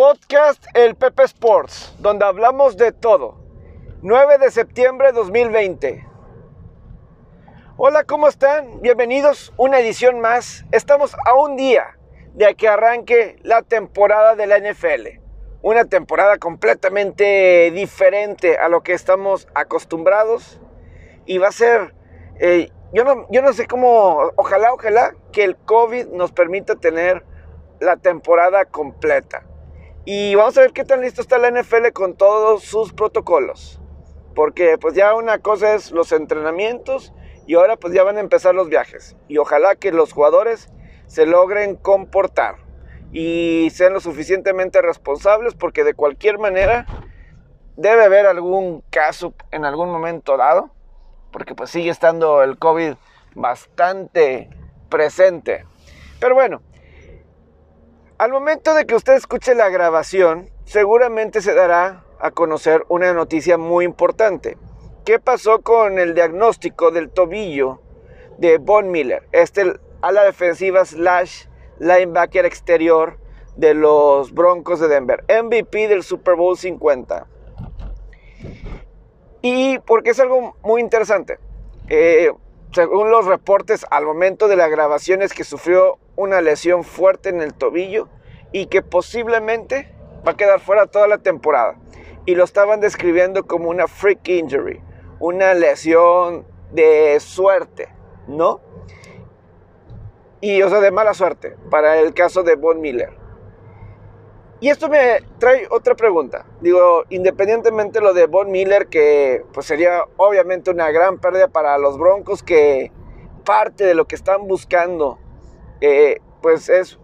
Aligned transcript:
podcast 0.00 0.64
El 0.72 0.94
Pepe 0.94 1.24
Sports, 1.24 1.94
donde 1.98 2.24
hablamos 2.24 2.78
de 2.78 2.90
todo. 2.90 3.36
9 4.00 4.38
de 4.38 4.50
septiembre 4.50 5.08
de 5.08 5.12
2020. 5.12 6.06
Hola, 7.76 8.04
¿cómo 8.04 8.26
están? 8.26 8.80
Bienvenidos, 8.80 9.52
una 9.58 9.78
edición 9.78 10.18
más. 10.20 10.64
Estamos 10.72 11.14
a 11.26 11.34
un 11.34 11.54
día 11.54 11.98
de 12.32 12.54
que 12.54 12.66
arranque 12.66 13.36
la 13.42 13.60
temporada 13.60 14.36
de 14.36 14.46
la 14.46 14.56
NFL. 14.56 15.20
Una 15.60 15.84
temporada 15.84 16.38
completamente 16.38 17.70
diferente 17.70 18.56
a 18.56 18.70
lo 18.70 18.82
que 18.82 18.94
estamos 18.94 19.48
acostumbrados. 19.54 20.62
Y 21.26 21.36
va 21.36 21.48
a 21.48 21.52
ser, 21.52 21.94
eh, 22.38 22.72
yo, 22.94 23.04
no, 23.04 23.26
yo 23.30 23.42
no 23.42 23.52
sé 23.52 23.66
cómo, 23.66 24.32
ojalá, 24.36 24.72
ojalá 24.72 25.12
que 25.30 25.44
el 25.44 25.58
COVID 25.58 26.06
nos 26.06 26.32
permita 26.32 26.76
tener 26.76 27.22
la 27.80 27.98
temporada 27.98 28.64
completa. 28.64 29.44
Y 30.12 30.34
vamos 30.34 30.58
a 30.58 30.62
ver 30.62 30.72
qué 30.72 30.84
tan 30.84 31.02
listo 31.02 31.20
está 31.20 31.38
la 31.38 31.52
NFL 31.52 31.92
con 31.92 32.16
todos 32.16 32.64
sus 32.64 32.92
protocolos. 32.92 33.80
Porque 34.34 34.76
pues 34.76 34.96
ya 34.96 35.14
una 35.14 35.38
cosa 35.38 35.72
es 35.74 35.92
los 35.92 36.10
entrenamientos 36.10 37.12
y 37.46 37.54
ahora 37.54 37.76
pues 37.76 37.94
ya 37.94 38.02
van 38.02 38.16
a 38.16 38.20
empezar 38.20 38.52
los 38.52 38.68
viajes. 38.68 39.14
Y 39.28 39.38
ojalá 39.38 39.76
que 39.76 39.92
los 39.92 40.12
jugadores 40.12 40.68
se 41.06 41.26
logren 41.26 41.76
comportar 41.76 42.56
y 43.12 43.68
sean 43.70 43.92
lo 43.92 44.00
suficientemente 44.00 44.82
responsables 44.82 45.54
porque 45.54 45.84
de 45.84 45.94
cualquier 45.94 46.40
manera 46.40 46.86
debe 47.76 48.04
haber 48.04 48.26
algún 48.26 48.82
caso 48.90 49.32
en 49.52 49.64
algún 49.64 49.92
momento 49.92 50.36
dado. 50.36 50.70
Porque 51.30 51.54
pues 51.54 51.70
sigue 51.70 51.90
estando 51.90 52.42
el 52.42 52.58
COVID 52.58 52.94
bastante 53.36 54.50
presente. 54.88 55.66
Pero 56.18 56.34
bueno, 56.34 56.62
al 58.20 58.32
momento 58.32 58.74
de 58.74 58.84
que 58.84 58.94
usted 58.94 59.14
escuche 59.14 59.54
la 59.54 59.70
grabación, 59.70 60.50
seguramente 60.66 61.40
se 61.40 61.54
dará 61.54 62.04
a 62.18 62.30
conocer 62.32 62.84
una 62.90 63.14
noticia 63.14 63.56
muy 63.56 63.86
importante. 63.86 64.58
¿Qué 65.06 65.18
pasó 65.18 65.62
con 65.62 65.98
el 65.98 66.14
diagnóstico 66.14 66.90
del 66.90 67.08
tobillo 67.08 67.80
de 68.36 68.58
Von 68.58 68.90
Miller? 68.90 69.26
Este 69.32 69.72
a 70.02 70.12
la 70.12 70.22
defensiva 70.24 70.84
slash 70.84 71.46
linebacker 71.78 72.44
exterior 72.44 73.16
de 73.56 73.72
los 73.72 74.34
Broncos 74.34 74.80
de 74.80 74.88
Denver. 74.88 75.24
MVP 75.42 75.88
del 75.88 76.02
Super 76.02 76.34
Bowl 76.34 76.58
50. 76.58 77.26
Y 79.40 79.78
porque 79.78 80.10
es 80.10 80.20
algo 80.20 80.58
muy 80.62 80.82
interesante. 80.82 81.38
Eh, 81.88 82.30
según 82.72 83.10
los 83.10 83.26
reportes, 83.26 83.84
al 83.90 84.04
momento 84.04 84.46
de 84.46 84.56
la 84.56 84.68
grabación 84.68 85.22
es 85.22 85.32
que 85.32 85.42
sufrió 85.42 85.98
una 86.14 86.40
lesión 86.40 86.84
fuerte 86.84 87.28
en 87.28 87.40
el 87.40 87.52
tobillo 87.52 88.08
y 88.52 88.66
que 88.66 88.82
posiblemente 88.82 89.92
va 90.26 90.32
a 90.32 90.36
quedar 90.36 90.60
fuera 90.60 90.86
toda 90.86 91.08
la 91.08 91.18
temporada. 91.18 91.76
Y 92.26 92.36
lo 92.36 92.44
estaban 92.44 92.80
describiendo 92.80 93.46
como 93.46 93.70
una 93.70 93.88
freak 93.88 94.28
injury, 94.28 94.80
una 95.18 95.54
lesión 95.54 96.46
de 96.70 97.18
suerte, 97.18 97.88
¿no? 98.28 98.60
Y, 100.40 100.62
o 100.62 100.70
sea, 100.70 100.80
de 100.80 100.92
mala 100.92 101.12
suerte 101.12 101.56
para 101.70 101.98
el 101.98 102.14
caso 102.14 102.44
de 102.44 102.54
Von 102.54 102.80
Miller. 102.80 103.19
Y 104.60 104.68
esto 104.68 104.90
me 104.90 105.20
trae 105.38 105.66
otra 105.70 105.94
pregunta. 105.94 106.44
Digo, 106.60 107.04
independientemente 107.08 108.02
lo 108.02 108.12
de 108.12 108.26
Von 108.26 108.50
Miller, 108.50 108.88
que 108.88 109.42
pues 109.54 109.64
sería 109.64 110.04
obviamente 110.18 110.70
una 110.70 110.90
gran 110.90 111.18
pérdida 111.18 111.48
para 111.48 111.78
los 111.78 111.98
Broncos, 111.98 112.42
que 112.42 112.92
parte 113.46 113.84
de 113.84 113.94
lo 113.94 114.06
que 114.06 114.16
están 114.16 114.46
buscando, 114.46 115.18
eh, 115.80 116.20
pues 116.42 116.68
es 116.68 116.98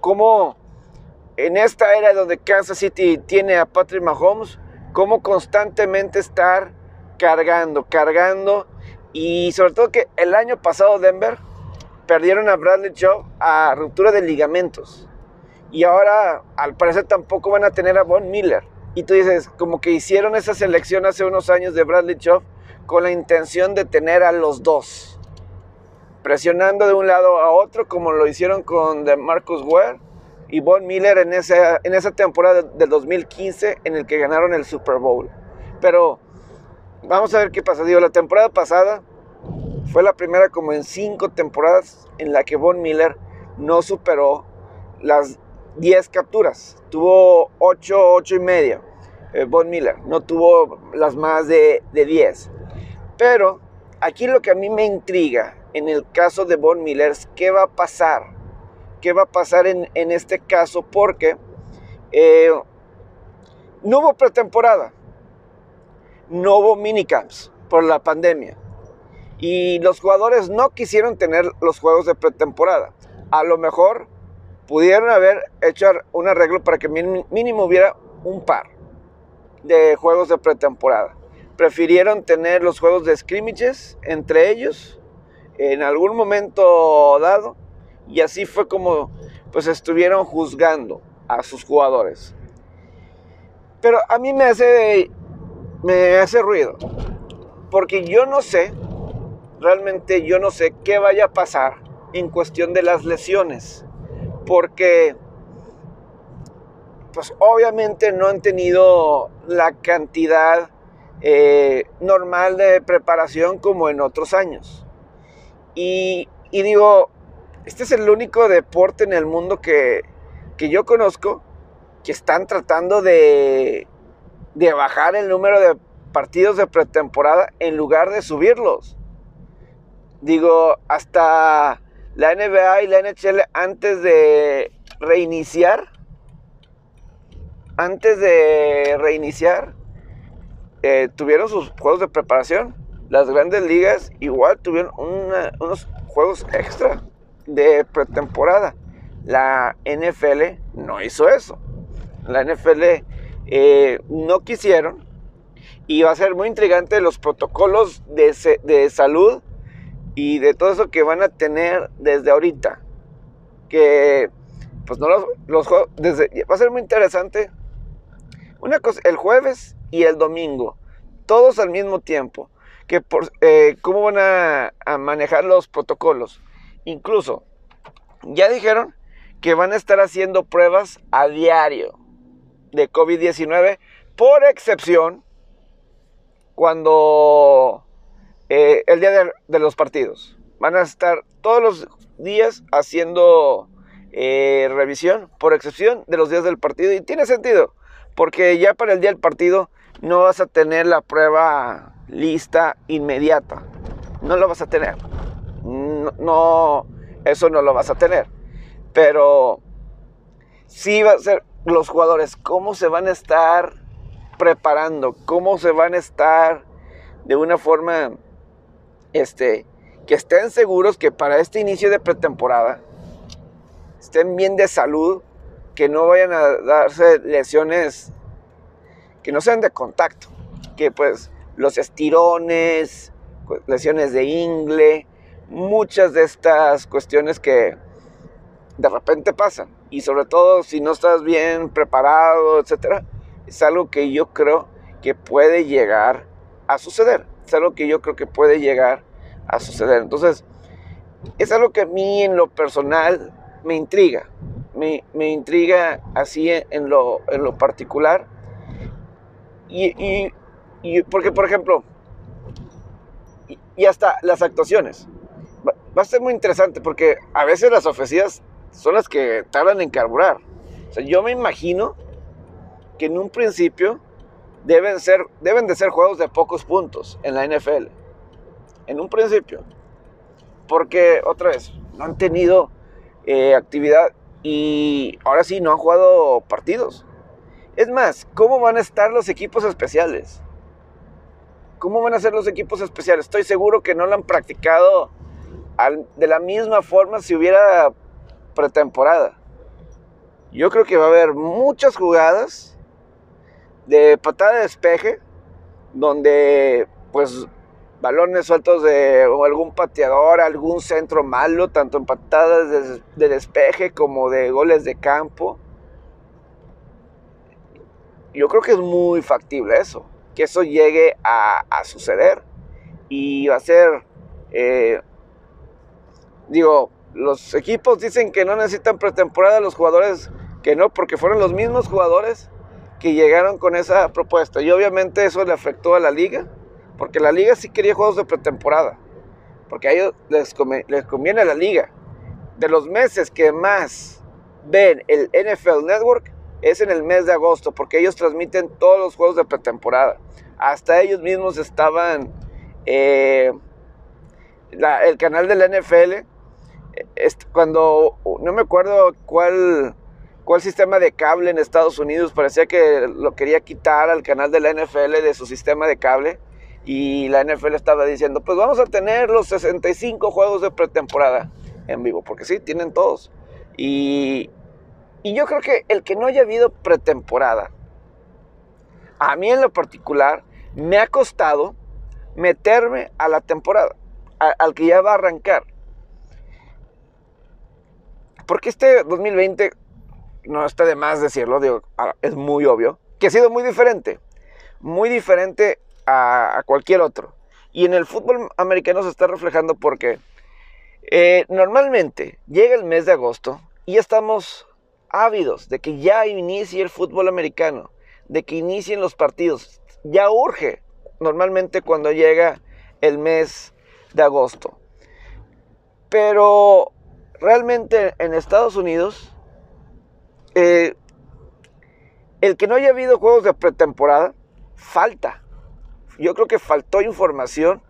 cómo 0.00 0.58
en 1.38 1.56
esta 1.56 1.96
era 1.96 2.12
donde 2.12 2.36
Kansas 2.36 2.78
City 2.78 3.16
tiene 3.16 3.56
a 3.56 3.64
Patrick 3.64 4.02
Mahomes, 4.02 4.58
cómo 4.92 5.22
constantemente 5.22 6.18
estar 6.18 6.72
cargando, 7.18 7.86
cargando, 7.88 8.66
y 9.14 9.52
sobre 9.52 9.72
todo 9.72 9.90
que 9.90 10.08
el 10.16 10.34
año 10.34 10.60
pasado 10.60 10.98
Denver 10.98 11.38
perdieron 12.06 12.50
a 12.50 12.56
Bradley 12.56 12.92
Chubb 12.92 13.24
a 13.40 13.74
ruptura 13.74 14.12
de 14.12 14.20
ligamentos. 14.20 15.07
Y 15.70 15.84
ahora 15.84 16.42
al 16.56 16.76
parecer 16.76 17.04
tampoco 17.04 17.50
van 17.50 17.64
a 17.64 17.70
tener 17.70 17.98
a 17.98 18.02
Von 18.02 18.30
Miller. 18.30 18.64
Y 18.94 19.02
tú 19.04 19.14
dices, 19.14 19.48
como 19.58 19.80
que 19.80 19.90
hicieron 19.90 20.34
esa 20.34 20.54
selección 20.54 21.06
hace 21.06 21.24
unos 21.24 21.50
años 21.50 21.74
de 21.74 21.84
Bradley 21.84 22.16
Chubb 22.16 22.42
con 22.86 23.02
la 23.02 23.10
intención 23.10 23.74
de 23.74 23.84
tener 23.84 24.22
a 24.22 24.32
los 24.32 24.62
dos. 24.62 25.20
Presionando 26.22 26.86
de 26.86 26.94
un 26.94 27.06
lado 27.06 27.38
a 27.38 27.50
otro 27.50 27.86
como 27.86 28.12
lo 28.12 28.26
hicieron 28.26 28.62
con 28.62 29.04
Marcus 29.20 29.62
Ware 29.62 30.00
y 30.48 30.60
Von 30.60 30.86
Miller 30.86 31.18
en 31.18 31.32
esa, 31.32 31.78
en 31.84 31.94
esa 31.94 32.12
temporada 32.12 32.62
del 32.62 32.88
2015 32.88 33.78
en 33.84 33.94
el 33.94 34.06
que 34.06 34.18
ganaron 34.18 34.54
el 34.54 34.64
Super 34.64 34.96
Bowl. 34.96 35.30
Pero 35.80 36.18
vamos 37.02 37.34
a 37.34 37.38
ver 37.38 37.50
qué 37.50 37.62
pasa. 37.62 37.84
La 37.84 38.10
temporada 38.10 38.48
pasada 38.48 39.02
fue 39.92 40.02
la 40.02 40.14
primera 40.14 40.48
como 40.48 40.72
en 40.72 40.84
cinco 40.84 41.28
temporadas 41.28 42.08
en 42.18 42.32
la 42.32 42.44
que 42.44 42.56
Von 42.56 42.80
Miller 42.82 43.16
no 43.58 43.82
superó 43.82 44.44
las 45.00 45.38
10 45.78 46.08
capturas. 46.08 46.76
Tuvo 46.90 47.50
8, 47.58 47.96
8 48.14 48.34
y 48.36 48.40
media. 48.40 48.82
Eh, 49.32 49.44
Von 49.44 49.68
Miller 49.70 49.98
no 50.06 50.20
tuvo 50.20 50.78
las 50.94 51.14
más 51.16 51.48
de, 51.48 51.82
de 51.92 52.04
10. 52.04 52.50
Pero 53.16 53.60
aquí 54.00 54.26
lo 54.26 54.40
que 54.40 54.50
a 54.50 54.54
mí 54.54 54.70
me 54.70 54.84
intriga 54.84 55.56
en 55.74 55.88
el 55.88 56.04
caso 56.10 56.44
de 56.44 56.56
Von 56.56 56.82
Miller 56.82 57.10
es 57.10 57.28
qué 57.34 57.50
va 57.50 57.64
a 57.64 57.68
pasar 57.68 58.38
qué 59.00 59.12
va 59.12 59.22
a 59.22 59.26
pasar 59.26 59.66
en, 59.66 59.88
este 59.94 60.38
caso 60.38 60.82
porque 60.82 61.36
eh, 62.12 62.50
no 63.82 63.98
hubo 64.00 64.14
pretemporada, 64.14 64.92
no 66.28 66.58
hubo 66.58 66.76
minicamps 66.76 67.50
por 67.68 67.84
la 67.84 68.02
pandemia 68.02 68.56
y 69.38 69.78
los 69.80 70.00
jugadores 70.00 70.48
no 70.48 70.70
quisieron 70.70 71.16
tener 71.16 71.50
los 71.60 71.78
juegos 71.78 72.06
de 72.06 72.14
pretemporada. 72.14 72.92
A 73.30 73.44
lo 73.44 73.58
mejor 73.58 74.08
pudieron 74.68 75.08
haber 75.08 75.50
hecho 75.62 75.86
un 76.12 76.28
arreglo 76.28 76.62
para 76.62 76.78
que 76.78 76.88
mínimo 76.88 77.64
hubiera 77.64 77.96
un 78.22 78.44
par 78.44 78.64
de 79.62 79.96
juegos 79.96 80.28
de 80.28 80.36
pretemporada. 80.36 81.16
Prefirieron 81.56 82.22
tener 82.22 82.62
los 82.62 82.78
juegos 82.78 83.04
de 83.04 83.16
scrimmages 83.16 83.98
entre 84.02 84.50
ellos 84.50 85.00
en 85.56 85.82
algún 85.82 86.14
momento 86.14 87.18
dado 87.18 87.56
y 88.06 88.20
así 88.20 88.44
fue 88.44 88.68
como 88.68 89.10
pues 89.50 89.66
estuvieron 89.66 90.24
juzgando 90.24 91.00
a 91.26 91.42
sus 91.42 91.64
jugadores. 91.64 92.34
Pero 93.80 93.98
a 94.08 94.18
mí 94.18 94.34
me 94.34 94.44
hace 94.44 95.10
me 95.82 96.18
hace 96.18 96.42
ruido 96.42 96.76
porque 97.70 98.04
yo 98.04 98.26
no 98.26 98.42
sé 98.42 98.72
realmente 99.60 100.24
yo 100.24 100.38
no 100.38 100.50
sé 100.50 100.74
qué 100.84 100.98
vaya 100.98 101.26
a 101.26 101.32
pasar 101.32 101.76
en 102.12 102.28
cuestión 102.28 102.74
de 102.74 102.82
las 102.82 103.04
lesiones 103.04 103.84
porque 104.48 105.14
pues 107.12 107.34
obviamente 107.38 108.12
no 108.12 108.28
han 108.28 108.40
tenido 108.40 109.30
la 109.46 109.72
cantidad 109.72 110.70
eh, 111.20 111.84
normal 112.00 112.56
de 112.56 112.80
preparación 112.80 113.58
como 113.58 113.90
en 113.90 114.00
otros 114.00 114.32
años. 114.32 114.86
Y, 115.74 116.28
y 116.50 116.62
digo, 116.62 117.10
este 117.66 117.82
es 117.82 117.92
el 117.92 118.08
único 118.08 118.48
deporte 118.48 119.04
en 119.04 119.12
el 119.12 119.26
mundo 119.26 119.60
que, 119.60 120.02
yo 120.58 120.84
conozco 120.84 121.42
que 122.02 122.12
están 122.12 122.46
tratando 122.46 123.02
de, 123.02 123.86
de 124.54 124.72
bajar 124.72 125.14
el 125.14 125.28
número 125.28 125.60
de 125.60 125.76
partidos 126.12 126.56
de 126.56 126.66
pretemporada 126.66 127.52
en 127.58 127.76
lugar 127.76 128.10
de 128.10 128.22
subirlos. 128.22 128.96
Digo, 130.22 130.78
hasta 130.88 131.82
la 132.18 132.34
NBA 132.34 132.82
y 132.82 132.86
la 132.88 133.00
NHL 133.00 133.42
antes 133.52 134.02
de 134.02 134.72
reiniciar, 134.98 135.84
antes 137.76 138.18
de 138.18 138.96
reiniciar, 138.98 139.74
eh, 140.82 141.10
tuvieron 141.14 141.48
sus 141.48 141.70
juegos 141.78 142.00
de 142.00 142.08
preparación. 142.08 142.74
Las 143.08 143.30
grandes 143.30 143.62
ligas 143.62 144.10
igual 144.18 144.58
tuvieron 144.58 144.90
unos 144.98 145.86
juegos 146.08 146.44
extra 146.52 147.04
de 147.46 147.84
pretemporada. 147.84 148.74
La 149.24 149.76
NFL 149.84 150.60
no 150.74 151.00
hizo 151.00 151.28
eso. 151.28 151.60
La 152.26 152.42
NFL 152.42 152.82
eh, 153.46 154.00
no 154.08 154.40
quisieron 154.40 155.06
y 155.86 156.02
va 156.02 156.10
a 156.10 156.16
ser 156.16 156.34
muy 156.34 156.48
intrigante 156.48 157.00
los 157.00 157.20
protocolos 157.20 158.02
de, 158.08 158.58
de, 158.64 158.90
salud 158.90 159.40
y 160.20 160.40
de 160.40 160.52
todo 160.52 160.72
eso 160.72 160.90
que 160.90 161.04
van 161.04 161.22
a 161.22 161.28
tener 161.28 161.90
desde 161.96 162.32
ahorita. 162.32 162.80
Que 163.68 164.30
pues 164.84 164.98
no 164.98 165.06
los, 165.46 165.68
desde, 165.94 166.44
va 166.44 166.56
a 166.56 166.58
ser 166.58 166.72
muy 166.72 166.80
interesante. 166.80 167.52
Una 168.58 168.80
cosa, 168.80 169.00
el 169.04 169.14
jueves 169.14 169.76
y 169.92 170.02
el 170.02 170.18
domingo, 170.18 170.76
todos 171.26 171.60
al 171.60 171.70
mismo 171.70 172.00
tiempo. 172.00 172.50
Que 172.88 173.00
por, 173.00 173.30
eh, 173.42 173.76
¿Cómo 173.80 174.02
van 174.02 174.16
a 174.18 174.98
manejar 174.98 175.44
los 175.44 175.68
protocolos? 175.68 176.42
Incluso, 176.84 177.44
ya 178.24 178.48
dijeron 178.48 178.96
que 179.40 179.54
van 179.54 179.72
a 179.72 179.76
estar 179.76 180.00
haciendo 180.00 180.42
pruebas 180.42 180.98
a 181.12 181.28
diario. 181.28 181.96
de 182.72 182.90
COVID-19, 182.90 183.78
por 184.16 184.44
excepción, 184.44 185.22
cuando 186.56 187.87
eh, 188.48 188.82
el 188.86 189.00
día 189.00 189.10
de, 189.46 189.58
los 189.58 189.76
partidos. 189.76 190.36
Van 190.58 190.76
a 190.76 190.82
estar 190.82 191.24
todos 191.40 191.62
los 191.62 191.88
días 192.18 192.64
haciendo 192.72 193.68
eh, 194.12 194.68
revisión, 194.72 195.30
por 195.38 195.52
excepción 195.52 196.04
de 196.06 196.16
los 196.16 196.30
días 196.30 196.44
del 196.44 196.58
partido. 196.58 196.92
Y 196.92 197.00
tiene 197.00 197.26
sentido, 197.26 197.74
porque 198.14 198.58
ya 198.58 198.74
para 198.74 198.92
el 198.92 199.00
día 199.00 199.10
del 199.10 199.20
partido 199.20 199.70
no 200.00 200.20
vas 200.20 200.40
a 200.40 200.46
tener 200.46 200.86
la 200.86 201.00
prueba 201.00 201.94
lista 202.08 202.76
inmediata. 202.88 203.62
No 204.22 204.36
lo 204.36 204.48
vas 204.48 204.62
a 204.62 204.66
tener. 204.66 204.96
No, 205.62 206.86
eso 207.24 207.50
no 207.50 207.62
lo 207.62 207.74
vas 207.74 207.90
a 207.90 207.94
tener. 207.94 208.26
Pero 208.92 209.60
sí 210.66 211.02
va 211.02 211.12
a 211.12 211.18
ser 211.18 211.44
los 211.64 211.88
jugadores, 211.88 212.36
cómo 212.36 212.74
se 212.74 212.88
van 212.88 213.06
a 213.06 213.10
estar 213.10 213.74
preparando, 214.38 215.14
cómo 215.24 215.58
se 215.58 215.72
van 215.72 215.94
a 215.94 215.98
estar 215.98 216.64
de 217.24 217.36
una 217.36 217.58
forma, 217.58 218.12
este, 219.12 219.66
que 220.06 220.14
estén 220.14 220.50
seguros 220.50 220.96
que 220.96 221.12
para 221.12 221.38
este 221.38 221.60
inicio 221.60 221.90
de 221.90 222.00
pretemporada 222.00 222.80
estén 224.00 224.36
bien 224.36 224.56
de 224.56 224.68
salud, 224.68 225.22
que 225.74 225.88
no 225.88 226.06
vayan 226.06 226.32
a 226.32 226.56
darse 226.58 227.18
lesiones 227.20 228.12
que 229.22 229.32
no 229.32 229.40
sean 229.40 229.60
de 229.60 229.70
contacto, 229.70 230.28
que 230.76 230.90
pues 230.90 231.30
los 231.56 231.76
estirones, 231.76 233.12
lesiones 233.66 234.12
de 234.12 234.24
ingle, 234.24 235.06
muchas 235.48 236.12
de 236.12 236.22
estas 236.22 236.86
cuestiones 236.86 237.40
que 237.40 237.76
de 238.78 238.88
repente 238.88 239.32
pasan 239.32 239.68
y 239.90 240.02
sobre 240.02 240.24
todo 240.24 240.62
si 240.62 240.80
no 240.80 240.92
estás 240.92 241.22
bien 241.22 241.68
preparado, 241.68 242.60
etcétera, 242.60 243.04
es 243.46 243.62
algo 243.62 243.90
que 243.90 244.10
yo 244.12 244.32
creo 244.32 244.68
que 245.02 245.14
puede 245.14 245.64
llegar 245.64 246.24
a 246.66 246.78
suceder. 246.78 247.26
Es 247.48 247.54
algo 247.54 247.74
que 247.74 247.88
yo 247.88 248.02
creo 248.02 248.14
que 248.14 248.26
puede 248.26 248.60
llegar 248.60 249.00
a 249.46 249.58
suceder. 249.58 250.02
Entonces, 250.02 250.44
es 251.38 251.50
algo 251.50 251.70
que 251.70 251.80
a 251.80 251.86
mí 251.86 252.22
en 252.22 252.36
lo 252.36 252.48
personal 252.48 253.32
me 253.64 253.74
intriga. 253.74 254.28
Me, 254.74 255.02
intriga 255.30 256.02
así 256.14 256.50
en 256.50 256.90
lo, 256.90 257.22
en 257.28 257.42
lo 257.42 257.56
particular. 257.56 258.26
Y, 259.70 260.30
porque, 261.10 261.32
por 261.32 261.46
ejemplo, 261.46 261.84
y, 263.74 263.86
hasta 263.86 264.16
las 264.20 264.42
actuaciones. 264.42 265.08
Va, 265.66 266.02
a 266.02 266.04
ser 266.04 266.20
muy 266.20 266.34
interesante 266.34 266.82
porque 266.82 267.16
a 267.32 267.46
veces 267.46 267.70
las 267.70 267.86
ofensivas 267.86 268.42
son 268.72 268.92
las 268.92 269.08
que 269.08 269.42
tardan 269.50 269.80
en 269.80 269.88
carburar. 269.88 270.36
O 270.90 270.92
sea, 270.92 271.02
yo 271.02 271.22
me 271.22 271.30
imagino 271.30 271.96
que 272.98 273.06
en 273.06 273.16
un 273.16 273.30
principio 273.30 274.00
deben, 274.64 275.00
ser, 275.00 275.24
deben 275.40 275.66
de 275.66 275.76
ser 275.76 275.90
juegos 275.90 276.18
de 276.18 276.28
pocos 276.28 276.64
puntos 276.64 277.18
en 277.22 277.34
la 277.34 277.46
NFL. 277.46 277.88
En 278.86 279.00
un 279.00 279.08
principio. 279.08 279.62
Porque, 280.66 281.20
otra 281.24 281.50
vez, 281.50 281.72
no 281.96 282.04
han 282.04 282.18
tenido 282.18 282.70
eh, 283.26 283.54
actividad 283.54 284.12
y 284.42 285.18
ahora 285.24 285.44
sí 285.44 285.60
no 285.60 285.72
han 285.72 285.78
jugado 285.78 286.40
partidos. 286.42 287.04
Es 287.76 287.88
más, 287.88 288.26
¿cómo 288.34 288.60
van 288.60 288.76
a 288.76 288.80
estar 288.80 289.10
los 289.10 289.28
equipos 289.28 289.64
especiales? 289.64 290.42
¿Cómo 291.78 292.02
van 292.02 292.14
a 292.14 292.20
ser 292.20 292.32
los 292.32 292.48
equipos 292.48 292.80
especiales? 292.80 293.26
Estoy 293.26 293.44
seguro 293.44 293.82
que 293.82 293.94
no 293.94 294.06
lo 294.06 294.14
han 294.14 294.22
practicado 294.22 295.10
de 296.16 296.26
la 296.26 296.40
misma 296.40 296.82
forma 296.82 297.20
si 297.20 297.36
hubiera 297.36 297.92
pretemporada. 298.54 299.38
Yo 300.50 300.70
creo 300.70 300.84
que 300.84 300.96
va 300.96 301.04
a 301.04 301.08
haber 301.08 301.34
muchas 301.34 301.94
jugadas 301.94 302.77
de 303.88 304.18
patada 304.18 304.52
de 304.52 304.62
despeje, 304.62 305.18
donde 305.94 306.86
pues 307.10 307.46
balones 308.02 308.46
sueltos 308.46 308.82
de 308.82 309.22
algún 309.22 309.74
pateador, 309.74 310.40
algún 310.40 310.80
centro 310.80 311.24
malo, 311.24 311.68
tanto 311.68 311.96
en 311.96 312.04
patadas 312.04 313.00
de, 313.16 313.28
despeje 313.28 313.90
como 313.92 314.28
de 314.28 314.50
goles 314.50 314.84
de 314.84 314.94
campo. 314.94 315.58
Yo 318.34 318.46
creo 318.48 318.60
que 318.60 318.72
es 318.72 318.78
muy 318.78 319.22
factible 319.22 319.78
eso, 319.78 320.04
que 320.34 320.42
eso 320.42 320.62
llegue 320.62 321.16
a, 321.24 321.64
suceder 321.84 322.42
y 323.08 323.48
va 323.48 323.56
a 323.56 323.60
ser, 323.60 324.04
eh, 324.50 325.00
digo, 326.48 326.90
los 327.14 327.54
equipos 327.54 327.98
dicen 328.00 328.32
que 328.32 328.44
no 328.44 328.54
necesitan 328.54 328.98
pretemporada, 328.98 329.60
los 329.60 329.74
jugadores 329.74 330.30
que 330.62 330.76
no, 330.76 330.90
porque 330.90 331.16
fueron 331.16 331.38
los 331.38 331.54
mismos 331.54 331.88
jugadores 331.88 332.50
que 332.98 333.14
llegaron 333.14 333.58
con 333.58 333.76
esa 333.76 334.12
propuesta. 334.12 334.60
Y 334.60 334.70
obviamente 334.70 335.24
eso 335.24 335.44
le 335.44 335.52
afectó 335.52 335.94
a 335.94 336.00
la 336.00 336.10
liga, 336.10 336.46
porque 336.96 337.20
la 337.20 337.32
liga 337.32 337.54
sí 337.54 337.68
quería 337.68 337.94
juegos 337.94 338.16
de 338.16 338.24
pretemporada, 338.24 338.98
porque 339.68 339.88
a 339.88 339.92
ellos 339.92 340.14
les, 340.28 340.54
conviene, 340.54 341.40
a 341.40 341.44
la 341.44 341.54
liga. 341.54 341.90
De 342.56 342.68
los 342.68 342.86
meses 342.88 343.30
que 343.30 343.52
más 343.52 344.22
ven 344.66 345.04
el 345.06 345.30
NFL 345.32 345.84
Network 345.86 346.32
es 346.60 346.80
en 346.80 346.90
el 346.90 347.04
mes 347.04 347.26
de 347.26 347.32
agosto, 347.32 347.72
porque 347.72 348.00
ellos 348.00 348.16
transmiten 348.16 348.68
todos 348.68 348.98
los 348.98 349.14
juegos 349.14 349.36
de 349.36 349.44
pretemporada. 349.44 350.18
Hasta 350.58 351.00
ellos 351.00 351.20
mismos 351.20 351.56
estaban, 351.56 352.32
eh, 352.84 353.52
el 354.72 355.16
canal 355.18 355.46
de 355.46 355.54
la 355.54 355.68
NFL, 355.68 356.26
cuando, 357.52 358.18
no 358.40 358.52
me 358.52 358.62
acuerdo 358.62 359.14
cuál 359.24 359.94
cuál 360.48 360.62
sistema 360.62 360.98
de 360.98 361.12
cable 361.12 361.50
en 361.50 361.58
Estados 361.58 361.98
Unidos. 361.98 362.32
Parecía 362.32 362.64
que 362.64 363.06
lo 363.06 363.32
quería 363.32 363.60
quitar 363.60 364.08
al 364.08 364.22
canal 364.22 364.50
de 364.50 364.60
la 364.60 364.72
NFL 364.72 365.22
de 365.22 365.34
su 365.34 365.44
sistema 365.44 365.86
de 365.86 365.98
cable. 365.98 366.38
Y 366.86 367.28
la 367.28 367.44
NFL 367.44 367.74
estaba 367.74 368.06
diciendo, 368.06 368.40
pues 368.40 368.56
vamos 368.56 368.78
a 368.78 368.86
tener 368.86 369.28
los 369.28 369.48
65 369.48 370.30
juegos 370.30 370.62
de 370.62 370.70
pretemporada 370.70 371.50
en 371.86 372.02
vivo. 372.02 372.22
Porque 372.22 372.46
sí, 372.46 372.60
tienen 372.60 372.94
todos. 372.94 373.30
Y, 373.76 374.48
y 375.22 375.34
yo 375.34 375.44
creo 375.44 375.60
que 375.60 375.84
el 375.86 376.02
que 376.02 376.16
no 376.16 376.24
haya 376.24 376.40
habido 376.40 376.70
pretemporada, 376.70 377.70
a 379.18 379.36
mí 379.36 379.50
en 379.50 379.60
lo 379.60 379.70
particular, 379.70 380.44
me 380.74 380.96
ha 380.96 381.08
costado 381.08 381.74
meterme 382.36 383.12
a 383.18 383.28
la 383.28 383.42
temporada, 383.42 383.96
al 384.38 384.72
que 384.72 384.86
ya 384.86 385.02
va 385.02 385.10
a 385.10 385.16
arrancar. 385.16 385.64
Porque 388.46 388.70
este 388.70 389.04
2020 389.04 389.72
no 390.48 390.64
está 390.64 390.84
de 390.84 390.96
más 390.96 391.20
decirlo, 391.20 391.60
digo, 391.60 391.82
ah, 391.98 392.14
es 392.22 392.34
muy 392.34 392.64
obvio, 392.64 392.98
que 393.18 393.26
ha 393.26 393.30
sido 393.30 393.50
muy 393.50 393.62
diferente, 393.62 394.18
muy 394.80 395.10
diferente 395.10 395.78
a, 396.06 396.62
cualquier 396.64 397.02
otro. 397.02 397.34
Y 397.70 397.84
en 397.84 397.94
el 397.94 398.06
fútbol 398.06 398.48
americano 398.56 399.02
se 399.02 399.10
está 399.10 399.26
reflejando 399.26 399.74
porque 399.74 400.18
eh, 401.10 401.44
normalmente 401.48 402.38
llega 402.46 402.74
el 402.74 402.84
mes 402.84 403.04
de 403.04 403.12
agosto 403.12 403.60
y 403.84 403.98
estamos 403.98 404.66
ávidos 405.10 405.68
de 405.68 405.78
que 405.78 405.98
ya 405.98 406.26
inicie 406.26 406.82
el 406.82 406.88
fútbol 406.88 407.28
americano, 407.28 407.90
de 408.28 408.42
que 408.42 408.56
inicien 408.56 409.00
los 409.00 409.14
partidos. 409.14 409.82
Ya 410.02 410.30
urge 410.30 410.82
normalmente 411.20 411.82
cuando 411.82 412.10
llega 412.10 412.60
el 413.02 413.18
mes 413.18 413.74
de 414.14 414.22
agosto. 414.22 414.78
Pero 416.08 416.92
realmente 417.38 418.14
en 418.18 418.32
Estados 418.32 418.76
Unidos 418.76 419.34
eh, 420.60 420.96
el 422.40 422.56
que 422.56 422.66
no 422.66 422.74
haya 422.74 422.88
habido 422.88 423.16
juegos 423.20 423.44
de 423.44 423.54
pretemporada, 423.54 424.34
falta. 424.74 425.40
Yo 426.18 426.34
creo 426.34 426.48
que 426.48 426.58
faltó 426.58 427.00
información 427.00 427.80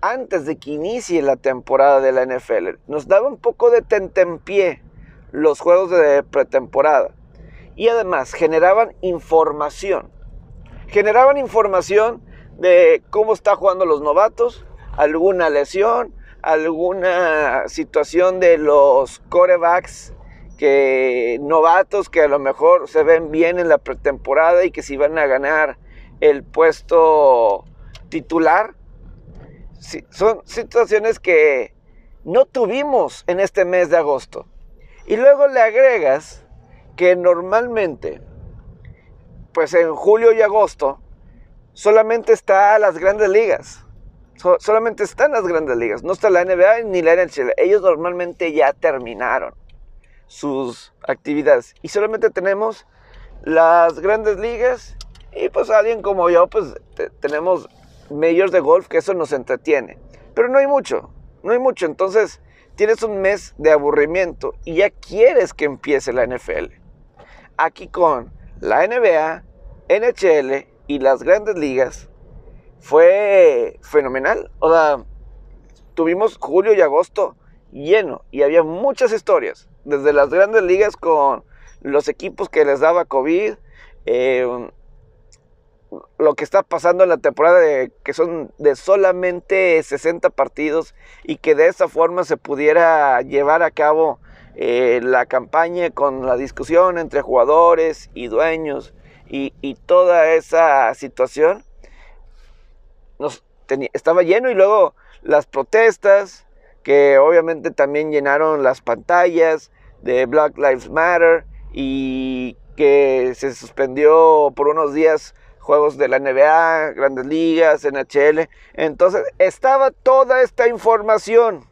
antes 0.00 0.46
de 0.46 0.56
que 0.56 0.70
inicie 0.70 1.20
la 1.20 1.34
temporada 1.34 2.00
de 2.00 2.12
la 2.12 2.24
NFL. 2.24 2.78
Nos 2.86 3.08
daba 3.08 3.26
un 3.26 3.38
poco 3.38 3.70
de 3.70 3.82
tentempié 3.82 4.84
los 5.32 5.58
juegos 5.58 5.90
de 5.90 6.22
pretemporada. 6.22 7.10
Y 7.74 7.88
además 7.88 8.34
generaban 8.34 8.94
información. 9.00 10.08
Generaban 10.86 11.38
información 11.38 12.22
de 12.56 13.02
cómo 13.10 13.32
está 13.32 13.56
jugando 13.56 13.84
los 13.84 14.00
novatos, 14.00 14.64
alguna 14.96 15.50
lesión, 15.50 16.14
alguna 16.40 17.64
situación 17.66 18.38
de 18.38 18.58
los 18.58 19.18
corebacks 19.28 20.12
que 20.56 21.38
novatos 21.40 22.08
que 22.08 22.22
a 22.22 22.28
lo 22.28 22.38
mejor 22.38 22.88
se 22.88 23.02
ven 23.02 23.30
bien 23.30 23.58
en 23.58 23.68
la 23.68 23.78
pretemporada 23.78 24.64
y 24.64 24.70
que 24.70 24.82
si 24.82 24.96
van 24.96 25.18
a 25.18 25.26
ganar 25.26 25.78
el 26.20 26.42
puesto 26.42 27.64
titular. 28.08 28.74
son 30.10 30.42
situaciones 30.44 31.20
que 31.20 31.74
no 32.24 32.46
tuvimos 32.46 33.24
en 33.26 33.40
este 33.40 33.64
mes 33.64 33.90
de 33.90 33.98
agosto. 33.98 34.46
Y 35.06 35.16
luego 35.16 35.46
le 35.46 35.60
agregas 35.60 36.44
que 36.96 37.14
normalmente, 37.14 38.20
pues 39.52 39.74
en 39.74 39.94
julio 39.94 40.32
y 40.32 40.42
agosto, 40.42 41.00
solamente 41.72 42.32
está 42.32 42.78
las 42.78 42.98
grandes 42.98 43.28
ligas. 43.28 43.82
solamente 44.58 45.04
están 45.04 45.32
las 45.32 45.46
grandes 45.46 45.76
ligas. 45.76 46.02
No 46.02 46.12
está 46.12 46.30
la 46.30 46.44
NBA 46.44 46.82
ni 46.84 47.02
la 47.02 47.14
NHL. 47.14 47.52
Ellos 47.56 47.82
normalmente 47.82 48.52
ya 48.52 48.72
terminaron 48.72 49.54
sus 50.26 50.92
actividades. 51.06 51.74
Y 51.82 51.88
solamente 51.88 52.30
tenemos 52.30 52.86
las 53.42 54.00
grandes 54.00 54.38
ligas 54.38 54.96
y 55.32 55.48
pues 55.48 55.70
alguien 55.70 56.02
como 56.02 56.30
yo, 56.30 56.46
pues 56.46 56.74
tenemos 57.20 57.68
majors 58.10 58.52
de 58.52 58.60
golf 58.60 58.88
que 58.88 58.98
eso 58.98 59.14
nos 59.14 59.32
entretiene. 59.32 59.98
Pero 60.34 60.48
no 60.48 60.58
hay 60.58 60.66
mucho, 60.66 61.10
no 61.42 61.52
hay 61.52 61.58
mucho. 61.58 61.86
Entonces 61.86 62.40
tienes 62.74 63.02
un 63.02 63.20
mes 63.20 63.54
de 63.58 63.72
aburrimiento 63.72 64.54
y 64.64 64.76
ya 64.76 64.90
quieres 64.90 65.54
que 65.54 65.64
empiece 65.64 66.12
la 66.12 66.26
NFL. 66.26 66.72
Aquí 67.56 67.88
con 67.88 68.32
la 68.60 68.86
NBA, 68.86 69.44
NHL 69.88 70.66
y 70.86 70.98
las 70.98 71.22
grandes 71.22 71.56
ligas 71.56 72.08
fue 72.80 73.78
fenomenal. 73.82 74.50
O 74.58 74.70
sea, 74.70 75.04
tuvimos 75.94 76.38
julio 76.38 76.74
y 76.74 76.80
agosto 76.80 77.36
lleno 77.84 78.22
y 78.30 78.42
había 78.42 78.62
muchas 78.62 79.12
historias. 79.12 79.68
Desde 79.84 80.12
las 80.12 80.30
grandes 80.30 80.62
ligas 80.62 80.96
con 80.96 81.44
los 81.82 82.08
equipos 82.08 82.48
que 82.48 82.64
les 82.64 82.80
daba 82.80 83.04
COVID, 83.04 83.54
eh, 84.06 84.68
lo 86.18 86.34
que 86.34 86.44
está 86.44 86.62
pasando 86.62 87.04
en 87.04 87.10
la 87.10 87.18
temporada 87.18 87.60
de, 87.60 87.92
que 88.04 88.12
son 88.12 88.52
de 88.58 88.76
solamente 88.76 89.82
60 89.82 90.30
partidos 90.30 90.94
y 91.22 91.36
que 91.36 91.54
de 91.54 91.68
esa 91.68 91.88
forma 91.88 92.24
se 92.24 92.36
pudiera 92.36 93.20
llevar 93.22 93.62
a 93.62 93.70
cabo 93.70 94.18
eh, 94.54 95.00
la 95.02 95.26
campaña 95.26 95.90
con 95.90 96.26
la 96.26 96.36
discusión 96.36 96.98
entre 96.98 97.20
jugadores 97.20 98.10
y 98.14 98.28
dueños 98.28 98.94
y, 99.28 99.52
toda 99.86 100.32
esa 100.32 100.94
situación 100.94 101.64
estaba 103.92 104.22
lleno 104.22 104.50
y 104.50 104.54
luego 104.54 104.94
las 105.22 105.46
protestas 105.46 106.45
que 106.86 107.18
obviamente 107.18 107.72
también 107.72 108.12
llenaron 108.12 108.62
las 108.62 108.80
pantallas 108.80 109.72
de 110.02 110.24
Black 110.26 110.56
Lives 110.56 110.88
Matter 110.88 111.44
y 111.72 112.56
que 112.76 113.32
se 113.34 113.52
suspendió 113.54 114.52
por 114.54 114.68
unos 114.68 114.94
días 114.94 115.34
juegos 115.58 115.98
de 115.98 116.06
la 116.06 116.20
NBA, 116.20 116.92
grandes 116.92 117.26
ligas, 117.26 117.84
NHL. 117.84 118.48
Entonces 118.74 119.24
estaba 119.38 119.90
toda 119.90 120.42
esta 120.42 120.68
información, 120.68 121.68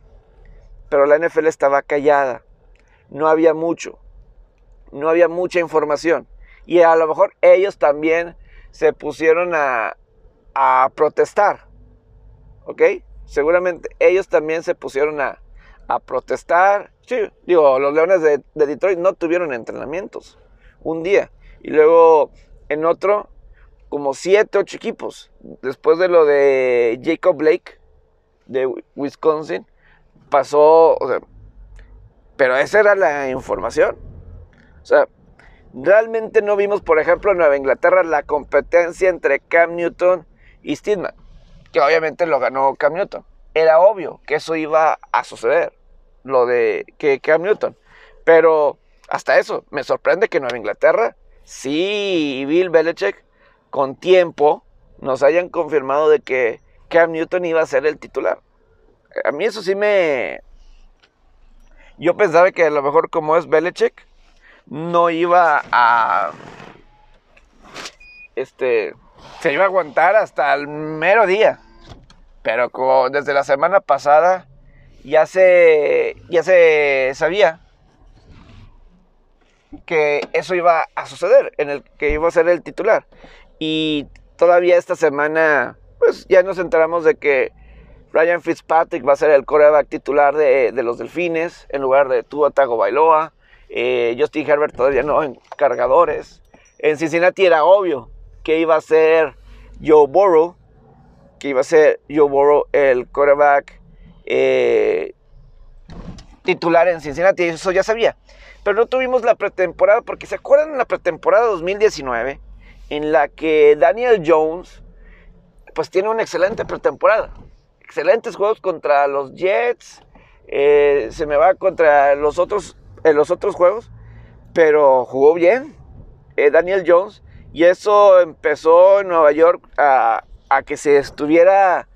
pero 0.89 1.07
la 1.07 1.17
NFL 1.17 1.47
estaba 1.47 1.83
callada. 1.83 2.43
No 3.09 3.29
había 3.29 3.55
mucho, 3.55 4.01
no 4.91 5.09
había 5.09 5.29
mucha 5.29 5.61
información. 5.61 6.27
Y 6.67 6.81
a 6.81 6.97
lo 6.97 7.07
mejor 7.07 7.35
ellos 7.41 7.79
también 7.79 8.35
se 8.73 8.93
pusieron 8.93 9.53
a, 9.55 9.97
protestar. 10.97 11.69
¿Ok? 12.65 12.83
Seguramente 13.27 13.91
ellos 13.99 14.29
también 14.29 14.63
se 14.63 14.75
pusieron 14.75 15.21
a, 15.21 15.41
protestar. 16.07 16.93
Sí, 17.07 17.17
digo, 17.47 17.79
los 17.79 17.93
Leones 17.93 18.23
de, 18.23 18.43
de 18.55 18.67
Detroit 18.67 18.99
no 18.99 19.13
tuvieron 19.13 19.53
entrenamientos 19.53 20.39
un 20.83 21.03
día. 21.03 21.31
Y 21.63 21.71
luego 21.71 22.31
en 22.69 22.85
otro 22.85 23.29
como 23.95 24.13
7, 24.13 24.59
8 24.59 24.77
equipos. 24.77 25.31
Después 25.63 25.99
de 25.99 26.09
lo 26.09 26.25
de 26.25 27.01
Jacob 27.05 27.37
Blake 27.37 27.79
de 28.47 28.69
Wisconsin, 28.97 29.65
pasó, 30.31 30.99
pero 32.37 32.57
esa 32.57 32.81
era 32.81 32.97
la 32.97 33.31
información. 33.31 33.97
O 34.83 34.85
sea, 34.85 35.07
realmente 35.73 36.43
no 36.43 36.57
vimos, 36.57 36.83
por 36.83 36.99
ejemplo, 36.99 37.31
en 37.31 37.39
Nueva 37.39 37.57
Inglaterra 37.57 38.03
la 38.03 38.25
competencia 38.25 39.09
entre 39.09 39.39
Cam 39.39 39.77
Newton 39.77 40.27
y 40.63 40.75
Steedman, 40.75 41.15
que 41.75 41.81
obviamente 41.81 42.25
lo 42.25 42.39
ganó 42.39 42.77
Cam 42.77 42.95
Newton. 42.95 43.25
Era 43.53 43.81
obvio 43.81 44.21
que 44.27 44.37
eso 44.37 44.55
iba 44.55 45.01
a 45.11 45.25
suceder, 45.25 45.73
lo 46.23 46.47
de 46.47 46.87
que 46.99 47.19
Cam 47.19 47.43
Newton. 47.43 47.77
Pero 48.25 48.79
hasta 49.09 49.39
eso, 49.41 49.65
me 49.71 49.83
sorprende 49.83 50.29
que 50.29 50.39
Nueva 50.39 50.57
Inglaterra, 50.57 51.17
sí, 51.43 52.45
Bill 52.47 52.71
Belichick 52.71 53.25
con 53.71 53.97
tiempo 53.97 54.65
nos 54.99 55.25
hayan 55.25 55.49
confirmado 55.49 56.09
de 56.09 56.21
que 56.21 56.61
Cam 56.89 57.11
Newton 57.11 57.45
iba 57.45 57.61
a 57.61 57.67
ser 57.67 57.87
el 57.87 57.99
titular. 57.99 58.39
A 59.25 59.33
mí 59.33 59.45
eso 59.45 59.61
sí 59.61 59.75
me... 59.75 60.43
Yo 61.99 62.17
pensaba 62.17 62.53
que 62.53 62.67
a 62.67 62.71
lo 62.71 62.83
mejor 62.83 63.11
como 63.11 63.37
es 63.37 63.49
Belichick, 63.49 64.07
no 64.67 65.11
iba 65.11 65.61
a... 65.73 66.31
Este... 68.37 68.95
Se 69.41 69.53
iba 69.53 69.65
a 69.65 69.67
aguantar 69.67 70.17
hasta 70.17 70.55
el 70.55 70.67
mero 70.69 71.27
día. 71.27 71.61
Pero 72.43 72.71
desde 73.11 73.33
la 73.33 73.45
semana 73.45 73.81
pasada 73.81 74.47
ya 75.03 75.27
se, 75.27 76.17
ya 76.29 76.43
se 76.43 77.13
sabía 77.15 77.61
que 79.87 80.23
eso 80.33 80.55
iba 80.55 80.87
a 80.95 81.07
suceder, 81.07 81.53
en 81.59 81.71
el 81.71 81.83
que 81.99 82.11
iba 82.11 82.29
a 82.29 82.31
ser 82.31 82.49
el 82.49 82.63
titular. 82.63 83.07
Y 83.59 84.07
todavía 84.37 84.77
esta 84.77 84.97
semana, 84.97 85.79
pues 85.99 86.27
ya 86.29 86.43
nos 86.43 86.59
enteramos 86.59 87.05
de 87.05 87.17
que 87.17 87.53
Ryan 88.13 88.43
Fitzpatrick 88.43 89.07
va 89.07 89.15
a 89.15 89.17
ser 89.17 89.31
el 89.31 89.45
coreback 89.45 89.89
titular 89.89 90.35
de, 90.37 90.73
los 90.83 90.99
Delfines 90.99 91.67
en 91.71 91.83
lugar 91.83 92.09
de 92.09 92.23
Tua 92.23 92.51
Tagovailoa. 92.51 93.33
Eh, 93.69 94.17
Justin 94.19 94.49
Herbert 94.49 94.77
todavía 94.77 95.03
no 95.03 95.23
en 95.23 95.39
cargadores. 95.57 96.41
En 96.79 96.97
Cincinnati 96.97 97.45
era 97.45 97.65
obvio 97.65 98.11
que 98.45 98.61
iba 98.61 98.77
a 98.77 98.81
ser 98.81 99.35
Joe 99.85 100.07
Burrow, 100.07 100.57
que 101.41 101.49
iba 101.49 101.61
a 101.61 101.65
ser 101.65 102.01
Joe 102.09 102.29
Burrow 102.29 102.67
el 102.73 103.09
coreback 103.09 103.81
eh, 104.27 105.15
titular 106.45 106.87
en 106.87 107.01
Cincinnati, 107.01 107.43
eso 107.43 107.73
ya 107.73 107.83
sabía. 107.83 108.17
Pero 108.63 108.77
no 108.77 108.87
tuvimos 108.87 109.23
la 109.23 109.35
pretemporada, 109.35 110.03
porque 110.03 110.27
¿se 110.27 110.37
acuerdan 110.37 110.71
en 110.71 110.79
la 110.79 110.85
pretemporada 110.85 111.47
2019? 111.47 112.41
en 112.91 113.13
la 113.13 113.29
que 113.29 113.77
Daniel 113.77 114.23
Jones 114.25 114.83
pues 115.75 115.91
tiene 115.91 116.09
una 116.09 116.23
excelente 116.23 116.65
pretemporada. 116.65 117.31
Excelentes 117.81 118.37
juegos 118.37 118.61
contra 118.61 119.07
los 119.09 119.35
Jets. 119.35 120.03
Eh, 120.47 121.09
se 121.11 121.27
me 121.27 121.37
va 121.37 121.55
contra 121.55 122.15
los 122.15 122.39
otros, 122.39 122.77
en 123.03 123.17
los 123.17 123.31
otros 123.31 123.57
juegos. 123.57 123.91
Pero 124.53 125.05
jugó 125.05 125.35
bien 125.35 125.75
eh, 126.37 126.51
Daniel 126.51 126.85
Jones. 126.87 127.24
Y 127.55 127.63
eso 127.63 128.19
empezó 128.19 129.01
en 129.01 129.07
Nueva 129.07 129.31
York 129.31 129.63
a, 129.79 130.25
que 130.67 130.77
se 130.77 130.97
estuviera 130.97 131.87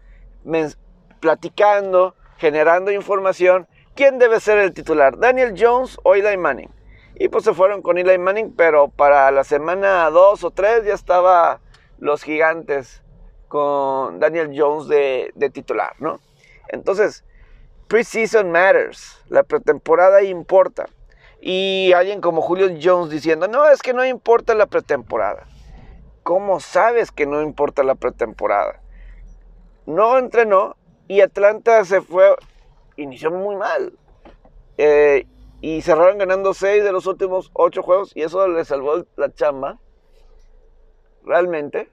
platicando, 1.19 2.15
generando 2.37 2.93
información. 2.93 3.67
¿Quién 3.97 4.21
debe 4.21 4.39
ser 4.39 4.59
el 4.59 4.73
titular? 4.73 5.19
¿Daniel 5.19 5.57
Jones 5.59 5.99
o 6.05 6.15
Eli 6.15 6.37
Manning? 6.37 6.71
Y 7.17 7.29
pues 7.29 7.43
se 7.43 7.55
fueron 7.55 7.83
con 7.83 7.99
Eli 7.99 8.19
Manning, 8.19 8.55
pero 8.55 8.87
para 8.87 9.33
la 9.33 9.43
semana 9.43 10.09
2 10.11 10.45
o 10.45 10.51
3 10.53 10.85
ya 10.85 10.95
estaba 10.95 11.59
los 11.99 12.23
gigantes 12.23 13.03
con 13.49 14.21
Daniel 14.21 14.53
Jones 14.57 14.87
de, 14.87 15.51
titular, 15.53 15.97
¿no? 15.99 16.21
Entonces, 16.69 17.25
preseason 17.89 18.53
matters, 18.53 19.21
la 19.29 19.43
pretemporada 19.43 20.23
importa. 20.23 20.87
Y 21.41 21.93
alguien 21.93 22.21
como 22.21 22.43
Julio 22.43 22.69
Jones 22.83 23.11
diciendo, 23.11 23.47
no, 23.49 23.69
es 23.71 23.81
que 23.81 23.95
no 23.95 24.05
importa 24.05 24.55
la 24.55 24.67
pretemporada. 24.67 25.47
¿Cómo 26.23 26.61
sabes 26.61 27.13
que 27.13 27.27
no 27.27 27.43
importa 27.43 27.83
la 27.83 27.95
pretemporada? 27.95 28.83
No 29.87 30.19
entrenó 30.19 30.77
y 31.07 31.21
Atlanta 31.21 31.85
se 31.85 32.01
fue, 32.03 32.35
inició 32.97 33.31
muy 33.31 33.57
mal. 33.57 33.93
Eh, 34.77 35.27
y 35.61 35.83
cerraron 35.83 36.19
ganando 36.19 36.55
6 36.55 36.85
de 36.85 36.93
los 36.93 37.07
últimos 37.07 37.51
8 37.55 37.83
juegos 37.83 38.13
y 38.15 38.23
eso 38.23 38.47
le 38.49 38.65
salvó 38.65 39.05
la 39.17 39.33
chamba. 39.33 39.79
Realmente. 41.25 41.91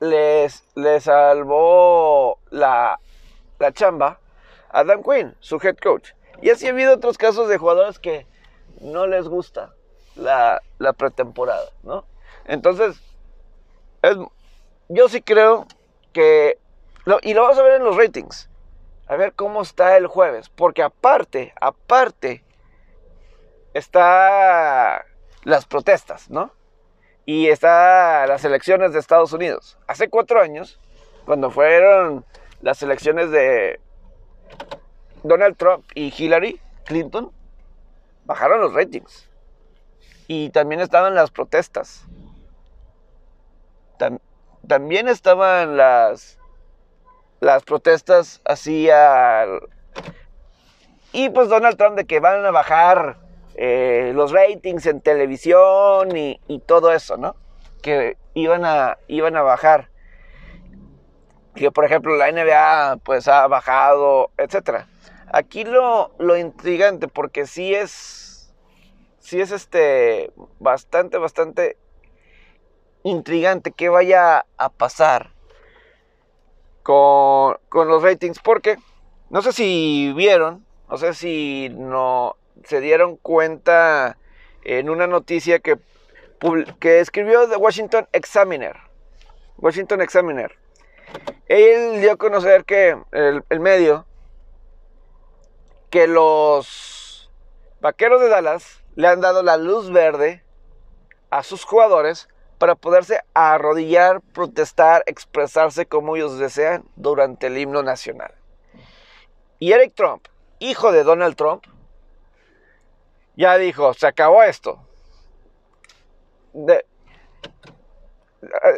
Les, 0.00 0.64
salvó 1.00 2.38
la, 2.50 2.98
la 3.58 3.72
chamba 3.72 4.20
a 4.68 4.84
Dan 4.84 5.02
Quinn, 5.02 5.34
su 5.40 5.56
head 5.62 5.76
coach. 5.76 6.10
Y 6.42 6.50
así 6.50 6.66
ha 6.66 6.70
habido 6.70 6.94
otros 6.94 7.18
casos 7.18 7.48
de 7.48 7.58
jugadores 7.58 7.98
que 7.98 8.26
no 8.80 9.06
les 9.06 9.28
gusta 9.28 9.74
la, 10.16 10.60
la 10.78 10.92
pretemporada, 10.92 11.70
¿no? 11.82 12.04
Entonces, 12.46 13.00
yo 14.88 15.08
sí 15.08 15.22
creo 15.22 15.66
que... 16.12 16.58
y 17.22 17.34
lo 17.34 17.42
vas 17.42 17.58
a 17.58 17.62
ver 17.62 17.74
en 17.74 17.84
los 17.84 17.96
ratings 17.96 18.48
a 19.06 19.16
ver 19.16 19.34
cómo 19.34 19.62
está 19.62 19.96
el 19.96 20.06
jueves. 20.06 20.48
Porque 20.48 20.82
aparte, 20.82 21.52
aparte, 21.60 22.42
está 23.74 25.04
las 25.44 25.66
protestas, 25.66 26.30
¿no? 26.30 26.52
Y 27.26 27.48
está 27.48 28.26
las 28.26 28.44
elecciones 28.44 28.92
de 28.92 28.98
Estados 28.98 29.32
Unidos. 29.32 29.78
Hace 29.86 30.08
cuatro 30.08 30.40
años, 30.40 30.78
cuando 31.24 31.50
fueron 31.50 32.24
las 32.60 32.82
elecciones 32.82 33.30
de 33.30 33.80
Donald 35.24 35.56
Trump 35.56 35.84
y 35.94 36.12
Hillary 36.16 36.60
Clinton, 36.84 37.32
bajaron 38.26 38.60
los 38.60 38.72
ratings. 38.74 39.28
Y 40.28 40.50
también 40.50 40.80
estaban 40.80 41.14
las 41.14 41.30
protestas. 41.30 42.06
también 44.66 45.08
estaban 45.08 45.76
las 45.76 46.38
las 47.40 47.62
protestas 47.62 48.40
así 48.44 48.88
Y 51.12 51.28
pues 51.30 51.48
Donald 51.48 51.76
Trump 51.76 51.96
de 51.96 52.06
que 52.06 52.20
van 52.20 52.44
a 52.44 52.50
bajar 52.50 53.18
eh, 53.54 54.12
los 54.14 54.32
ratings 54.32 54.86
en 54.86 55.00
televisión 55.00 56.16
y, 56.16 56.38
todo 56.66 56.92
eso, 56.92 57.16
¿no? 57.16 57.36
Que 57.82 58.16
iban 58.34 58.64
a, 58.64 58.98
iban 59.08 59.36
a 59.36 59.42
bajar. 59.42 59.90
Que 61.54 61.70
por 61.70 61.84
ejemplo 61.84 62.16
la 62.16 62.32
NBA 62.32 62.96
pues 63.04 63.28
ha 63.28 63.46
bajado, 63.46 64.30
etc. 64.38 64.86
Aquí 65.36 65.64
lo, 65.64 66.12
lo 66.20 66.36
intrigante, 66.36 67.08
porque 67.08 67.48
sí 67.48 67.74
es, 67.74 68.54
sí 69.18 69.40
es 69.40 69.50
este, 69.50 70.30
bastante, 70.60 71.18
bastante 71.18 71.76
intrigante 73.02 73.72
que 73.72 73.88
vaya 73.88 74.46
a 74.56 74.68
pasar 74.68 75.32
con, 76.84 77.56
con 77.68 77.88
los 77.88 78.00
ratings, 78.00 78.38
porque 78.38 78.76
no 79.28 79.42
sé 79.42 79.52
si 79.52 80.12
vieron, 80.14 80.64
no 80.88 80.98
sé 80.98 81.14
si 81.14 81.68
no 81.72 82.36
se 82.62 82.80
dieron 82.80 83.16
cuenta 83.16 84.16
en 84.62 84.88
una 84.88 85.08
noticia 85.08 85.58
que, 85.58 85.80
que 86.78 87.00
escribió 87.00 87.48
The 87.48 87.56
Washington 87.56 88.06
Examiner. 88.12 88.76
Washington 89.56 90.00
Examiner. 90.00 90.56
Él 91.48 92.00
dio 92.00 92.12
a 92.12 92.16
conocer 92.16 92.64
que 92.64 92.96
el, 93.10 93.42
el 93.48 93.58
medio 93.58 94.06
que 95.94 96.08
los 96.08 97.30
vaqueros 97.80 98.20
de 98.20 98.28
Dallas 98.28 98.82
le 98.96 99.06
han 99.06 99.20
dado 99.20 99.44
la 99.44 99.56
luz 99.56 99.92
verde 99.92 100.42
a 101.30 101.44
sus 101.44 101.62
jugadores 101.62 102.28
para 102.58 102.74
poderse 102.74 103.20
arrodillar, 103.32 104.20
protestar, 104.20 105.04
expresarse 105.06 105.86
como 105.86 106.16
ellos 106.16 106.36
desean 106.36 106.84
durante 106.96 107.46
el 107.46 107.56
himno 107.58 107.84
nacional. 107.84 108.34
Y 109.60 109.70
Eric 109.70 109.94
Trump, 109.94 110.26
hijo 110.58 110.90
de 110.90 111.04
Donald 111.04 111.36
Trump, 111.36 111.64
ya 113.36 113.56
dijo, 113.56 113.94
se 113.94 114.08
acabó 114.08 114.42
esto. 114.42 114.84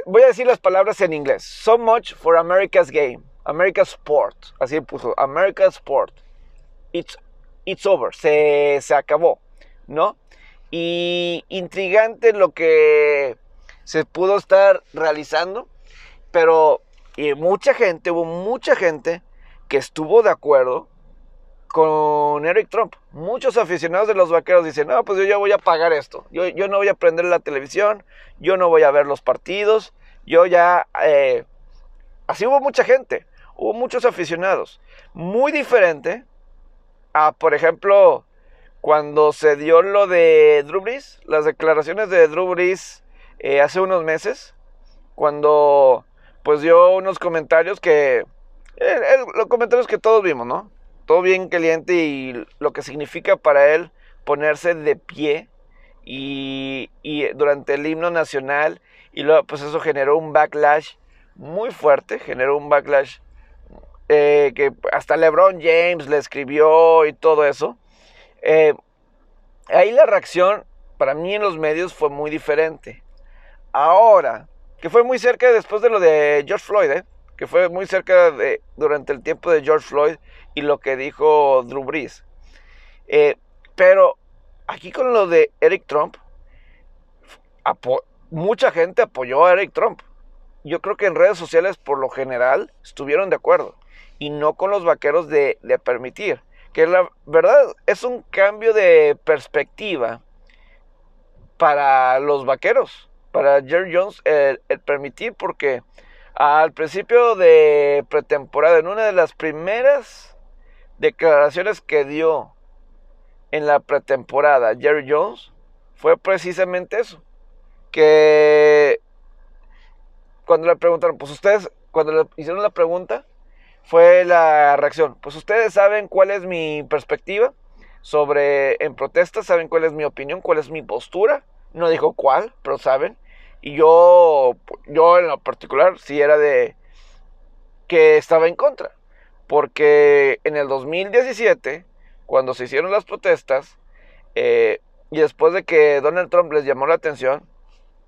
Voy 0.05 0.23
a 0.23 0.27
decir 0.27 0.47
las 0.47 0.59
palabras 0.59 1.01
en 1.01 1.15
inglés. 1.15 1.45
So 1.45 1.79
much 1.79 2.13
for 2.13 2.37
America's 2.37 2.91
game. 2.91 3.23
America's 3.45 3.93
sport. 3.93 4.37
Así 4.61 4.83
puso. 4.83 5.15
America's 5.17 5.77
sport. 5.77 6.26
It's, 6.93 7.19
it's 7.65 7.87
over. 7.87 8.15
Se, 8.15 8.79
se 8.81 8.95
acabó. 8.95 9.41
¿No? 9.87 10.17
Y 10.71 11.45
intrigante 11.49 12.33
lo 12.33 12.51
que 12.51 13.37
se 13.85 14.05
pudo 14.05 14.37
estar 14.37 14.83
realizando. 14.93 15.69
Pero 16.33 16.83
y 17.17 17.35
mucha 17.35 17.73
gente, 17.73 18.11
hubo 18.11 18.27
mucha 18.27 18.77
gente 18.77 19.23
que 19.69 19.79
estuvo 19.79 20.23
de 20.23 20.29
acuerdo 20.29 20.87
con 21.69 22.45
Eric 22.45 22.69
Trump. 22.69 22.95
Muchos 23.11 23.57
aficionados 23.57 24.07
de 24.07 24.15
los 24.15 24.31
vaqueros 24.31 24.67
dicen, 24.67 24.89
no, 24.89 25.03
pues 25.03 25.19
yo 25.19 25.25
ya 25.25 25.39
voy 25.39 25.53
a 25.53 25.59
pagar 25.59 25.95
esto. 25.95 26.27
Yo, 26.31 26.47
yo 26.47 26.69
no 26.69 26.77
voy 26.77 26.89
a 26.89 26.95
prender 26.95 27.25
la 27.25 27.39
televisión, 27.39 28.05
yo 28.39 28.59
no 28.59 28.69
voy 28.69 28.83
a 28.83 28.91
ver 28.91 29.07
los 29.07 29.23
partidos, 29.23 29.95
yo 30.27 30.45
ya... 30.45 30.87
Eh, 31.03 31.45
así 32.27 32.47
hubo 32.47 32.61
mucha 32.61 32.85
gente, 32.85 33.27
hubo 33.57 33.73
muchos 33.73 34.05
aficionados. 34.05 34.79
Muy 35.15 35.53
diferente 35.53 36.25
a, 37.17 37.33
por 37.33 37.55
ejemplo, 37.55 38.25
cuando 38.81 39.33
se 39.33 39.57
dio 39.57 39.83
lo 39.83 40.07
de 40.07 40.63
Drew 40.67 40.81
Brees, 40.81 41.21
las 41.25 41.45
declaraciones 41.45 42.11
de 42.11 42.29
Drew 42.29 42.49
Brees 42.49 43.05
eh, 43.39 43.61
hace 43.61 43.81
unos 43.81 44.05
meses, 44.05 44.55
cuando 45.15 46.05
pues 46.43 46.61
dio 46.61 46.95
unos 46.95 47.19
comentarios 47.19 47.81
que... 47.81 48.25
Eh, 48.77 49.01
los 49.35 49.47
comentarios 49.47 49.87
que 49.87 49.99
todos 49.99 50.23
vimos, 50.23 50.47
¿no? 50.47 50.71
todo 51.07 51.23
bien 51.23 51.49
caliente 51.49 51.95
y 51.95 52.47
lo 52.59 52.73
que 52.73 52.83
significa 52.83 53.37
para 53.37 53.75
él 53.75 53.91
ponerse 54.25 54.75
de 54.75 54.97
pie 54.97 55.49
y, 56.05 56.91
durante 57.35 57.75
el 57.75 57.87
himno 57.87 58.11
nacional 58.11 58.81
y 59.13 59.23
luego 59.23 59.45
pues 59.45 59.63
eso 59.63 59.81
generó 59.81 60.19
un 60.19 60.33
backlash 60.33 60.97
muy 61.37 61.71
fuerte, 61.71 62.19
generó 62.19 62.57
un 62.57 62.69
backlash 62.69 63.19
eh, 64.09 64.53
que 64.55 64.73
hasta 64.93 65.17
LeBron 65.17 65.61
James 65.61 66.07
le 66.07 66.19
escribió 66.19 67.07
y 67.07 67.13
todo 67.13 67.45
eso. 67.45 67.77
Eh, 68.43 68.75
ahí 69.69 69.91
la 69.91 70.07
reacción 70.07 70.65
para 70.99 71.15
mí 71.15 71.35
en 71.35 71.43
los 71.43 71.59
medios 71.59 71.93
fue 71.93 72.09
muy 72.09 72.31
diferente. 72.31 73.03
Ahora, 73.73 74.49
que 74.81 74.91
fue 74.91 75.03
muy 75.03 75.19
cerca 75.19 75.51
después 75.51 75.83
de 75.83 75.91
lo 75.91 76.01
de 76.01 76.45
George 76.47 76.65
Floyd, 76.65 76.91
¿eh? 76.91 77.05
que 77.37 77.47
fue 77.47 77.69
muy 77.69 77.87
cerca 77.87 78.31
de, 78.31 78.63
durante 78.77 79.13
el 79.13 79.23
tiempo 79.23 79.51
de 79.51 79.63
George 79.63 79.87
Floyd 79.87 80.17
y 80.55 80.63
lo 80.63 80.79
que 80.79 80.97
dijo 80.97 81.65
Drew 81.65 81.85
Brees. 81.85 82.25
Eh, 83.09 83.37
pero 83.75 84.17
aquí 84.67 84.93
con 84.93 85.13
lo 85.13 85.27
de 85.27 85.51
Eric 85.61 85.85
Trump, 85.87 86.17
mucha 88.31 88.71
gente 88.71 89.03
apoyó 89.03 89.45
a 89.45 89.53
Eric 89.53 89.73
Trump. 89.73 90.01
Yo 90.65 90.81
creo 90.81 90.97
que 90.97 91.07
en 91.07 91.15
redes 91.15 91.37
sociales 91.37 91.77
por 91.77 91.99
lo 91.99 92.09
general 92.09 92.73
estuvieron 92.83 93.29
de 93.29 93.37
acuerdo 93.37 93.77
y 94.19 94.31
no 94.31 94.55
con 94.55 94.71
los 94.71 94.85
vaqueros 94.85 95.29
de, 95.29 95.59
permitir. 95.85 96.41
Que 96.73 96.87
la 96.87 97.09
verdad 97.25 97.75
es 97.87 98.05
un 98.05 98.23
cambio 98.23 98.73
de 98.73 99.17
perspectiva 99.25 100.21
para 101.57 102.19
los 102.21 102.45
vaqueros, 102.45 103.11
para 103.33 103.63
Jerry 103.63 103.95
Jones 103.95 104.21
el 104.25 104.61
permitir 104.85 105.33
porque 105.33 105.83
al 106.35 106.73
principio 106.73 107.35
de 107.35 108.05
pretemporada, 108.11 108.79
en 108.79 108.89
una 108.89 109.05
de 109.05 109.13
las 109.13 109.33
primeras 109.33 110.37
declaraciones 110.99 111.81
que 111.81 112.05
dio 112.05 112.53
en 113.53 113.67
la 113.67 113.81
pretemporada 113.81 114.77
Jerry 114.77 115.11
Jones, 115.11 115.51
fue 115.95 116.19
precisamente 116.19 117.01
eso. 117.01 117.23
Que 117.91 119.01
cuando 120.45 120.67
le 120.67 120.77
preguntaron, 120.77 121.17
pues 121.17 121.31
ustedes, 121.31 121.71
cuando 121.91 122.13
le 122.13 122.29
hicieron 122.37 122.63
la 122.63 122.69
pregunta, 122.71 123.25
fue 123.87 124.25
la 124.25 124.77
reacción. 124.77 125.17
Pues 125.21 125.37
ustedes 125.37 125.73
saben 125.73 126.09
cuál 126.09 126.31
es 126.31 126.45
mi 126.45 126.83
perspectiva 126.83 127.55
sobre 128.03 128.77
en 128.85 128.95
protestas, 128.95 129.47
saben 129.47 129.69
cuál 129.69 129.85
es 129.85 129.93
mi 129.93 130.05
opinión, 130.05 130.41
cuál 130.41 130.59
es 130.59 130.71
mi 130.71 130.83
postura. 130.83 131.45
No 131.73 131.89
dijo 131.89 132.13
cuál, 132.13 132.53
pero 132.63 132.79
saben. 132.79 133.17
Y 133.63 133.77
yo, 133.77 134.57
yo 134.87 135.19
en 135.19 135.29
lo 135.29 135.39
particular, 135.39 135.99
sí 135.99 136.21
era 136.21 136.37
de 136.37 136.75
que 137.87 138.17
estaba 138.17 138.49
en 138.49 138.57
contra. 138.57 138.93
Porque 139.47 140.41
en 140.43 140.57
el 140.57 140.67
2017, 140.67 141.85
cuando 142.27 142.55
se 142.55 142.65
hicieron 142.65 142.91
las 142.91 143.05
protestas, 143.05 143.79
eh, 144.35 144.81
y 145.13 145.21
después 145.21 145.55
de 145.55 145.63
que 145.63 146.01
Donald 146.01 146.29
Trump 146.31 146.53
les 146.53 146.65
llamó 146.65 146.89
la 146.89 146.95
atención, 146.95 147.45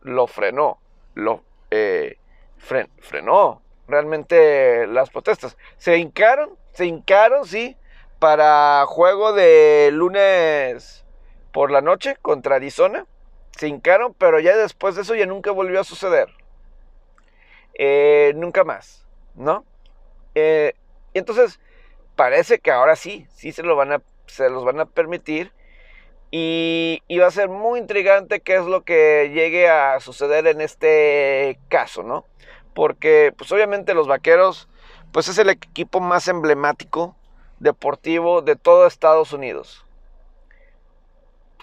lo 0.03 0.27
frenó, 0.27 0.81
lo 1.15 1.45
eh, 1.71 2.19
frenó 2.57 3.63
realmente 3.89 4.87
las 4.87 5.11
protestas. 5.11 5.57
Se 5.79 5.99
hincaron, 5.99 6.51
se 6.73 6.87
hincaron, 6.87 7.47
sí, 7.47 7.77
para 8.19 8.85
juego 8.87 9.33
de 9.33 9.91
lunes 9.93 11.05
por 11.53 11.71
la 11.71 11.81
noche 11.81 12.17
contra 12.21 12.57
Arizona 12.57 13.07
se 13.59 13.67
hincaron, 13.67 14.15
pero 14.15 14.39
ya 14.39 14.57
después 14.57 14.95
de 14.95 15.03
eso 15.03 15.17
ya 15.17 15.27
nunca 15.27 15.51
volvió 15.51 15.81
a 15.81 15.85
suceder. 15.85 16.29
Eh, 17.75 18.33
nunca 18.37 18.63
más, 18.63 19.05
¿no? 19.35 19.65
Eh, 20.37 20.75
entonces 21.13 21.59
parece 22.15 22.61
que 22.61 22.71
ahora 22.71 22.95
sí, 22.95 23.27
sí 23.35 23.51
se, 23.51 23.65
lo 23.65 23.75
van 23.75 23.93
a, 23.93 24.03
se 24.27 24.49
los 24.49 24.65
van 24.65 24.79
a 24.79 24.87
permitir. 24.87 25.53
Y, 26.31 27.03
y, 27.09 27.19
va 27.19 27.27
a 27.27 27.31
ser 27.31 27.49
muy 27.49 27.81
intrigante 27.81 28.41
qué 28.41 28.57
es 28.57 28.65
lo 28.67 28.85
que 28.85 29.31
llegue 29.33 29.69
a 29.69 29.99
suceder 29.99 30.47
en 30.47 30.61
este 30.61 31.59
caso, 31.69 32.03
¿no? 32.03 32.27
Porque, 32.79 33.35
pues 33.37 33.51
obviamente 33.51 33.93
los 33.93 34.07
vaqueros, 34.07 34.69
pues 35.11 35.27
es 35.27 35.37
el 35.39 35.49
equipo 35.49 35.99
más 35.99 36.29
emblemático 36.29 37.17
deportivo 37.59 38.41
de 38.41 38.55
todo 38.55 38.87
Estados 38.87 39.33
Unidos. 39.33 39.85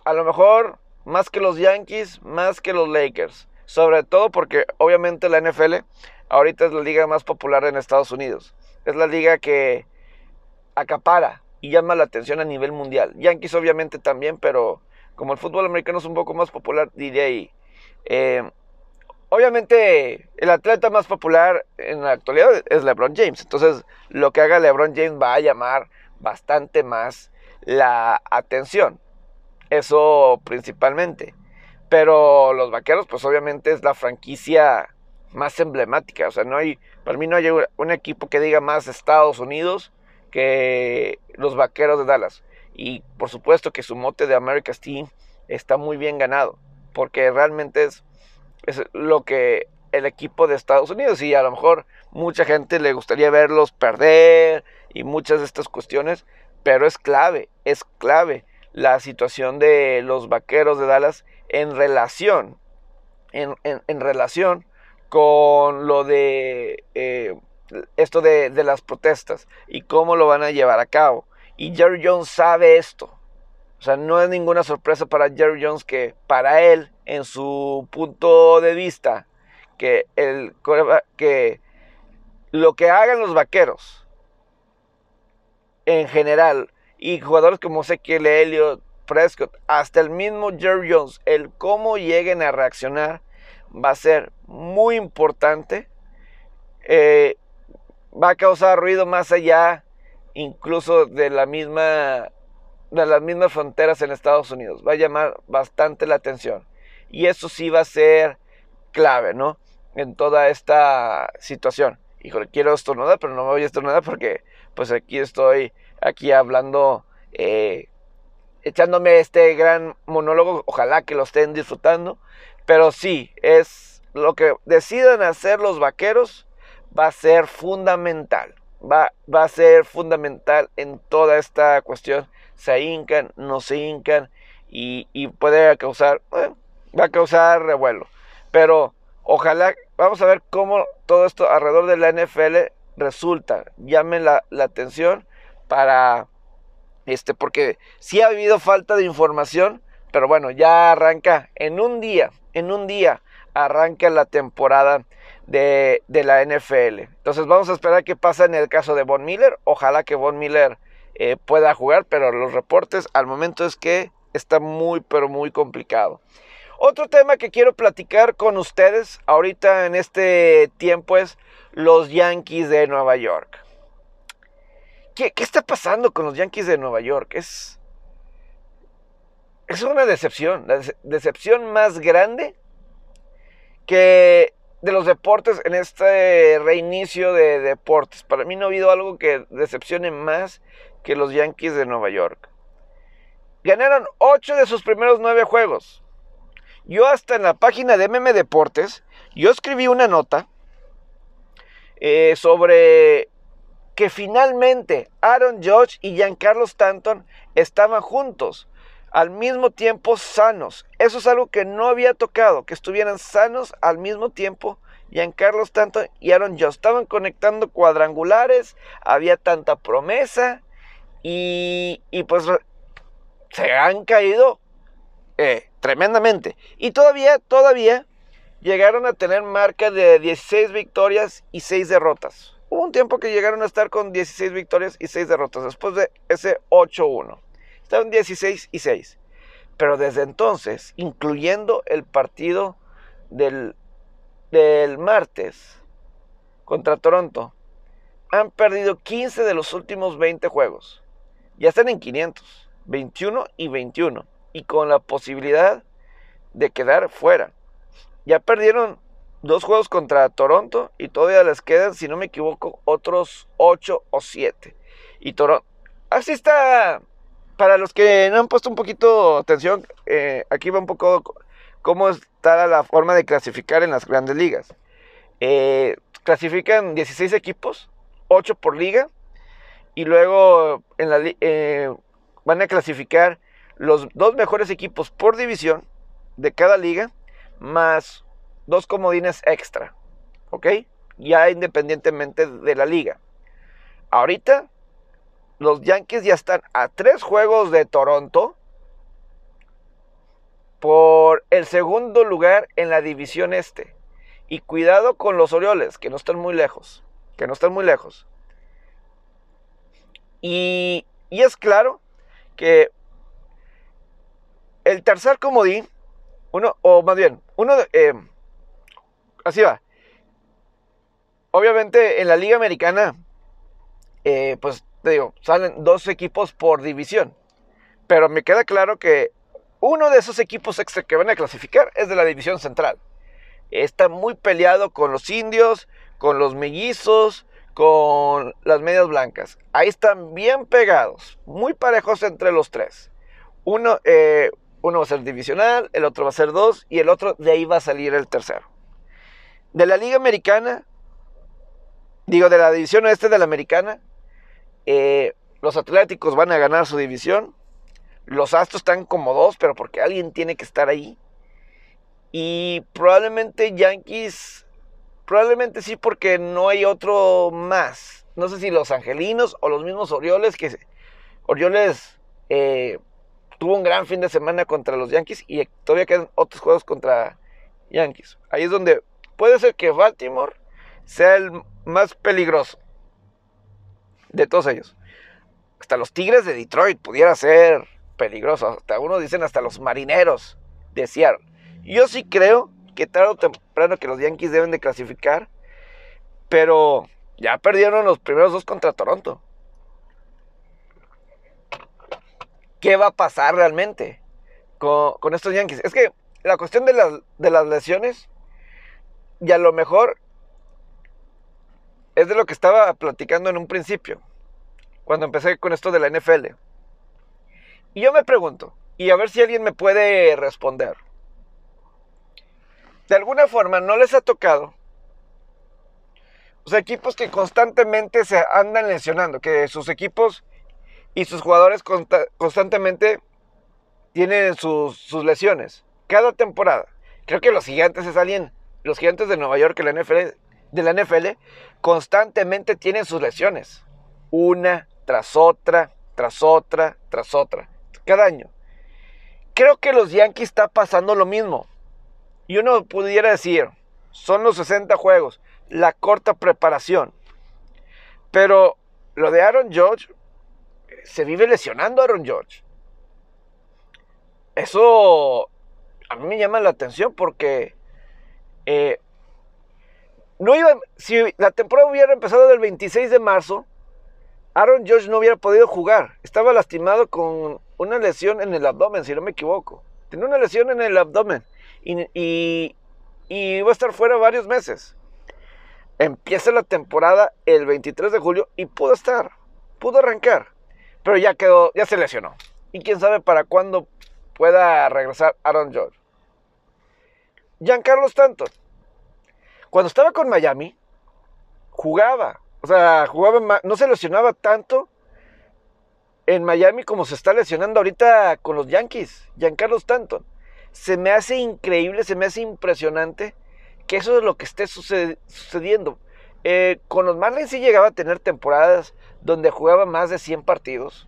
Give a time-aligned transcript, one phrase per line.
[0.04, 3.48] A lo mejor más que los Yankees, más que los Lakers.
[3.64, 5.76] Sobre todo porque obviamente la NFL
[6.28, 8.54] ahorita es la liga más popular en Estados Unidos.
[8.84, 9.86] Es la liga que
[10.76, 13.14] acapara y llama la atención a nivel mundial.
[13.16, 14.82] Yankees obviamente también, pero
[15.16, 17.52] como el fútbol americano es un poco más popular, diría ahí.
[18.04, 18.44] Eh,
[19.36, 23.42] obviamente el atleta más popular en la actualidad es LeBron James.
[23.42, 29.00] Entonces lo que haga LeBron James va a llamar bastante más la atención.
[29.70, 31.36] Eso principalmente.
[31.90, 34.90] Pero los vaqueros, pues obviamente es la franquicia
[35.32, 36.28] más emblemática.
[36.28, 39.92] O sea, no hay, para mí no hay un equipo que diga más Estados Unidos
[40.32, 42.44] que los vaqueros de Dallas.
[42.74, 45.08] Y por supuesto que su mote de America's Team
[45.48, 46.58] está muy bien ganado,
[46.94, 48.04] porque realmente es,
[48.66, 52.94] es lo que el equipo de Estados Unidos y a lo mejor mucha gente le
[52.94, 56.26] gustaría verlos perder y muchas de estas cuestiones,
[56.64, 62.58] pero es clave, es clave la situación de los vaqueros de Dallas en relación,
[63.32, 64.66] en, relación
[65.10, 67.36] con lo de eh,
[67.96, 71.26] esto de, de, las protestas y cómo lo van a llevar a cabo.
[71.58, 73.15] Y Jerry Jones sabe esto.
[73.86, 78.74] Sea, no es ninguna sorpresa para Jerry Jones que para él, en su punto de
[78.74, 79.28] vista,
[79.78, 80.56] que, el,
[81.18, 81.62] que
[82.50, 84.08] lo que hagan los vaqueros
[85.86, 91.98] en general y jugadores como Ezequiel Elliott, Prescott, hasta el mismo Jerry Jones, el cómo
[91.98, 93.22] lleguen a reaccionar
[93.72, 95.90] va a ser muy importante.
[96.86, 97.38] Eh,
[98.12, 99.84] va a causar ruido más allá
[100.34, 102.32] incluso de la misma
[102.92, 104.84] de las mismas fronteras en Estados Unidos.
[104.88, 106.66] Va a llamar bastante la atención.
[107.10, 108.38] Y eso sí va a ser
[108.92, 109.58] clave, ¿no?
[109.96, 112.00] En toda esta situación.
[112.22, 114.44] Híjole, quiero estornudar, pero no me voy a estornudar porque
[114.74, 115.72] pues aquí estoy
[116.02, 117.88] aquí hablando, eh,
[118.64, 120.64] echándome este gran monólogo.
[120.66, 122.18] Ojalá que lo estén disfrutando.
[122.66, 126.48] Pero sí, es lo que decidan hacer los vaqueros
[126.98, 128.56] va a ser fundamental.
[128.82, 132.28] Va, va a ser fundamental en toda esta cuestión.
[132.56, 134.30] Se hincan, no se hincan
[134.70, 138.08] y, puede causar, va a causar revuelo.
[138.52, 143.66] Pero ojalá, vamos a ver cómo todo esto alrededor de la NFL resulta.
[143.78, 145.26] Llamen la, la atención
[145.68, 146.28] para,
[147.06, 152.32] este, porque sí ha habido falta de información, pero bueno, ya arranca en un día,
[152.54, 153.22] en un día
[153.54, 155.06] arranca la temporada
[155.48, 157.00] de, la NFL.
[157.00, 159.58] Entonces vamos a esperar qué pasa en el caso de Von Miller.
[159.64, 160.78] Ojalá que Von Miller
[161.16, 166.22] eh, pueda jugar, pero los reportes al momento es que está muy, pero muy complicado.
[166.78, 171.38] Otro tema que quiero platicar con ustedes ahorita en este tiempo es
[171.72, 173.60] los Yankees de Nueva York.
[175.16, 177.36] ¿Qué, está pasando con los Yankees de Nueva York?
[177.36, 177.80] Es,
[179.68, 182.56] es una decepción, la decepción más grande
[183.86, 188.24] que de los deportes en este reinicio de deportes.
[188.24, 190.62] Para mí no ha habido algo que decepcione más
[191.06, 192.50] que los Yankees de Nueva York.
[193.64, 196.04] Ganaron 8 de sus primeros 9 juegos.
[196.84, 199.04] Yo hasta en la página de MM Deportes,
[199.36, 200.48] yo escribí una nota
[201.98, 203.30] eh, sobre
[203.96, 208.68] que finalmente Aaron Judge y Giancarlo Stanton estaban juntos
[209.12, 210.86] al mismo tiempo sanos.
[211.00, 214.80] Eso es algo que no había tocado, que estuvieran sanos al mismo tiempo.
[215.12, 220.62] Giancarlo Stanton y Aaron Josh estaban conectando cuadrangulares, había tanta promesa
[221.28, 222.46] y, pues
[223.50, 224.60] se han caído
[225.40, 226.56] eh, tremendamente.
[226.78, 228.06] Y todavía, todavía
[228.62, 232.56] llegaron a tener marca de 16 victorias y 6 derrotas.
[232.70, 236.12] Hubo un tiempo que llegaron a estar con 16 victorias y 6 derrotas después de
[236.30, 237.40] ese 8-1.
[237.82, 239.18] Estaban 16 y 6.
[239.78, 242.78] Pero desde entonces, incluyendo el partido
[243.32, 243.76] del,
[244.52, 245.82] del martes
[246.66, 247.56] contra Toronto,
[248.30, 251.02] han perdido 15 de los últimos 20 juegos.
[251.58, 254.26] Ya están en 500, 21 y 21.
[254.54, 255.84] Y con la posibilidad
[256.54, 257.52] de quedar fuera.
[258.26, 258.98] Ya perdieron
[259.42, 264.22] dos juegos contra Toronto y todavía les quedan, si no me equivoco, otros 8 o
[264.22, 264.76] 7.
[265.20, 265.66] Y Toronto...
[266.10, 267.02] Así está
[267.58, 271.36] para los que no han puesto un poquito atención, eh, aquí va un poco
[271.82, 274.74] cómo está la forma de clasificar en las grandes ligas.
[275.40, 277.90] Eh, clasifican 16 equipos,
[278.28, 279.10] 8 por liga,
[279.96, 281.94] y luego en la, eh,
[282.44, 283.40] van a clasificar
[283.78, 285.84] los dos mejores equipos por división
[286.38, 287.10] de cada liga,
[287.60, 288.26] más
[288.68, 289.96] dos comodines extra,
[290.50, 290.68] ¿ok?
[291.18, 293.20] Ya independientemente de la liga.
[294.12, 294.70] Ahorita
[295.60, 298.56] los Yankees ya están a tres juegos de Toronto
[300.80, 303.96] por el segundo lugar en la división este.
[304.48, 307.04] Y cuidado con los Orioles, que no están muy lejos.
[307.38, 308.28] Que no están muy lejos.
[310.48, 312.02] Y, es claro
[312.56, 312.92] que
[314.84, 315.90] el tercer comodín,
[316.52, 318.14] uno, o más bien, uno de, eh,
[319.44, 319.82] así va.
[321.50, 323.16] Obviamente en la Liga Americana,
[324.24, 327.34] eh, pues digo, salen dos equipos por división.
[328.06, 329.32] Pero me queda claro que
[329.80, 333.00] uno de esos equipos extra que van a clasificar es de la división central.
[333.72, 335.88] Está muy peleado con los indios,
[336.20, 339.60] con los mellizos, con las medias blancas.
[339.74, 343.12] Ahí están bien pegados, muy parejos entre los tres.
[343.66, 344.50] Uno, eh,
[344.82, 347.52] uno va a ser divisional, el otro va a ser dos y el otro de
[347.52, 348.68] ahí va a salir el tercero.
[349.74, 350.86] De la Liga Americana,
[352.26, 354.00] digo, de la división oeste de la Americana,
[354.86, 357.54] eh, los Atléticos van a ganar su división.
[358.26, 361.18] Los Astros están como dos, pero porque alguien tiene que estar ahí.
[362.32, 364.65] Y probablemente Yankees,
[365.26, 368.26] probablemente sí, porque no hay otro más.
[368.36, 370.78] No sé si los Angelinos o los mismos Orioles, que
[371.46, 373.00] Orioles eh,
[373.58, 377.38] tuvo un gran fin de semana contra los Yankees y todavía quedan otros juegos contra
[377.90, 378.38] Yankees.
[378.50, 379.02] Ahí es donde
[379.38, 380.54] puede ser que Baltimore
[381.06, 381.52] sea el
[381.86, 382.80] más peligroso
[384.30, 384.96] de todos ellos.
[385.80, 388.68] Hasta los Tigres de Detroit pudiera ser peligroso.
[388.68, 390.58] Hasta uno dicen hasta los Marineros
[390.94, 391.46] de Seattle.
[391.84, 395.50] Yo sí creo que tarde o temprano que los Yankees deben de clasificar.
[396.50, 399.42] Pero ya perdieron los primeros dos contra Toronto.
[402.86, 404.22] qué va a pasar realmente
[404.78, 405.82] con, estos Yankees.
[405.84, 406.12] Es que
[406.44, 406.94] la cuestión de
[407.40, 408.30] de las lesiones,
[409.42, 410.20] y a lo mejor
[412.14, 414.22] es de lo que estaba platicando en un principio,
[415.04, 416.54] cuando empecé con esto de la NFL.
[417.96, 420.96] Y yo me pregunto, y a ver si alguien me puede responder.
[423.08, 424.74] De alguna forma no les ha tocado.
[426.64, 430.44] O sea, equipos que constantemente se andan lesionando, que sus equipos
[431.14, 433.20] y sus jugadores constantemente
[434.14, 435.86] tienen sus, lesiones.
[436.08, 436.86] Cada temporada.
[437.28, 438.52] Creo que los gigantes es alguien,
[438.84, 440.36] los gigantes de Nueva York, la NFL,
[440.72, 441.38] de la NFL,
[441.82, 443.84] constantemente tienen sus lesiones.
[444.32, 447.70] Una tras otra, tras otra, tras otra.
[448.06, 448.50] Cada año.
[449.54, 451.68] Creo que los Yankees está pasando lo mismo.
[452.48, 453.70] Y uno pudiera decir,
[454.12, 457.14] son los 60 juegos, la corta preparación.
[458.32, 458.78] Pero
[459.16, 460.08] lo de Aaron George
[461.04, 462.64] se vive lesionando a Aaron George.
[464.56, 465.50] Eso
[466.10, 467.76] a mí me llama la atención porque
[468.66, 469.00] eh,
[470.40, 473.66] no iba, si la temporada hubiera empezado el 26 de marzo,
[474.54, 476.18] Aaron George no hubiera podido jugar.
[476.24, 479.84] Estaba lastimado con una lesión en el abdomen, si no me equivoco.
[480.10, 481.44] Tenía una lesión en el abdomen
[481.86, 482.76] y, y,
[483.30, 484.98] y iba a estar fuera varios meses.
[485.98, 489.32] Empieza la temporada el 23 de julio y pudo estar,
[489.80, 490.56] pudo arrancar
[491.06, 492.36] pero ya quedó, ya se lesionó.
[492.72, 493.88] Y quién sabe para cuándo
[494.34, 495.98] pueda regresar Aaron George.
[497.60, 498.50] Giancarlo Stanton,
[499.70, 500.76] cuando estaba con Miami,
[501.70, 502.42] jugaba.
[502.62, 504.90] O sea, jugaba, no se lesionaba tanto
[506.26, 509.30] en Miami como se está lesionando ahorita con los Yankees.
[509.38, 510.26] Giancarlo Stanton.
[510.76, 513.34] Se me hace increíble, se me hace impresionante
[513.88, 515.98] que eso es lo que esté sucediendo.
[516.44, 521.08] Eh, con los Marlins sí llegaba a tener temporadas donde jugaba más de 100 partidos.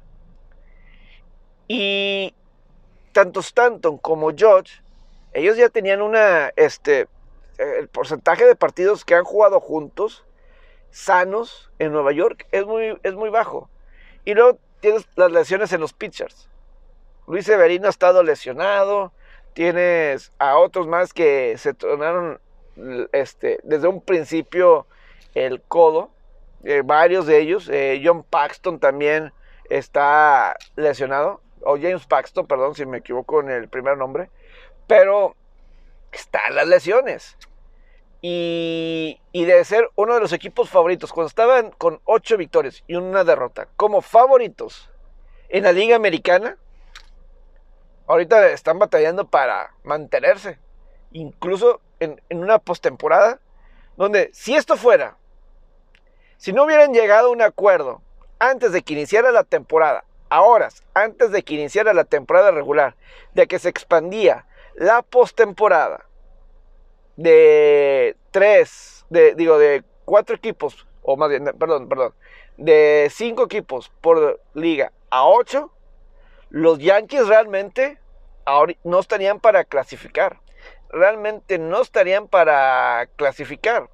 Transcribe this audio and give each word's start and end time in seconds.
Y 1.67 2.33
tanto 3.11 3.41
Stanton 3.41 3.97
como 3.97 4.31
George, 4.33 4.81
ellos 5.33 5.57
ya 5.57 5.67
tenían 5.67 6.01
una, 6.01 6.53
este, 6.55 7.09
el 7.57 7.89
porcentaje 7.89 8.45
de 8.45 8.55
partidos 8.55 9.03
que 9.03 9.15
han 9.15 9.25
jugado 9.25 9.59
juntos, 9.59 10.23
sanos, 10.91 11.69
en 11.77 11.91
Nueva 11.91 12.13
York, 12.13 12.47
es 12.51 12.65
muy, 12.65 12.97
es 13.03 13.15
muy 13.15 13.29
bajo. 13.29 13.69
Y 14.23 14.33
luego 14.33 14.59
tienes 14.79 15.05
las 15.17 15.29
lesiones 15.29 15.73
en 15.73 15.81
los 15.81 15.91
pitchers. 15.91 16.47
Luis 17.27 17.45
Severino 17.45 17.87
ha 17.87 17.89
estado 17.89 18.23
lesionado, 18.23 19.11
tienes 19.57 20.31
a 20.37 20.59
otros 20.59 20.85
más 20.85 21.13
que 21.13 21.57
se 21.57 21.73
tornaron 21.73 22.39
este, 23.11 23.59
desde 23.63 23.87
un 23.87 24.01
principio 24.01 24.85
el 25.33 25.63
codo, 25.63 26.11
eh, 26.63 26.83
varios 26.85 27.25
de 27.25 27.39
ellos. 27.39 27.67
Eh, 27.67 27.99
John 28.05 28.21
Paxton 28.21 28.79
también 28.79 29.33
está 29.67 30.55
lesionado, 30.75 31.41
o 31.61 31.75
James 31.75 32.05
Paxton, 32.05 32.45
perdón 32.45 32.75
si 32.75 32.85
me 32.85 32.99
equivoco 32.99 33.39
en 33.39 33.49
el 33.49 33.67
primer 33.67 33.97
nombre, 33.97 34.29
pero 34.85 35.35
están 36.11 36.53
las 36.53 36.67
lesiones. 36.67 37.35
Y, 38.21 39.19
y 39.31 39.45
de 39.45 39.65
ser 39.65 39.89
uno 39.95 40.13
de 40.13 40.19
los 40.19 40.33
equipos 40.33 40.69
favoritos, 40.69 41.11
cuando 41.11 41.29
estaban 41.29 41.71
con 41.71 41.99
ocho 42.03 42.37
victorias 42.37 42.83
y 42.85 42.93
una 42.93 43.23
derrota, 43.23 43.69
como 43.75 44.01
favoritos 44.01 44.91
en 45.49 45.63
la 45.63 45.71
Liga 45.71 45.95
Americana, 45.95 46.57
ahorita 48.07 48.47
están 48.49 48.79
batallando 48.79 49.27
para 49.27 49.73
mantenerse. 49.83 50.57
Incluso 51.11 51.81
en, 51.99 52.21
una 52.29 52.59
postemporada, 52.59 53.39
donde 53.95 54.29
si 54.33 54.55
esto 54.55 54.77
fuera 54.77 55.17
si 56.37 56.53
no 56.53 56.65
hubieran 56.65 56.93
llegado 56.93 57.29
a 57.29 57.31
un 57.31 57.41
acuerdo 57.41 58.01
antes 58.39 58.71
de 58.71 58.83
que 58.83 58.93
iniciara 58.93 59.31
la 59.31 59.43
temporada, 59.43 60.03
a 60.29 60.41
horas 60.41 60.83
antes 60.93 61.31
de 61.31 61.43
que 61.43 61.55
iniciara 61.55 61.93
la 61.93 62.03
temporada 62.03 62.51
regular, 62.51 62.95
de 63.33 63.47
que 63.47 63.57
se 63.57 63.69
expandía 63.69 64.45
la 64.75 65.01
postemporada 65.01 66.05
de 67.15 68.15
tres, 68.29 69.05
de, 69.09 69.33
digo, 69.33 69.57
de 69.57 69.83
cuatro 70.05 70.35
equipos, 70.35 70.85
o 71.01 71.17
más 71.17 71.29
bien, 71.29 71.45
perdón, 71.57 71.89
perdón, 71.89 72.13
de 72.57 73.07
cinco 73.11 73.45
equipos 73.45 73.91
por 74.01 74.39
liga 74.53 74.91
a 75.09 75.25
ocho, 75.25 75.71
los 76.49 76.79
Yankees 76.79 77.27
realmente 77.27 77.99
no 78.83 78.99
estarían 78.99 79.39
para 79.39 79.63
clasificar. 79.65 80.39
Realmente 80.89 81.57
no 81.57 81.81
estarían 81.81 82.27
para 82.27 83.07
clasificar. 83.15 83.89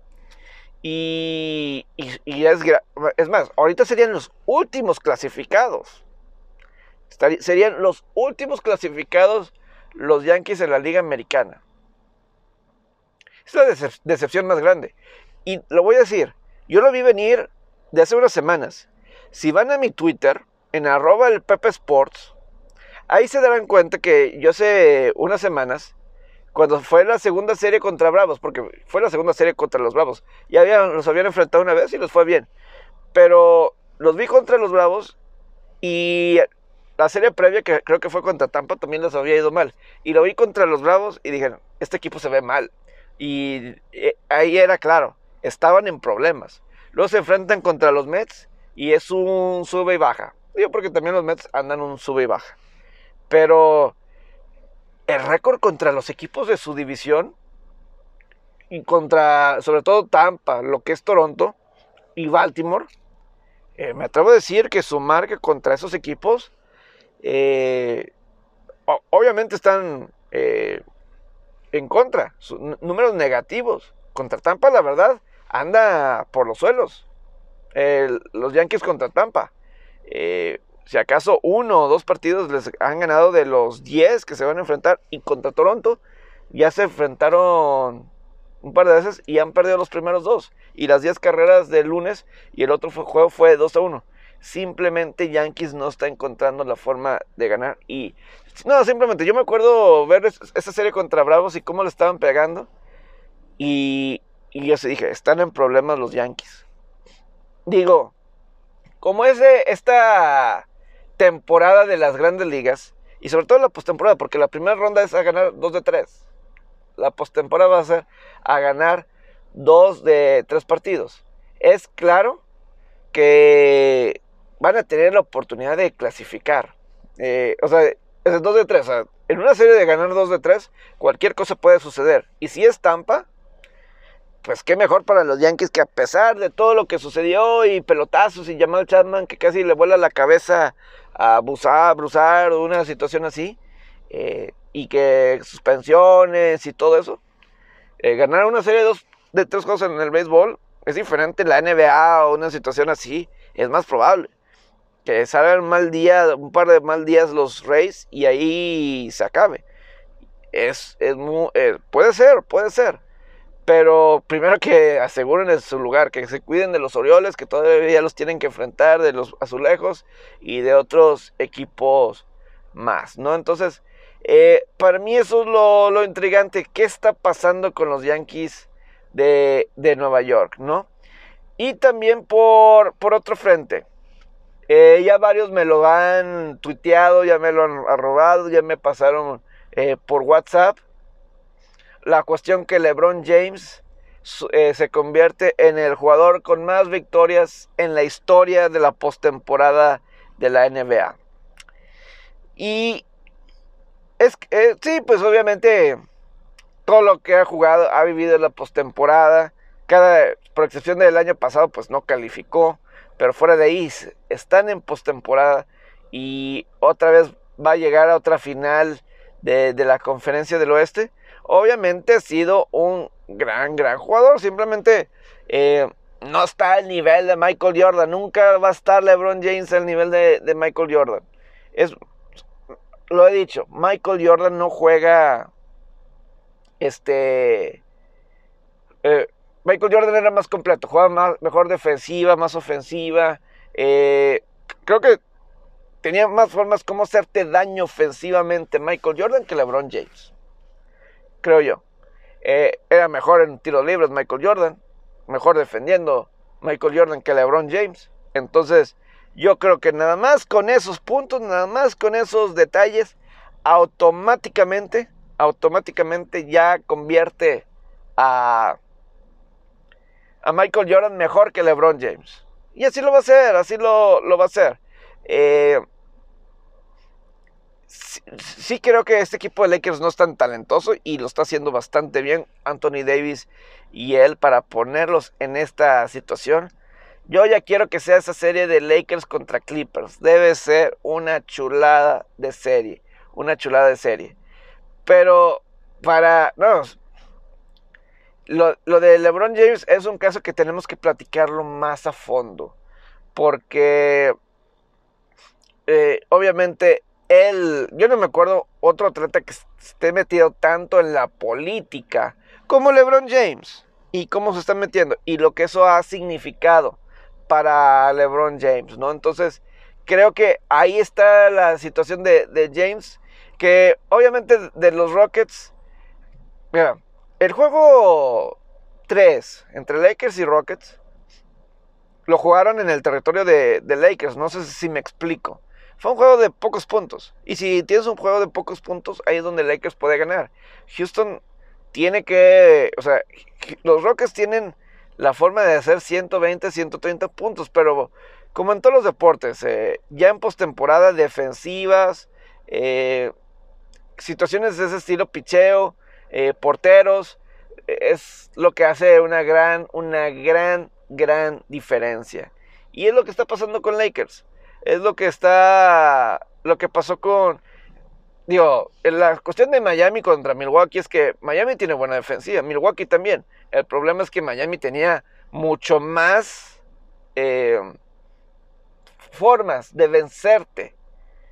Y, 0.82 1.86
es, 1.98 3.30
más, 3.30 3.52
ahorita 3.56 3.86
serían 3.86 4.12
los 4.12 4.32
últimos 4.46 5.00
clasificados. 5.00 6.04
serían 7.40 7.82
los 7.82 8.04
últimos 8.14 8.62
clasificados 8.62 9.54
los 9.94 10.24
Yankees 10.24 10.62
en 10.62 10.72
la 10.72 10.80
Liga 10.80 11.00
Americana. 11.00 11.64
Es 13.46 13.54
la 13.56 13.66
decepción 14.04 14.46
más 14.46 14.60
grande. 14.60 14.94
Y 15.46 15.62
lo 15.70 15.84
voy 15.84 15.96
a 15.96 16.00
decir, 16.00 16.34
yo 16.68 16.82
lo 16.82 16.92
vi 16.92 17.02
venir 17.02 17.50
de 17.92 18.02
hace 18.02 18.16
unas 18.16 18.34
semanas. 18.34 18.90
Si 19.32 19.52
van 19.52 19.72
a 19.72 19.78
mi 19.78 19.90
Twitter, 19.90 20.46
en 20.72 20.88
arroba 20.88 21.28
el 21.28 21.42
Pepe 21.42 21.70
Sports, 21.70 22.34
ahí 23.08 23.28
se 23.28 23.42
darán 23.42 23.68
cuenta 23.68 23.98
que 23.98 24.38
yo 24.40 24.52
hace 24.52 25.12
unas 25.16 25.42
semanas 25.42 25.96
cuando 26.54 26.80
fue 26.82 27.04
la 27.04 27.18
segunda 27.18 27.56
serie 27.56 27.80
contra 27.80 28.12
Bravos, 28.12 28.40
porque 28.40 28.64
fue 28.86 29.02
la 29.02 29.10
segunda 29.10 29.34
serie 29.34 29.56
contra 29.56 29.82
los 29.82 29.94
Bravos, 29.94 30.24
ya 30.50 30.62
habían, 30.62 30.94
los 30.94 31.08
habían 31.08 31.26
enfrentado 31.26 31.64
una 31.64 31.74
vez 31.74 31.92
y 31.94 31.98
les 31.98 32.12
fue 32.12 32.26
bien. 32.26 32.48
Pero 33.12 33.74
los 33.98 34.16
vi 34.16 34.28
contra 34.28 34.58
los 34.58 34.72
Bravos 34.72 35.18
y 35.82 36.40
la 36.98 37.10
serie 37.10 37.32
previa, 37.32 37.64
que 37.64 37.82
creo 37.82 38.00
que 38.00 38.12
fue 38.12 38.22
contra 38.22 38.48
Tampa, 38.48 38.76
también 38.76 39.02
les 39.02 39.16
había 39.16 39.36
ido 39.36 39.52
mal. 39.52 39.74
Y 40.04 40.14
lo 40.14 40.22
vi 40.22 40.36
contra 40.36 40.68
los 40.68 40.82
Bravos 40.82 41.20
y 41.24 41.32
dije, 41.32 41.56
este 41.80 41.98
equipo 41.98 42.20
se 42.20 42.30
ve 42.30 42.42
mal. 42.42 42.72
Y 43.18 43.76
eh, 43.92 44.16
ahí 44.30 44.58
era 44.58 44.78
claro, 44.78 45.16
estaban 45.42 45.88
en 45.88 46.00
problemas. 46.00 46.62
Luego 46.92 47.10
se 47.10 47.18
enfrentan 47.18 47.62
contra 47.62 47.92
los 47.92 48.06
Mets 48.06 48.48
y 48.76 48.94
es 48.94 49.10
un 49.10 49.66
sube 49.66 49.96
y 49.96 49.98
baja. 49.98 50.36
Digo 50.56 50.70
porque 50.70 50.92
también 50.92 51.16
los 51.16 51.24
Mets 51.24 51.50
andan 51.52 51.82
un 51.82 51.98
sube 51.98 52.24
y 52.24 52.28
baja. 52.28 52.56
Pero 53.34 53.96
el 55.08 55.24
récord 55.24 55.60
contra 55.60 55.92
los 55.92 56.12
equipos 56.12 56.48
de 56.48 56.56
su 56.56 56.76
división 56.76 57.34
y 58.70 58.84
contra, 58.84 59.60
sobre 59.62 59.82
todo 59.82 60.06
Tampa, 60.06 60.62
lo 60.62 60.82
que 60.82 60.92
es 60.92 61.02
Toronto 61.02 61.56
y 62.14 62.28
Baltimore, 62.28 62.86
eh, 63.76 63.96
me 63.96 64.06
atrevo 64.06 64.30
a 64.30 64.34
decir 64.34 64.70
que 64.70 64.84
su 64.84 65.00
marca 65.00 65.38
contra 65.38 65.74
esos 65.74 65.96
equipos, 65.96 66.52
eh, 67.24 68.12
obviamente 69.10 69.56
están 69.56 70.12
eh, 70.30 70.84
en 71.72 71.88
contra, 71.88 72.36
números 72.82 73.16
negativos. 73.16 73.96
Contra 74.14 74.38
Tampa, 74.38 74.70
la 74.70 74.84
verdad, 74.84 75.22
anda 75.50 76.28
por 76.30 76.46
los 76.46 76.60
suelos. 76.60 77.08
los 78.32 78.54
Yankees 78.54 78.84
contra 78.84 79.10
Tampa 79.10 79.52
si 80.86 80.98
acaso 80.98 81.40
uno 81.44 81.84
o 81.84 81.88
dos 81.88 82.04
partidos 82.04 82.52
les 82.52 82.72
han 82.80 83.00
ganado 83.00 83.32
de 83.32 83.46
los 83.46 83.84
10 83.84 84.26
que 84.26 84.36
se 84.36 84.46
van 84.46 84.58
a 84.58 84.62
enfrentar 84.62 85.00
y 85.10 85.22
contra 85.22 85.52
Toronto 85.52 86.00
ya 86.50 86.72
se 86.72 86.84
enfrentaron 86.84 88.10
un 88.62 88.74
par 88.74 88.88
de 88.88 88.94
veces 88.94 89.22
y 89.26 89.40
han 89.40 89.52
perdido 89.52 89.78
los 89.78 89.90
primeros 89.90 90.24
dos. 90.24 90.54
Y 90.74 90.88
las 90.88 91.02
10 91.02 91.20
carreras 91.20 91.70
del 91.70 91.88
lunes 91.88 92.26
y 92.54 92.64
el 92.64 92.72
otro 92.72 92.90
juego 92.92 93.30
fue 93.30 93.58
2 93.58 93.76
a 93.76 93.80
1. 93.82 94.04
Simplemente 94.40 95.30
Yankees 95.30 95.74
no 95.74 95.88
está 95.88 96.08
encontrando 96.08 96.64
la 96.64 96.76
forma 96.76 97.20
de 97.36 97.48
ganar. 97.48 97.78
Y 97.88 98.16
no, 98.66 98.84
simplemente 98.86 99.26
yo 99.26 99.34
me 99.34 99.42
acuerdo 99.42 100.06
ver 100.08 100.26
esa 100.26 100.72
serie 100.72 100.92
contra 100.92 101.24
Bravos 101.24 101.56
y 101.56 101.62
cómo 101.62 101.84
le 101.84 101.90
estaban 101.90 102.20
pegando. 102.20 102.68
Y, 103.58 104.22
y 104.52 104.66
yo 104.66 104.78
se 104.78 104.90
dije, 104.90 105.10
están 105.10 105.40
en 105.40 105.52
problemas 105.52 106.00
los 106.00 106.12
Yankees. 106.12 106.66
Digo, 107.66 108.14
como 109.00 109.26
es 109.26 109.42
esta 109.68 110.68
temporada 111.24 111.86
de 111.86 111.96
las 111.96 112.18
grandes 112.18 112.48
ligas 112.48 112.94
y 113.22 113.30
sobre 113.30 113.46
todo 113.46 113.58
la 113.58 113.70
postemporada, 113.70 114.18
porque 114.18 114.38
la 114.38 114.50
primera 114.50 114.76
ronda 114.76 115.02
es 115.02 115.14
a 115.14 115.24
ganar 115.24 115.54
2 115.56 115.72
de 115.72 115.82
3. 115.82 116.26
La 116.98 117.12
postemporada 117.12 117.70
va 117.70 117.80
a 117.80 117.86
ser 117.86 118.06
a 118.44 118.60
ganar 118.60 119.08
2 119.54 120.04
de 120.04 120.44
3 120.46 120.66
partidos. 120.66 121.24
Es 121.62 121.88
claro 121.88 122.42
que 123.14 124.20
van 124.60 124.76
a 124.76 124.84
tener 124.84 125.14
la 125.14 125.22
oportunidad 125.22 125.78
de 125.78 125.94
clasificar. 125.94 126.76
Eh, 127.18 127.56
o 127.62 127.70
sea, 127.70 127.84
es 127.86 128.42
2 128.42 128.56
de 128.56 128.66
3. 128.66 128.88
en 129.30 129.40
una 129.40 129.56
serie 129.56 129.76
de 129.76 129.86
ganar 129.86 130.10
2 130.10 130.30
de 130.30 130.40
3, 130.40 130.72
cualquier 130.98 131.36
cosa 131.36 131.56
puede 131.56 131.80
suceder. 131.80 132.28
Y 132.42 132.50
si 132.50 132.66
es 132.66 132.82
Tampa, 132.82 133.28
pues 134.44 134.64
qué 134.64 134.76
mejor 134.76 135.06
para 135.06 135.24
los 135.24 135.40
Yankees 135.40 135.70
que 135.70 135.82
a 135.82 135.86
pesar 135.86 136.38
de 136.38 136.50
todo 136.50 136.76
lo 136.76 136.86
que 136.86 137.00
sucedió 137.00 137.66
y 137.66 137.82
pelotazos 137.82 138.50
y 138.50 138.60
Jamal 138.60 138.86
Chapman 138.86 139.26
que 139.26 139.38
casi 139.38 139.64
le 139.64 139.74
vuela 139.74 139.98
la 139.98 140.10
cabeza 140.10 140.76
a 141.14 141.38
abusar, 141.38 141.96
Brusar 141.96 142.52
o 142.52 142.64
una 142.64 142.86
situación 142.86 143.26
así, 143.26 143.58
eh, 144.10 144.52
y 144.74 144.88
que 144.88 145.40
suspensiones 145.44 146.66
y 146.66 146.74
todo 146.74 146.98
eso, 146.98 147.22
eh, 148.00 148.16
ganar 148.16 148.46
una 148.46 148.62
serie 148.62 148.82
de, 148.82 148.86
dos, 148.86 149.06
de 149.32 149.46
tres 149.46 149.66
cosas 149.66 149.90
en 149.90 150.00
el 150.02 150.12
béisbol 150.12 150.60
es 150.86 150.96
diferente 150.96 151.44
en 151.44 151.50
la 151.50 151.62
NBA 151.62 152.26
o 152.26 152.36
una 152.36 152.52
situación 152.52 152.90
así, 152.90 153.30
es 153.54 153.70
más 153.70 153.86
probable 153.86 154.30
que 155.06 155.26
salgan 155.26 155.66
mal 155.66 155.92
un 156.38 156.52
par 156.52 156.68
de 156.68 156.80
mal 156.80 157.06
días 157.06 157.32
los 157.32 157.66
Rays 157.66 158.08
y 158.10 158.26
ahí 158.26 159.10
se 159.12 159.24
acabe. 159.24 159.64
Es, 160.52 160.96
es 161.00 161.16
muy, 161.16 161.50
eh, 161.54 161.78
puede 161.92 162.14
ser, 162.14 162.42
puede 162.44 162.70
ser. 162.70 163.00
Pero 163.66 164.24
primero 164.28 164.60
que 164.60 165.00
aseguren 165.00 165.60
su 165.62 165.80
lugar, 165.80 166.12
que 166.12 166.28
se 166.28 166.42
cuiden 166.42 166.74
de 166.74 166.80
los 166.80 166.96
Orioles, 166.96 167.38
que 167.38 167.46
todavía 167.46 168.02
los 168.02 168.16
tienen 168.16 168.40
que 168.40 168.48
enfrentar, 168.48 169.02
de 169.02 169.14
los 169.14 169.36
azulejos 169.40 170.06
y 170.42 170.62
de 170.62 170.74
otros 170.74 171.34
equipos 171.40 172.26
más, 172.74 173.18
¿no? 173.18 173.36
Entonces, 173.36 173.82
eh, 174.24 174.64
para 174.78 175.00
mí 175.00 175.16
eso 175.16 175.42
es 175.42 175.48
lo, 175.48 176.04
intrigante. 176.04 176.66
¿Qué 176.74 176.84
está 176.84 177.14
pasando 177.14 177.74
con 177.74 177.90
los 177.90 178.04
Yankees 178.04 178.70
de, 179.14 179.70
Nueva 179.98 180.22
York, 180.22 180.56
¿no? 180.58 180.88
Y 181.58 181.76
también 181.76 182.26
por, 182.26 182.94
por 182.96 183.14
otro 183.14 183.36
frente. 183.36 183.86
Eh, 184.68 185.04
ya 185.06 185.18
varios 185.18 185.52
me 185.52 185.66
lo 185.66 185.86
han 185.86 186.58
tuiteado, 186.60 187.24
ya 187.26 187.38
me 187.38 187.52
lo 187.52 187.64
han 187.64 187.84
arrobado, 187.88 188.50
ya 188.50 188.62
me 188.62 188.78
pasaron 188.78 189.42
eh, 189.74 189.98
por 190.06 190.24
WhatsApp 190.24 190.78
la 192.06 192.24
cuestión 192.24 192.66
que 192.66 192.80
LeBron 192.80 193.24
James 193.26 193.84
eh, 194.52 194.74
se 194.74 194.90
convierte 194.90 195.54
en 195.58 195.78
el 195.78 195.96
jugador 195.96 196.42
con 196.42 196.64
más 196.64 196.90
victorias 196.90 197.70
en 197.78 197.94
la 197.94 198.04
historia 198.04 198.70
de 198.70 198.80
la 198.80 198.92
postemporada 198.92 200.02
de 200.38 200.50
la 200.50 200.70
NBA. 200.70 201.16
Y 202.56 203.06
es 204.20 204.38
eh, 204.52 204.76
sí, 204.82 205.02
pues 205.06 205.22
obviamente 205.22 205.98
todo 206.86 207.02
lo 207.02 207.20
que 207.20 207.36
ha 207.36 207.46
jugado, 207.46 207.92
ha 207.92 208.04
vivido 208.04 208.36
en 208.36 208.42
la 208.42 208.50
postemporada, 208.50 209.54
cada 209.88 210.36
por 210.54 210.66
excepción 210.66 211.00
del 211.00 211.18
año 211.18 211.36
pasado, 211.36 211.68
pues 211.70 211.90
no 211.90 212.02
calificó, 212.02 212.80
pero 213.18 213.34
fuera 213.34 213.58
de 213.58 213.66
ahí 213.66 213.92
están 214.30 214.70
en 214.70 214.82
postemporada 214.82 215.66
y 216.12 216.68
otra 216.80 217.12
vez 217.12 217.32
va 217.64 217.72
a 217.72 217.78
llegar 217.78 218.10
a 218.10 218.16
otra 218.16 218.38
final 218.38 219.02
de, 219.42 219.74
de 219.74 219.86
la 219.86 220.00
conferencia 220.00 220.60
del 220.60 220.72
oeste 220.72 221.12
obviamente 221.44 222.16
ha 222.16 222.20
sido 222.20 222.68
un 222.72 223.10
gran, 223.28 223.76
gran 223.76 223.98
jugador. 223.98 224.40
Simplemente 224.40 225.10
eh, 225.48 225.90
no 226.22 226.44
está 226.44 226.74
al 226.74 226.88
nivel 226.88 227.28
de 227.28 227.36
Michael 227.36 227.82
Jordan. 227.82 228.10
Nunca 228.10 228.58
va 228.58 228.70
a 228.70 228.72
estar 228.72 229.04
LeBron 229.04 229.42
James 229.42 229.72
al 229.74 229.86
nivel 229.86 230.12
de, 230.12 230.54
Michael 230.56 230.94
Jordan. 230.94 231.24
Es, 231.74 231.94
lo 233.10 233.28
he 233.28 233.34
dicho, 233.34 233.66
Michael 233.70 234.26
Jordan 234.26 234.58
no 234.58 234.70
juega. 234.70 235.50
Este. 236.80 237.84
Eh, 239.04 239.28
Michael 239.66 239.94
Jordan 239.94 240.16
era 240.16 240.32
más 240.32 240.50
completo, 240.50 240.90
juega 240.90 241.08
más, 241.08 241.42
mejor 241.42 241.70
defensiva, 241.70 242.36
más 242.36 242.56
ofensiva. 242.56 243.40
Eh, 243.74 244.44
creo 244.84 245.00
que 245.00 245.20
tenía 246.02 246.28
más 246.28 246.52
formas 246.52 246.84
como 246.84 247.04
hacerte 247.04 247.46
daño 247.46 247.86
ofensivamente 247.86 248.80
Michael 248.80 249.16
Jordan 249.18 249.46
que 249.46 249.56
LeBron 249.56 249.90
James 249.90 250.33
creo 251.44 251.62
yo. 251.62 251.84
Eh, 252.42 252.80
era 252.90 253.08
mejor 253.08 253.42
en 253.42 253.60
tiros 253.60 253.86
libres 253.86 254.10
Michael 254.10 254.44
Jordan, 254.44 254.82
mejor 255.28 255.58
defendiendo 255.58 256.30
Michael 256.62 256.98
Jordan 256.98 257.22
que 257.22 257.36
LeBron 257.36 257.70
James. 257.70 258.10
Entonces, 258.34 258.96
yo 259.36 259.60
creo 259.60 259.78
que 259.80 259.94
nada 259.94 260.16
más 260.16 260.48
con 260.48 260.70
esos 260.70 261.00
puntos, 261.00 261.40
nada 261.42 261.68
más 261.68 261.96
con 261.96 262.16
esos 262.16 262.56
detalles, 262.56 263.16
automáticamente, 263.64 265.10
automáticamente 265.38 266.48
ya 266.48 266.80
convierte 266.80 267.66
a, 268.18 268.78
a 270.42 270.54
Michael 270.54 270.92
Jordan 270.92 271.18
mejor 271.18 271.52
que 271.52 271.64
LeBron 271.64 272.00
James. 272.00 272.46
Y 272.74 272.86
así 272.86 273.02
lo 273.02 273.12
va 273.12 273.18
a 273.18 273.22
hacer, 273.22 273.56
así 273.56 273.78
lo, 273.78 274.20
lo 274.22 274.38
va 274.38 274.46
a 274.46 274.48
hacer. 274.48 274.80
Eh, 275.26 275.80
sí, 278.38 278.80
creo 278.80 279.04
que 279.04 279.20
este 279.20 279.36
equipo 279.36 279.64
de 279.64 279.70
Lakers 279.70 280.00
no 280.00 280.08
es 280.08 280.16
tan 280.16 280.36
talentoso 280.36 280.94
y 281.04 281.18
lo 281.18 281.28
está 281.28 281.44
haciendo 281.44 281.72
bastante 281.72 282.22
bien 282.22 282.48
Anthony 282.64 283.04
Davis 283.06 283.48
y 283.92 284.16
él 284.16 284.38
para 284.38 284.62
ponerlos 284.62 285.34
en 285.40 285.56
esta 285.56 286.08
situación. 286.08 286.72
Yo 287.28 287.46
ya 287.46 287.62
quiero 287.62 287.88
que 287.88 288.00
sea 288.00 288.18
esa 288.18 288.34
serie 288.34 288.68
de 288.68 288.82
Lakers 288.82 289.26
contra 289.26 289.60
Clippers. 289.60 290.20
Debe 290.20 290.56
ser 290.56 290.98
una 291.04 291.46
chulada 291.46 292.26
de 292.38 292.52
serie. 292.52 293.02
Una 293.34 293.56
chulada 293.56 293.88
de 293.88 293.96
serie. 293.96 294.36
Pero 295.06 295.62
para... 296.02 296.54
No, 296.58 296.82
lo, 298.46 299.00
de 299.00 299.20
LeBron 299.20 299.56
James 299.56 299.86
es 299.88 300.06
un 300.06 300.18
caso 300.18 300.42
que 300.42 300.52
tenemos 300.52 300.86
que 300.86 300.98
platicarlo 300.98 301.64
más 301.64 302.08
a 302.08 302.12
fondo. 302.12 302.76
Porque 303.34 304.34
eh, 305.88 306.22
obviamente 306.30 307.04
yo 307.92 308.08
no 308.08 308.18
me 308.18 308.26
acuerdo 308.26 308.68
otro 308.80 309.08
atleta 309.08 309.42
que 309.42 309.54
esté 309.82 310.12
metido 310.12 310.52
tanto 310.52 311.00
en 311.00 311.14
la 311.14 311.28
política 311.28 312.36
como 312.68 312.92
LeBron 312.92 313.28
James 313.28 313.86
y 314.12 314.28
cómo 314.28 314.54
se 314.54 314.60
está 314.60 314.74
metiendo 314.74 315.18
y 315.26 315.38
lo 315.38 315.52
que 315.52 315.64
eso 315.64 315.86
ha 315.86 316.02
significado 316.04 316.98
para 317.48 318.12
LeBron 318.14 318.60
James, 318.60 318.98
¿no? 318.98 319.12
Entonces, 319.12 319.62
creo 320.06 320.34
que 320.34 320.60
ahí 320.70 321.00
está 321.00 321.50
la 321.50 321.78
situación 321.78 322.24
de, 322.24 322.72
James, 322.74 323.20
que 323.58 323.98
obviamente 324.10 324.58
de 324.74 324.92
los 324.92 325.12
Rockets 325.12 325.74
Mira, 326.74 326.98
el 327.38 327.52
juego 327.52 328.58
3 329.06 329.68
entre 329.74 330.00
Lakers 330.00 330.40
y 330.40 330.46
Rockets 330.46 331.00
lo 332.26 332.40
jugaron 332.40 332.80
en 332.80 332.90
el 332.90 333.04
territorio 333.04 333.46
de, 333.46 333.80
de, 333.82 333.96
Lakers. 333.96 334.38
No 334.38 334.50
sé 334.50 334.64
si 334.64 334.90
me 334.90 335.00
explico. 335.00 335.62
Fue 336.04 336.12
un 336.12 336.18
juego 336.18 336.36
de 336.36 336.50
pocos 336.50 336.86
puntos. 336.86 337.34
Y 337.46 337.56
si 337.56 337.82
tienes 337.82 338.08
un 338.08 338.18
juego 338.18 338.42
de 338.42 338.50
pocos 338.50 338.82
puntos, 338.82 339.24
ahí 339.26 339.38
es 339.38 339.44
donde 339.44 339.64
Lakers 339.64 339.96
puede 339.96 340.18
ganar. 340.18 340.52
Houston 340.98 341.42
tiene 341.94 342.26
que. 342.26 342.92
O 342.98 343.02
sea, 343.02 343.22
los 343.84 344.04
Rockets 344.04 344.34
tienen 344.34 344.76
la 345.16 345.34
forma 345.34 345.64
de 345.64 345.76
hacer 345.76 346.02
120, 346.02 346.72
130 346.72 347.30
puntos. 347.30 347.70
Pero 347.70 348.12
como 348.52 348.74
en 348.74 348.82
todos 348.82 348.94
los 348.94 349.06
deportes, 349.06 349.64
eh, 349.64 350.02
ya 350.10 350.28
en 350.28 350.42
postemporada, 350.42 351.14
defensivas, 351.14 352.28
eh, 352.68 353.32
situaciones 354.18 354.76
de 354.76 354.88
ese 354.88 354.98
estilo, 354.98 355.28
picheo, 355.28 355.96
eh, 356.32 356.54
porteros, 356.54 357.40
es 357.88 358.52
lo 358.56 358.74
que 358.74 358.84
hace 358.84 359.22
una 359.22 359.42
gran, 359.42 359.88
una 359.94 360.30
gran 360.32 360.92
gran 361.08 361.64
diferencia. 361.70 362.52
Y 362.92 363.08
es 363.08 363.14
lo 363.14 363.24
que 363.24 363.32
está 363.32 363.46
pasando 363.46 363.82
con 363.82 363.98
Lakers. 363.98 364.44
Es 364.86 365.00
lo 365.00 365.16
que 365.16 365.28
está. 365.28 366.48
Lo 366.64 366.78
que 366.78 366.90
pasó 366.90 367.18
con. 367.18 367.62
Digo, 368.46 368.92
la 369.04 369.38
cuestión 369.38 369.72
de 369.72 369.80
Miami 369.80 370.22
contra 370.22 370.54
Milwaukee 370.54 371.00
es 371.00 371.08
que 371.08 371.36
Miami 371.40 371.78
tiene 371.78 371.94
buena 371.94 372.16
defensiva, 372.16 372.62
Milwaukee 372.62 373.06
también. 373.06 373.46
El 373.72 373.86
problema 373.86 374.22
es 374.24 374.30
que 374.30 374.42
Miami 374.42 374.78
tenía 374.78 375.24
mucho 375.52 376.02
más 376.02 376.82
eh, 377.36 377.80
formas 379.32 379.96
de 379.96 380.08
vencerte. 380.08 380.96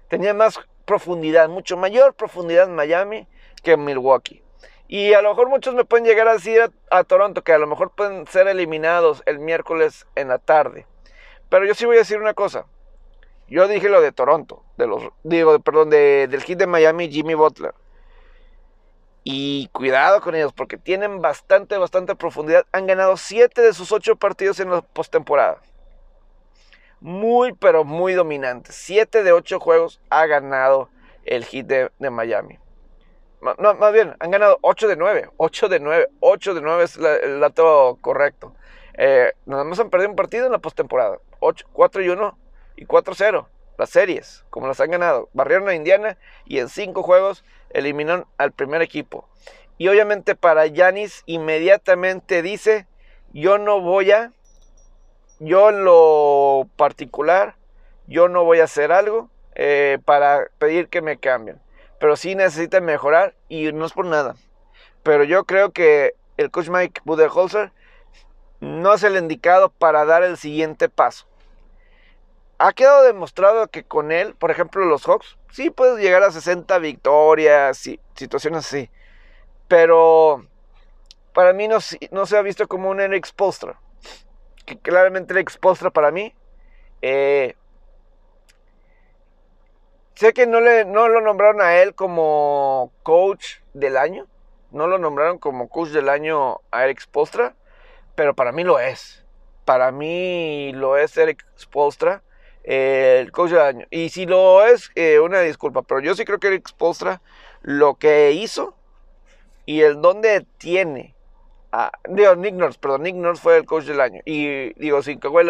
Tenía 0.09 0.33
más 0.33 0.59
profundidad, 0.85 1.47
mucho 1.47 1.77
mayor 1.77 2.13
profundidad 2.13 2.65
en 2.65 2.75
Miami 2.75 3.27
que 3.63 3.73
en 3.73 3.85
Milwaukee. 3.85 4.43
Y 4.87 5.13
a 5.13 5.21
lo 5.21 5.29
mejor 5.29 5.47
muchos 5.47 5.73
me 5.73 5.85
pueden 5.85 6.05
llegar 6.05 6.27
a 6.27 6.33
decir 6.33 6.69
a, 6.89 7.03
Toronto 7.05 7.43
que 7.43 7.53
a 7.53 7.57
lo 7.57 7.65
mejor 7.65 7.91
pueden 7.91 8.27
ser 8.27 8.49
eliminados 8.49 9.23
el 9.25 9.39
miércoles 9.39 10.05
en 10.15 10.27
la 10.27 10.37
tarde. 10.37 10.85
Pero 11.47 11.65
yo 11.65 11.73
sí 11.73 11.85
voy 11.85 11.95
a 11.95 11.99
decir 11.99 12.19
una 12.19 12.33
cosa. 12.33 12.65
Yo 13.51 13.67
dije 13.67 13.89
lo 13.89 13.99
de 13.99 14.13
Toronto, 14.13 14.63
de 14.77 14.87
los, 14.87 15.03
digo, 15.23 15.59
perdón, 15.59 15.89
del 15.89 16.41
hit 16.41 16.57
de 16.57 16.67
Miami, 16.67 17.11
Jimmy 17.11 17.33
Butler. 17.33 17.75
Y 19.25 19.67
cuidado 19.73 20.21
con 20.21 20.35
ellos, 20.35 20.53
porque 20.53 20.77
tienen 20.77 21.21
bastante, 21.21 21.77
bastante 21.77 22.15
profundidad. 22.15 22.65
Han 22.71 22.87
ganado 22.87 23.17
7 23.17 23.61
de 23.61 23.73
sus 23.73 23.91
8 23.91 24.15
partidos 24.15 24.61
en 24.61 24.71
la 24.71 24.81
postemporada. 24.81 25.61
Muy, 27.01 27.51
pero 27.51 27.83
muy 27.83 28.13
dominantes. 28.13 28.73
7 28.75 29.21
de 29.21 29.33
8 29.33 29.59
juegos 29.59 29.99
ha 30.09 30.25
ganado 30.27 30.89
el 31.25 31.43
hit 31.43 31.67
de 31.67 32.09
Miami. 32.09 32.57
No, 33.41 33.73
más 33.73 33.91
bien, 33.91 34.15
han 34.19 34.31
ganado 34.31 34.59
8 34.61 34.87
de 34.87 34.95
9. 34.95 35.29
8 35.35 35.67
de 35.67 35.79
9. 35.81 36.09
8 36.21 36.53
de 36.53 36.61
9 36.61 36.83
es 36.83 36.95
el 36.95 37.41
dato 37.41 37.97
correcto. 37.99 38.53
Eh, 38.93 39.33
nada 39.45 39.65
más 39.65 39.77
han 39.77 39.89
perdido 39.89 40.11
un 40.11 40.15
partido 40.15 40.45
en 40.45 40.53
la 40.53 40.59
postemporada. 40.59 41.19
4 41.73 42.01
y 42.01 42.07
1 42.07 42.37
y 42.75 42.85
4-0. 42.85 43.47
Las 43.77 43.89
series, 43.89 44.45
como 44.49 44.67
las 44.67 44.79
han 44.79 44.91
ganado. 44.91 45.29
Barrieron 45.33 45.67
a 45.69 45.75
Indiana 45.75 46.17
y 46.45 46.59
en 46.59 46.69
5 46.69 47.01
juegos 47.03 47.43
eliminaron 47.71 48.25
al 48.37 48.51
primer 48.51 48.81
equipo. 48.81 49.27
Y 49.77 49.87
obviamente 49.87 50.35
para 50.35 50.67
Yanis 50.67 51.23
inmediatamente 51.25 52.41
dice, 52.41 52.87
yo 53.33 53.57
no 53.57 53.81
voy 53.81 54.11
a, 54.11 54.31
yo 55.39 55.69
en 55.69 55.83
lo 55.83 56.67
particular, 56.75 57.55
yo 58.07 58.27
no 58.27 58.43
voy 58.43 58.59
a 58.59 58.65
hacer 58.65 58.91
algo 58.91 59.29
eh, 59.55 59.97
para 60.05 60.47
pedir 60.59 60.87
que 60.89 61.01
me 61.01 61.17
cambien 61.17 61.59
pero 62.01 62.15
sí 62.15 62.33
necesita 62.33 62.81
mejorar 62.81 63.35
y 63.47 63.71
no 63.71 63.85
es 63.85 63.93
por 63.93 64.07
nada. 64.07 64.35
Pero 65.03 65.23
yo 65.23 65.45
creo 65.45 65.71
que 65.71 66.15
el 66.35 66.49
coach 66.49 66.67
Mike 66.67 67.01
Budenholzer 67.05 67.71
no 68.59 68.95
es 68.95 69.03
el 69.03 69.17
indicado 69.17 69.69
para 69.69 70.03
dar 70.03 70.23
el 70.23 70.35
siguiente 70.35 70.89
paso. 70.89 71.27
Ha 72.63 72.73
quedado 72.73 73.01
demostrado 73.01 73.69
que 73.69 73.83
con 73.83 74.11
él, 74.11 74.35
por 74.35 74.51
ejemplo, 74.51 74.85
los 74.85 75.07
Hawks, 75.07 75.35
sí 75.49 75.71
puedes 75.71 75.97
llegar 75.97 76.21
a 76.21 76.29
60 76.29 76.77
victorias 76.77 77.87
y 77.87 77.99
situaciones 78.13 78.67
así. 78.67 78.91
Pero 79.67 80.45
para 81.33 81.53
mí 81.53 81.67
no, 81.67 81.79
no 82.11 82.25
se 82.27 82.37
ha 82.37 82.41
visto 82.43 82.67
como 82.67 82.91
un 82.91 82.99
Eric 82.99 83.25
Spolstra. 83.25 83.79
Que 84.63 84.77
claramente 84.77 85.33
Eric 85.33 85.49
Spolstra 85.49 85.89
para 85.89 86.11
mí 86.11 86.35
eh, 87.01 87.55
Sé 90.13 90.31
que 90.33 90.45
no, 90.45 90.61
le, 90.61 90.85
no 90.85 91.07
lo 91.07 91.19
nombraron 91.19 91.61
a 91.61 91.77
él 91.77 91.95
como 91.95 92.91
coach 93.01 93.55
del 93.73 93.97
año. 93.97 94.27
No 94.69 94.85
lo 94.85 94.99
nombraron 94.99 95.39
como 95.39 95.67
coach 95.67 95.89
del 95.89 96.09
año 96.09 96.59
a 96.69 96.83
Eric 96.83 96.99
Spolstra. 96.99 97.55
Pero 98.13 98.35
para 98.35 98.51
mí 98.51 98.63
lo 98.63 98.79
es. 98.79 99.25
Para 99.65 99.91
mí 99.91 100.73
lo 100.73 100.95
es 100.95 101.17
Eric 101.17 101.43
Spolstra, 101.57 102.21
el 102.63 103.31
coach 103.31 103.51
del 103.51 103.59
año. 103.59 103.87
Y 103.89 104.09
si 104.09 104.25
lo 104.25 104.65
es, 104.65 104.91
eh, 104.95 105.19
una 105.19 105.41
disculpa. 105.41 105.81
Pero 105.81 106.01
yo 106.01 106.15
sí 106.15 106.25
creo 106.25 106.39
que 106.39 106.47
Eric 106.47 106.69
Spolstra 106.69 107.21
lo 107.61 107.95
que 107.95 108.31
hizo 108.31 108.75
y 109.65 109.81
el 109.81 110.01
donde 110.01 110.45
tiene 110.57 111.15
Ah, 111.73 111.89
digo, 112.09 112.35
Nick 112.35 112.55
Nurse, 112.55 112.77
perdón, 112.77 113.03
Nick 113.03 113.15
Nurse 113.15 113.41
fue 113.41 113.55
el 113.55 113.65
coach 113.65 113.85
del 113.85 114.01
año. 114.01 114.21
Y 114.25 114.73
digo, 114.73 115.01
sin 115.03 115.19
Kawhi 115.19 115.45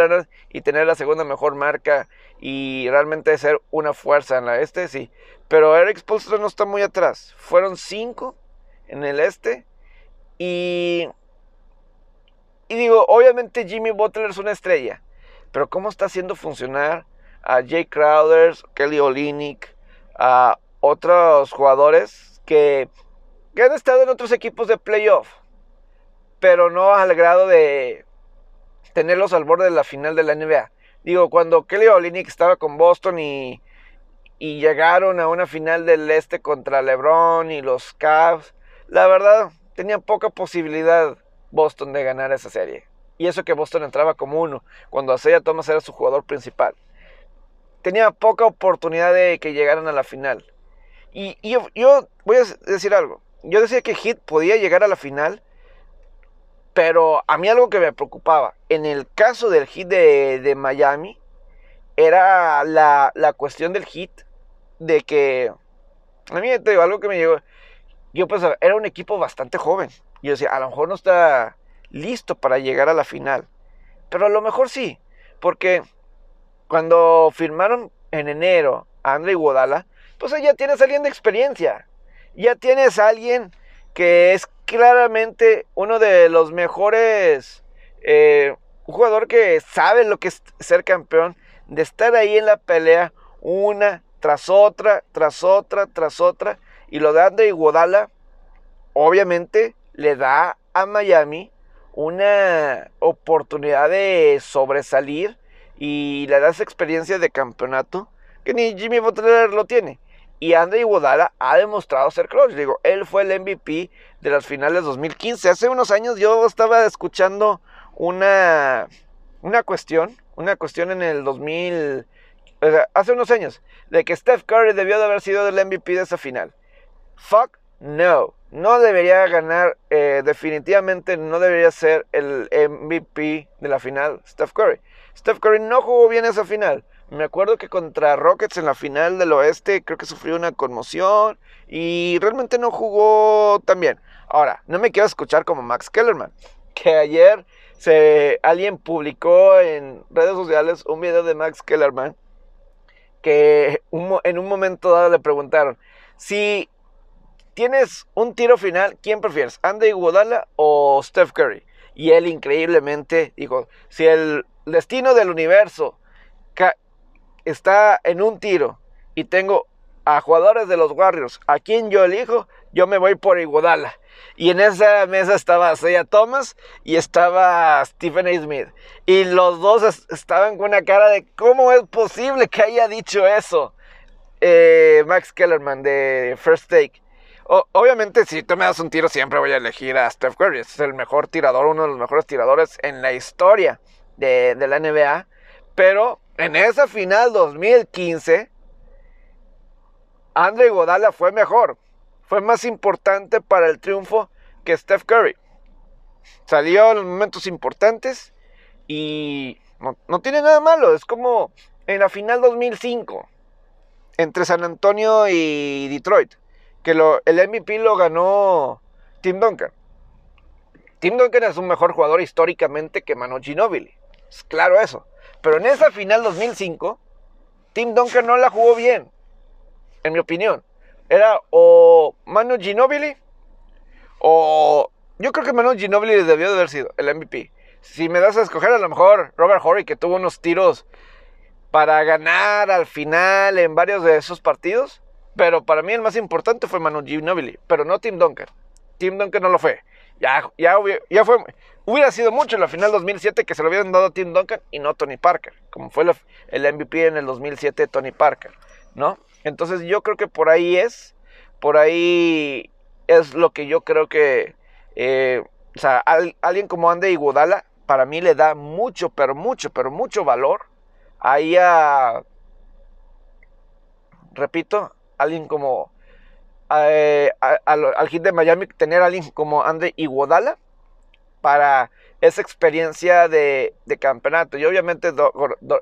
y 0.50 0.62
tener 0.62 0.86
la 0.86 0.94
segunda 0.94 1.24
mejor 1.24 1.56
marca 1.56 2.08
y 2.40 2.88
realmente 2.92 3.36
ser 3.40 3.60
una 3.72 3.94
fuerza 3.94 4.38
en 4.38 4.46
la 4.46 4.62
este, 4.62 4.88
sí. 4.88 5.10
Pero 5.48 5.76
Eric 5.76 5.98
Spolstra 5.98 6.38
no 6.38 6.46
está 6.46 6.66
muy 6.66 6.84
atrás. 6.84 7.34
Fueron 7.38 7.76
cinco 7.76 8.36
en 8.88 9.04
el 9.04 9.20
este. 9.20 9.66
Y, 10.38 11.08
y 12.68 12.76
digo, 12.76 13.04
obviamente 13.08 13.68
Jimmy 13.68 13.90
Butler 13.90 14.30
es 14.30 14.38
una 14.38 14.52
estrella. 14.52 15.02
Pero 15.52 15.70
¿cómo 15.70 15.90
está 15.90 16.06
haciendo 16.06 16.36
funcionar 16.36 17.06
a 17.44 17.62
Jay 17.66 17.86
Crowder, 17.86 18.56
Kelly 18.74 19.00
Olynyk, 19.00 19.76
a 20.18 20.58
otros 20.80 21.52
jugadores 21.52 22.42
que, 22.46 22.90
han 23.58 23.74
estado 23.74 24.04
en 24.04 24.10
otros 24.10 24.32
equipos 24.32 24.68
de 24.68 24.78
playoff? 24.78 25.42
pero 26.42 26.72
no 26.72 26.96
al 26.96 27.14
grado 27.16 27.48
de 27.48 28.04
tenerlos 28.94 29.32
al 29.32 29.46
borde 29.46 29.66
de 29.66 29.72
la 29.72 29.86
final 29.86 30.16
de 30.16 30.24
la 30.24 30.36
NBA. 30.36 30.72
Digo, 31.04 31.30
cuando 31.30 31.68
Kelly 31.68 31.86
Olynyk 31.88 32.28
estaba 32.28 32.56
con 32.56 32.78
Boston 32.78 33.20
y, 33.20 33.62
y 34.40 34.60
llegaron 34.60 35.20
a 35.20 35.28
una 35.28 35.46
final 35.46 35.86
del 35.86 36.10
este 36.10 36.42
contra 36.42 36.82
LeBron 36.82 37.52
y 37.52 37.62
los 37.62 37.94
Cavs, 37.94 38.56
la 38.88 39.06
verdad 39.08 39.52
tenía 39.76 40.00
poca 40.00 40.32
posibilidad 40.32 41.16
Boston 41.52 41.94
de 41.94 42.04
ganar 42.04 42.32
esa 42.32 42.50
serie. 42.50 42.91
Y 43.22 43.28
eso 43.28 43.44
que 43.44 43.54
Boston 43.54 43.84
entraba 43.84 44.16
como 44.16 44.42
uno, 44.42 44.64
cuando 44.90 45.14
Isaiah 45.14 45.42
Thomas 45.42 45.70
era 45.70 45.80
su 45.80 45.92
jugador 45.92 46.24
principal. 46.24 46.74
Tenía 47.84 48.10
poca 48.10 48.48
oportunidad 48.48 49.14
de 49.14 49.38
que 49.38 49.54
llegaran 49.54 49.88
a 49.88 49.92
la 49.92 50.04
final. 50.04 50.44
Y, 51.14 51.38
yo, 51.44 51.68
voy 52.26 52.38
a 52.38 52.44
decir 52.66 52.96
algo. 52.96 53.22
Yo 53.44 53.62
decía 53.62 53.84
que 53.84 53.94
Heat 53.94 54.18
podía 54.26 54.56
llegar 54.56 54.84
a 54.84 54.88
la 54.88 54.96
final 54.96 55.44
pero 56.74 57.24
a 57.28 57.38
mí 57.38 57.48
algo 57.48 57.70
que 57.70 57.80
me 57.80 57.94
preocupaba, 57.94 58.56
en 58.70 58.88
el 58.88 59.08
caso 59.08 59.52
del 59.52 59.68
hit 59.68 59.88
de, 59.88 60.56
Miami, 60.58 61.20
era 61.98 62.64
la, 62.64 63.34
cuestión 63.38 63.72
del 63.72 63.86
hit 63.86 64.10
de 64.80 65.02
que, 65.02 65.54
a 66.32 66.40
mí 66.40 66.50
te 66.58 66.72
digo, 66.72 66.82
algo 66.82 67.00
que 67.00 67.08
me 67.08 67.18
llegó, 67.18 67.36
yo 68.14 68.28
pensaba, 68.28 68.58
era 68.62 68.76
un 68.76 68.88
equipo 68.88 69.20
bastante 69.20 69.60
joven. 69.60 69.92
Yo 70.24 70.32
decía, 70.32 70.50
a 70.50 70.60
lo 70.60 70.70
mejor 70.70 70.88
no 70.88 70.96
está 70.96 71.56
listo 71.92 72.36
para 72.36 72.60
llegar 72.60 72.90
a 72.90 72.94
la 72.94 73.04
final. 73.04 73.48
Pero 74.10 74.26
a 74.26 74.30
lo 74.30 74.42
mejor 74.42 74.70
sí, 74.70 75.00
porque 75.40 75.84
cuando 76.68 77.32
firmaron 77.34 77.92
en 78.12 78.28
enero 78.28 78.88
a 79.04 79.20
Iguodala, 79.20 79.86
pues 80.18 80.34
ya 80.42 80.54
tienes 80.54 80.82
alguien 80.82 81.04
de 81.04 81.10
experiencia. 81.10 81.88
Ya 82.36 82.56
tienes 82.56 83.00
a 83.00 83.10
alguien 83.10 83.52
que 83.94 84.34
es 84.34 84.48
claramente 84.66 85.66
uno 85.76 86.00
de 86.00 86.30
los 86.30 86.52
mejores, 86.52 87.64
eh, 88.02 88.56
un 88.86 88.96
jugador 88.96 89.28
que 89.28 89.60
sabe 89.60 90.06
lo 90.06 90.18
que 90.18 90.30
es 90.30 90.42
ser 90.60 90.84
campeón, 90.84 91.36
de 91.68 91.82
estar 91.82 92.16
ahí 92.16 92.38
en 92.38 92.46
la 92.46 92.58
pelea 92.58 93.14
una 93.42 94.04
tras 94.20 94.50
otra, 94.50 95.04
tras 95.12 95.44
otra, 95.44 95.88
tras 95.88 96.22
otra. 96.22 96.60
Y 96.90 97.00
lo 97.00 97.14
de 97.14 97.24
Andre 97.24 97.48
Iguodala, 97.48 98.10
obviamente, 98.94 99.76
le 99.94 100.16
da 100.16 100.58
a 100.74 100.86
Miami 100.86 101.51
una 101.94 102.90
oportunidad 103.00 103.90
de 103.90 104.40
sobresalir 104.42 105.38
y 105.78 106.26
le 106.30 106.40
da 106.40 106.50
esa 106.50 106.64
experiencia 106.64 107.20
de 107.20 107.30
campeonato 107.30 108.08
que 108.44 108.54
ni 108.54 108.78
Jimmy 108.78 109.00
Butler 109.00 109.50
lo 109.50 109.66
tiene. 109.66 110.00
Y 110.40 110.54
Andre 110.54 110.80
Iguodala 110.80 111.34
ha 111.38 111.58
demostrado 111.58 112.10
ser 112.10 112.28
clutch. 112.28 112.54
Digo, 112.54 112.80
él 112.84 113.06
fue 113.06 113.22
el 113.22 113.40
MVP 113.42 113.92
de 114.22 114.30
las 114.30 114.46
finales 114.46 114.84
2015. 114.84 115.50
Hace 115.50 115.70
unos 115.70 115.92
años 115.92 116.18
yo 116.18 116.46
estaba 116.48 116.86
escuchando 116.86 117.62
una, 117.96 118.88
una 119.44 119.62
cuestión, 119.62 120.18
una 120.36 120.56
cuestión 120.56 120.90
en 120.92 121.04
el 121.04 121.24
2000, 121.24 122.08
o 122.62 122.66
sea, 122.72 122.88
hace 122.96 123.12
unos 123.12 123.30
años, 123.30 123.62
de 123.92 124.04
que 124.04 124.16
Steph 124.16 124.44
Curry 124.44 124.74
debió 124.74 124.98
de 124.98 125.06
haber 125.06 125.22
sido 125.22 125.48
el 125.48 125.66
MVP 125.66 125.94
de 125.94 126.02
esa 126.02 126.18
final. 126.18 126.54
Fuck 127.18 127.60
no. 127.80 128.34
No 128.52 128.80
debería 128.80 129.28
ganar, 129.28 129.78
eh, 129.90 130.22
definitivamente 130.24 131.18
no 131.18 131.40
debería 131.40 131.72
ser 131.72 132.06
el 132.12 132.50
MVP 132.52 133.48
de 133.60 133.70
la 133.70 133.80
final, 133.80 134.22
Steph 134.28 134.52
Curry. 134.52 134.80
Steph 135.18 135.40
Curry 135.40 135.60
no 135.60 135.82
jugó 135.82 136.10
bien 136.10 136.26
esa 136.26 136.46
final. 136.46 136.84
Me 137.10 137.24
acuerdo 137.24 137.58
que 137.58 137.70
contra 137.70 138.16
Rockets 138.16 138.58
en 138.58 138.66
la 138.66 138.76
final 138.76 139.18
del 139.18 139.34
oeste 139.34 139.84
creo 139.84 139.98
que 139.98 140.06
sufrió 140.06 140.36
una 140.36 140.52
conmoción 140.52 141.38
y 141.68 142.18
realmente 142.22 142.58
no 142.58 142.72
jugó 142.72 143.60
tan 143.66 143.80
bien. 143.80 144.00
Ahora, 144.28 144.64
no 144.68 144.80
me 144.80 144.92
quiero 144.92 145.08
escuchar 145.08 145.44
como 145.44 145.62
Max 145.62 145.90
Kellerman, 145.90 146.32
que 146.74 146.96
ayer 146.96 147.46
se, 147.78 148.40
alguien 148.44 148.78
publicó 148.78 149.60
en 149.60 150.04
redes 150.10 150.36
sociales 150.36 150.84
un 150.86 151.02
video 151.02 151.24
de 151.24 151.36
Max 151.36 151.62
Kellerman 151.62 152.16
que 153.22 153.82
en 154.24 154.40
un 154.40 154.48
momento 154.48 154.92
dado 154.92 155.10
le 155.10 155.20
preguntaron 155.20 155.78
si 156.18 156.70
tienes 157.54 158.08
un 158.14 158.36
tiro 158.36 158.58
final, 158.58 158.98
¿quién 159.02 159.22
prefieres? 159.22 159.60
¿Andy 159.62 159.88
Iguodala 159.88 160.48
o 160.56 161.02
Steph 161.04 161.32
Curry? 161.32 161.66
Y 161.94 162.12
él 162.12 162.28
increíblemente 162.28 163.34
dijo, 163.36 163.68
si 163.90 164.06
el 164.06 164.46
destino 164.66 165.14
del 165.14 165.30
universo 165.30 165.98
está 167.44 168.00
en 168.04 168.22
un 168.22 168.40
tiro 168.40 168.80
y 169.16 169.24
tengo 169.24 169.66
a 170.06 170.22
jugadores 170.22 170.68
de 170.68 170.78
los 170.78 170.92
Warriors, 170.92 171.40
a 171.48 171.60
quien 171.60 171.90
yo 171.92 172.04
elijo, 172.04 172.48
yo 172.72 172.88
me 172.88 172.98
voy 172.98 173.16
por 173.16 173.40
Iguodala. 173.40 173.94
Y 174.36 174.50
en 174.50 174.60
esa 174.60 175.06
mesa 175.06 175.36
estaba 175.36 175.74
Isaiah 175.74 176.04
Thomas 176.04 176.56
y 176.84 176.96
estaba 176.96 177.84
Stephen 177.86 178.28
A. 178.28 178.34
Smith. 178.34 178.68
Y 179.06 179.26
los 179.26 179.60
dos 179.60 180.06
estaban 180.10 180.58
con 180.58 180.70
una 180.70 180.84
cara 180.84 181.10
de 181.10 181.26
cómo 181.36 181.72
es 181.72 181.84
posible 181.84 182.48
que 182.48 182.64
haya 182.64 182.88
dicho 182.88 183.26
eso. 183.28 183.74
Eh, 184.40 185.04
Max 185.06 185.32
Kellerman 185.34 185.84
de 185.84 186.36
First 186.40 186.70
Take. 186.70 187.01
Obviamente, 187.46 188.26
si 188.26 188.44
tú 188.44 188.56
me 188.56 188.66
das 188.66 188.80
un 188.80 188.90
tiro, 188.90 189.10
siempre 189.10 189.40
voy 189.40 189.52
a 189.52 189.58
elegir 189.58 189.98
a 189.98 190.10
Steph 190.10 190.36
Curry. 190.36 190.60
Es 190.60 190.80
el 190.80 190.94
mejor 190.94 191.28
tirador, 191.28 191.66
uno 191.66 191.84
de 191.84 191.88
los 191.90 191.98
mejores 191.98 192.26
tiradores 192.26 192.78
en 192.82 193.02
la 193.02 193.14
historia 193.14 193.80
de, 194.18 194.56
la 194.56 194.80
NBA. 194.80 195.28
Pero 195.76 196.20
en 196.38 196.56
esa 196.56 196.88
final 196.88 197.34
2015, 197.34 198.50
Andre 200.34 200.70
Godala 200.70 201.12
fue 201.12 201.32
mejor. 201.32 201.78
Fue 202.24 202.42
más 202.42 202.64
importante 202.64 203.42
para 203.42 203.68
el 203.68 203.80
triunfo 203.80 204.30
que 204.64 204.78
Steph 204.78 205.04
Curry. 205.04 205.36
Salió 206.46 206.92
en 206.92 206.98
los 206.98 207.06
momentos 207.06 207.48
importantes 207.48 208.34
y 208.88 209.60
no, 210.08 210.22
tiene 210.22 210.42
nada 210.42 210.60
malo. 210.60 210.94
Es 210.94 211.06
como 211.06 211.52
en 211.88 212.00
la 212.00 212.10
final 212.10 212.42
2005 212.42 213.28
entre 214.18 214.46
San 214.46 214.64
Antonio 214.64 215.28
y 215.28 215.88
Detroit, 215.88 216.36
que 216.84 216.94
lo, 216.94 217.22
el 217.26 217.48
MVP 217.48 217.80
lo 217.80 217.96
ganó 217.96 218.82
Tim 219.22 219.40
Duncan. 219.40 219.72
Tim 221.00 221.18
Duncan 221.18 221.44
es 221.44 221.58
un 221.58 221.68
mejor 221.68 221.94
jugador 221.94 222.22
históricamente 222.22 223.02
que 223.02 223.16
Manu 223.16 223.40
Ginobili. 223.42 223.94
Es 224.30 224.44
claro 224.44 224.80
eso. 224.80 225.06
Pero 225.42 225.58
en 225.58 225.66
esa 225.66 225.92
final 225.92 226.24
2005, 226.24 227.00
Tim 227.74 227.96
Duncan 227.96 228.28
no 228.28 228.38
la 228.38 228.50
jugó 228.50 228.76
bien, 228.76 229.10
en 230.04 230.14
mi 230.14 230.20
opinión. 230.20 230.64
Era 231.10 231.40
o 231.50 232.16
Manu 232.26 232.58
Ginobili 232.60 233.18
o 234.20 234.92
yo 235.18 235.32
creo 235.32 235.46
que 235.46 235.54
Manu 235.54 235.78
Ginobili 235.78 236.24
debió 236.24 236.50
de 236.50 236.56
haber 236.56 236.70
sido 236.70 236.94
el 236.98 237.14
MVP. 237.14 237.52
Si 237.82 238.10
me 238.10 238.20
das 238.20 238.38
a 238.38 238.42
escoger, 238.42 238.72
a 238.72 238.78
lo 238.78 238.90
mejor 238.90 239.34
Robert 239.38 239.62
Horry, 239.64 239.86
que 239.86 239.96
tuvo 239.96 240.16
unos 240.16 240.40
tiros 240.40 240.86
para 241.72 242.04
ganar 242.04 242.70
al 242.70 242.86
final 242.86 243.58
en 243.58 243.74
varios 243.74 244.04
de 244.04 244.18
esos 244.18 244.42
partidos. 244.42 245.02
Pero 245.36 245.64
para 245.64 245.82
mí 245.82 245.94
el 245.94 246.02
más 246.02 246.16
importante 246.16 246.68
fue 246.68 246.80
Manu 246.80 247.04
Ginobili, 247.06 247.58
pero 247.68 247.86
no 247.86 248.00
Tim 248.00 248.18
Duncan. 248.18 248.48
Tim 248.98 249.18
Duncan 249.18 249.42
no 249.42 249.50
lo 249.50 249.60
fue. 249.60 249.80
Ya, 250.20 250.52
ya, 250.58 250.76
ya 251.10 251.26
fue, 251.26 251.38
Hubiera 251.86 252.12
sido 252.12 252.32
mucho 252.32 252.56
en 252.56 252.62
la 252.62 252.68
final 252.68 252.92
2007 252.92 253.44
que 253.44 253.56
se 253.56 253.64
lo 253.64 253.70
hubieran 253.70 253.92
dado 253.92 254.06
a 254.06 254.12
Tim 254.12 254.34
Duncan 254.34 254.62
y 254.70 254.78
no 254.78 254.94
Tony 254.94 255.18
Parker, 255.18 255.54
como 255.72 255.90
fue 255.90 256.06
el 256.50 256.74
MVP 256.74 257.08
en 257.08 257.18
el 257.18 257.26
2007 257.26 257.88
Tony 257.88 258.12
Parker, 258.12 258.52
¿no? 258.94 259.18
Entonces 259.44 259.82
yo 259.82 260.02
creo 260.04 260.16
que 260.16 260.28
por 260.28 260.50
ahí 260.50 260.78
es, 260.78 261.16
por 261.60 261.78
ahí 261.78 262.70
es 263.08 263.34
lo 263.34 263.50
que 263.50 263.66
yo 263.66 263.82
creo 263.82 264.08
que, 264.08 264.56
eh, 264.96 265.44
o 265.76 265.80
sea, 265.80 265.98
alguien 266.42 266.68
como 266.68 266.92
Andy 266.92 267.08
Iguodala, 267.08 267.66
para 267.88 268.06
mí 268.06 268.22
le 268.22 268.36
da 268.36 268.54
mucho, 268.54 269.10
pero 269.10 269.34
mucho, 269.34 269.72
pero 269.72 269.90
mucho 269.90 270.24
valor 270.24 270.68
ahí 271.20 271.56
a, 271.58 272.24
repito, 274.34 274.94
alguien 275.22 275.48
como 275.48 275.92
eh, 276.70 277.32
al 277.66 278.10
hit 278.10 278.22
de 278.22 278.32
Miami, 278.32 278.68
tener 278.68 279.02
a 279.02 279.06
alguien 279.06 279.30
como 279.32 279.64
Andy 279.64 279.94
Iguodala, 279.98 280.58
para 281.42 281.90
esa 282.22 282.42
experiencia 282.42 283.28
de, 283.28 283.74
campeonato. 284.00 284.58
Y 284.58 284.66
obviamente, 284.66 285.12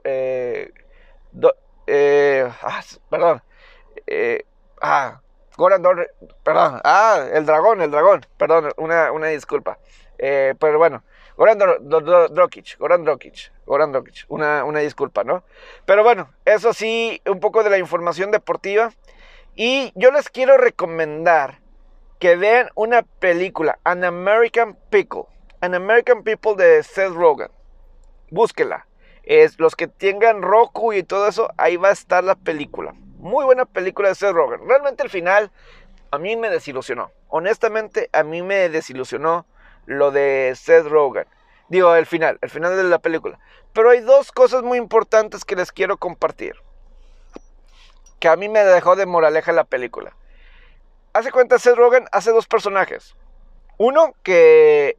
eh, 0.03 0.71
eh, 1.87 2.51
ah, 2.61 2.81
perdón, 3.09 3.41
ah, 4.81 5.21
Goran 5.57 5.83
perdón, 6.43 6.81
ah, 6.83 7.27
el 7.33 7.45
dragón, 7.45 7.81
el 7.81 7.91
dragón, 7.91 8.25
perdón, 8.37 8.71
una, 8.77 9.11
una 9.11 9.27
disculpa. 9.27 9.77
pero 10.17 10.77
bueno, 10.77 11.03
Goran 11.39 11.57
Drokic, 11.57 12.77
Goran 12.77 13.05
Drokic, 13.05 13.51
Goran 13.65 13.91
Drokic, 13.93 14.25
una, 14.27 14.65
una 14.65 14.79
disculpa, 14.79 15.23
¿no? 15.23 15.43
Pero 15.85 16.03
bueno, 16.03 16.29
eso 16.43 16.73
sí, 16.73 17.21
un 17.25 17.39
poco 17.39 17.63
de 17.63 17.69
la 17.69 17.77
información 17.77 18.31
deportiva. 18.31 18.91
Y 19.61 19.91
yo 19.95 20.09
les 20.11 20.29
quiero 20.29 20.55
recomendar 20.55 21.59
que 22.17 22.37
vean 22.37 22.69
una 22.75 23.01
película, 23.01 23.77
An 23.83 24.05
American 24.05 24.77
Pickle. 24.89 25.25
An 25.59 25.75
American 25.75 26.23
People 26.23 26.55
de 26.55 26.81
Seth 26.81 27.11
Rogen. 27.11 27.49
Búsquela. 28.31 28.87
Es, 29.23 29.59
los 29.59 29.75
que 29.75 29.89
tengan 29.89 30.41
Roku 30.43 30.93
y 30.93 31.03
todo 31.03 31.27
eso, 31.27 31.51
ahí 31.57 31.75
va 31.75 31.89
a 31.89 31.91
estar 31.91 32.23
la 32.23 32.35
película. 32.35 32.93
Muy 33.17 33.43
buena 33.43 33.65
película 33.65 34.07
de 34.07 34.15
Seth 34.15 34.31
Rogen. 34.31 34.65
Realmente 34.65 35.03
el 35.03 35.09
final 35.09 35.51
a 36.11 36.17
mí 36.17 36.37
me 36.37 36.49
desilusionó. 36.49 37.11
Honestamente, 37.27 38.09
a 38.13 38.23
mí 38.23 38.41
me 38.41 38.69
desilusionó 38.69 39.45
lo 39.85 40.11
de 40.11 40.53
Seth 40.55 40.85
Rogen. 40.85 41.25
Digo, 41.67 41.93
el 41.95 42.05
final, 42.05 42.39
el 42.39 42.49
final 42.49 42.77
de 42.77 42.85
la 42.85 42.99
película. 42.99 43.37
Pero 43.73 43.89
hay 43.89 43.99
dos 43.99 44.31
cosas 44.31 44.63
muy 44.63 44.77
importantes 44.77 45.43
que 45.43 45.57
les 45.57 45.73
quiero 45.73 45.97
compartir. 45.97 46.55
Que 48.19 48.27
a 48.27 48.35
mí 48.35 48.49
me 48.49 48.63
dejó 48.63 48.95
de 48.95 49.05
moraleja 49.05 49.51
la 49.51 49.63
película. 49.63 50.15
Hace 51.13 51.31
cuenta, 51.31 51.59
Seth 51.59 51.75
Rogen 51.75 52.05
hace 52.11 52.31
dos 52.31 52.47
personajes. 52.47 53.15
Uno 53.77 54.13
que 54.23 54.97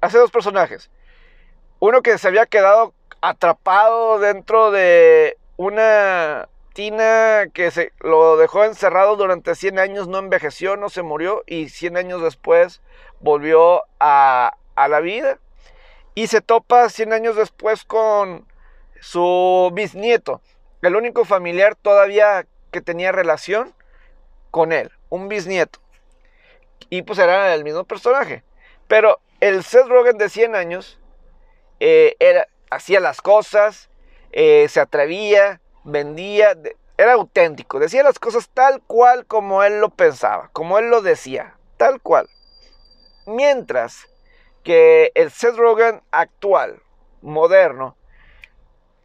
hace 0.00 0.18
dos 0.18 0.30
personajes. 0.30 0.90
Uno 1.78 2.02
que 2.02 2.18
se 2.18 2.28
había 2.28 2.46
quedado 2.46 2.94
atrapado 3.20 4.18
dentro 4.18 4.70
de 4.70 5.36
una 5.56 6.48
tina 6.72 7.48
que 7.52 7.70
se 7.70 7.92
lo 8.00 8.36
dejó 8.36 8.64
encerrado 8.64 9.16
durante 9.16 9.54
100 9.54 9.78
años, 9.78 10.08
no 10.08 10.18
envejeció, 10.18 10.76
no 10.76 10.88
se 10.88 11.02
murió 11.02 11.42
y 11.46 11.68
100 11.68 11.96
años 11.96 12.22
después 12.22 12.80
volvió 13.20 13.82
a, 13.98 14.54
a 14.74 14.88
la 14.88 15.00
vida. 15.00 15.38
Y 16.14 16.28
se 16.28 16.40
topa 16.40 16.88
100 16.88 17.12
años 17.12 17.36
después 17.36 17.84
con 17.84 18.46
su 19.00 19.70
bisnieto, 19.74 20.40
el 20.82 20.96
único 20.96 21.24
familiar 21.24 21.74
todavía 21.74 22.46
que 22.70 22.80
tenía 22.80 23.12
relación 23.12 23.74
con 24.50 24.72
él, 24.72 24.90
un 25.08 25.28
bisnieto. 25.28 25.80
Y 26.88 27.02
pues 27.02 27.18
era 27.18 27.54
el 27.54 27.64
mismo 27.64 27.84
personaje. 27.84 28.42
Pero 28.88 29.20
el 29.40 29.62
Seth 29.62 29.86
Rogen 29.86 30.18
de 30.18 30.28
100 30.28 30.54
años 30.54 30.98
eh, 31.78 32.16
era, 32.18 32.48
hacía 32.70 33.00
las 33.00 33.20
cosas, 33.20 33.90
eh, 34.32 34.66
se 34.68 34.80
atrevía, 34.80 35.60
vendía, 35.84 36.56
era 36.96 37.14
auténtico, 37.14 37.78
decía 37.78 38.02
las 38.02 38.18
cosas 38.18 38.50
tal 38.52 38.82
cual 38.82 39.26
como 39.26 39.62
él 39.62 39.80
lo 39.80 39.90
pensaba, 39.90 40.50
como 40.52 40.78
él 40.78 40.90
lo 40.90 41.02
decía, 41.02 41.56
tal 41.76 42.00
cual. 42.00 42.28
Mientras 43.26 44.08
que 44.62 45.12
el 45.14 45.30
Seth 45.30 45.56
Rogen 45.56 46.02
actual, 46.10 46.82
moderno, 47.22 47.96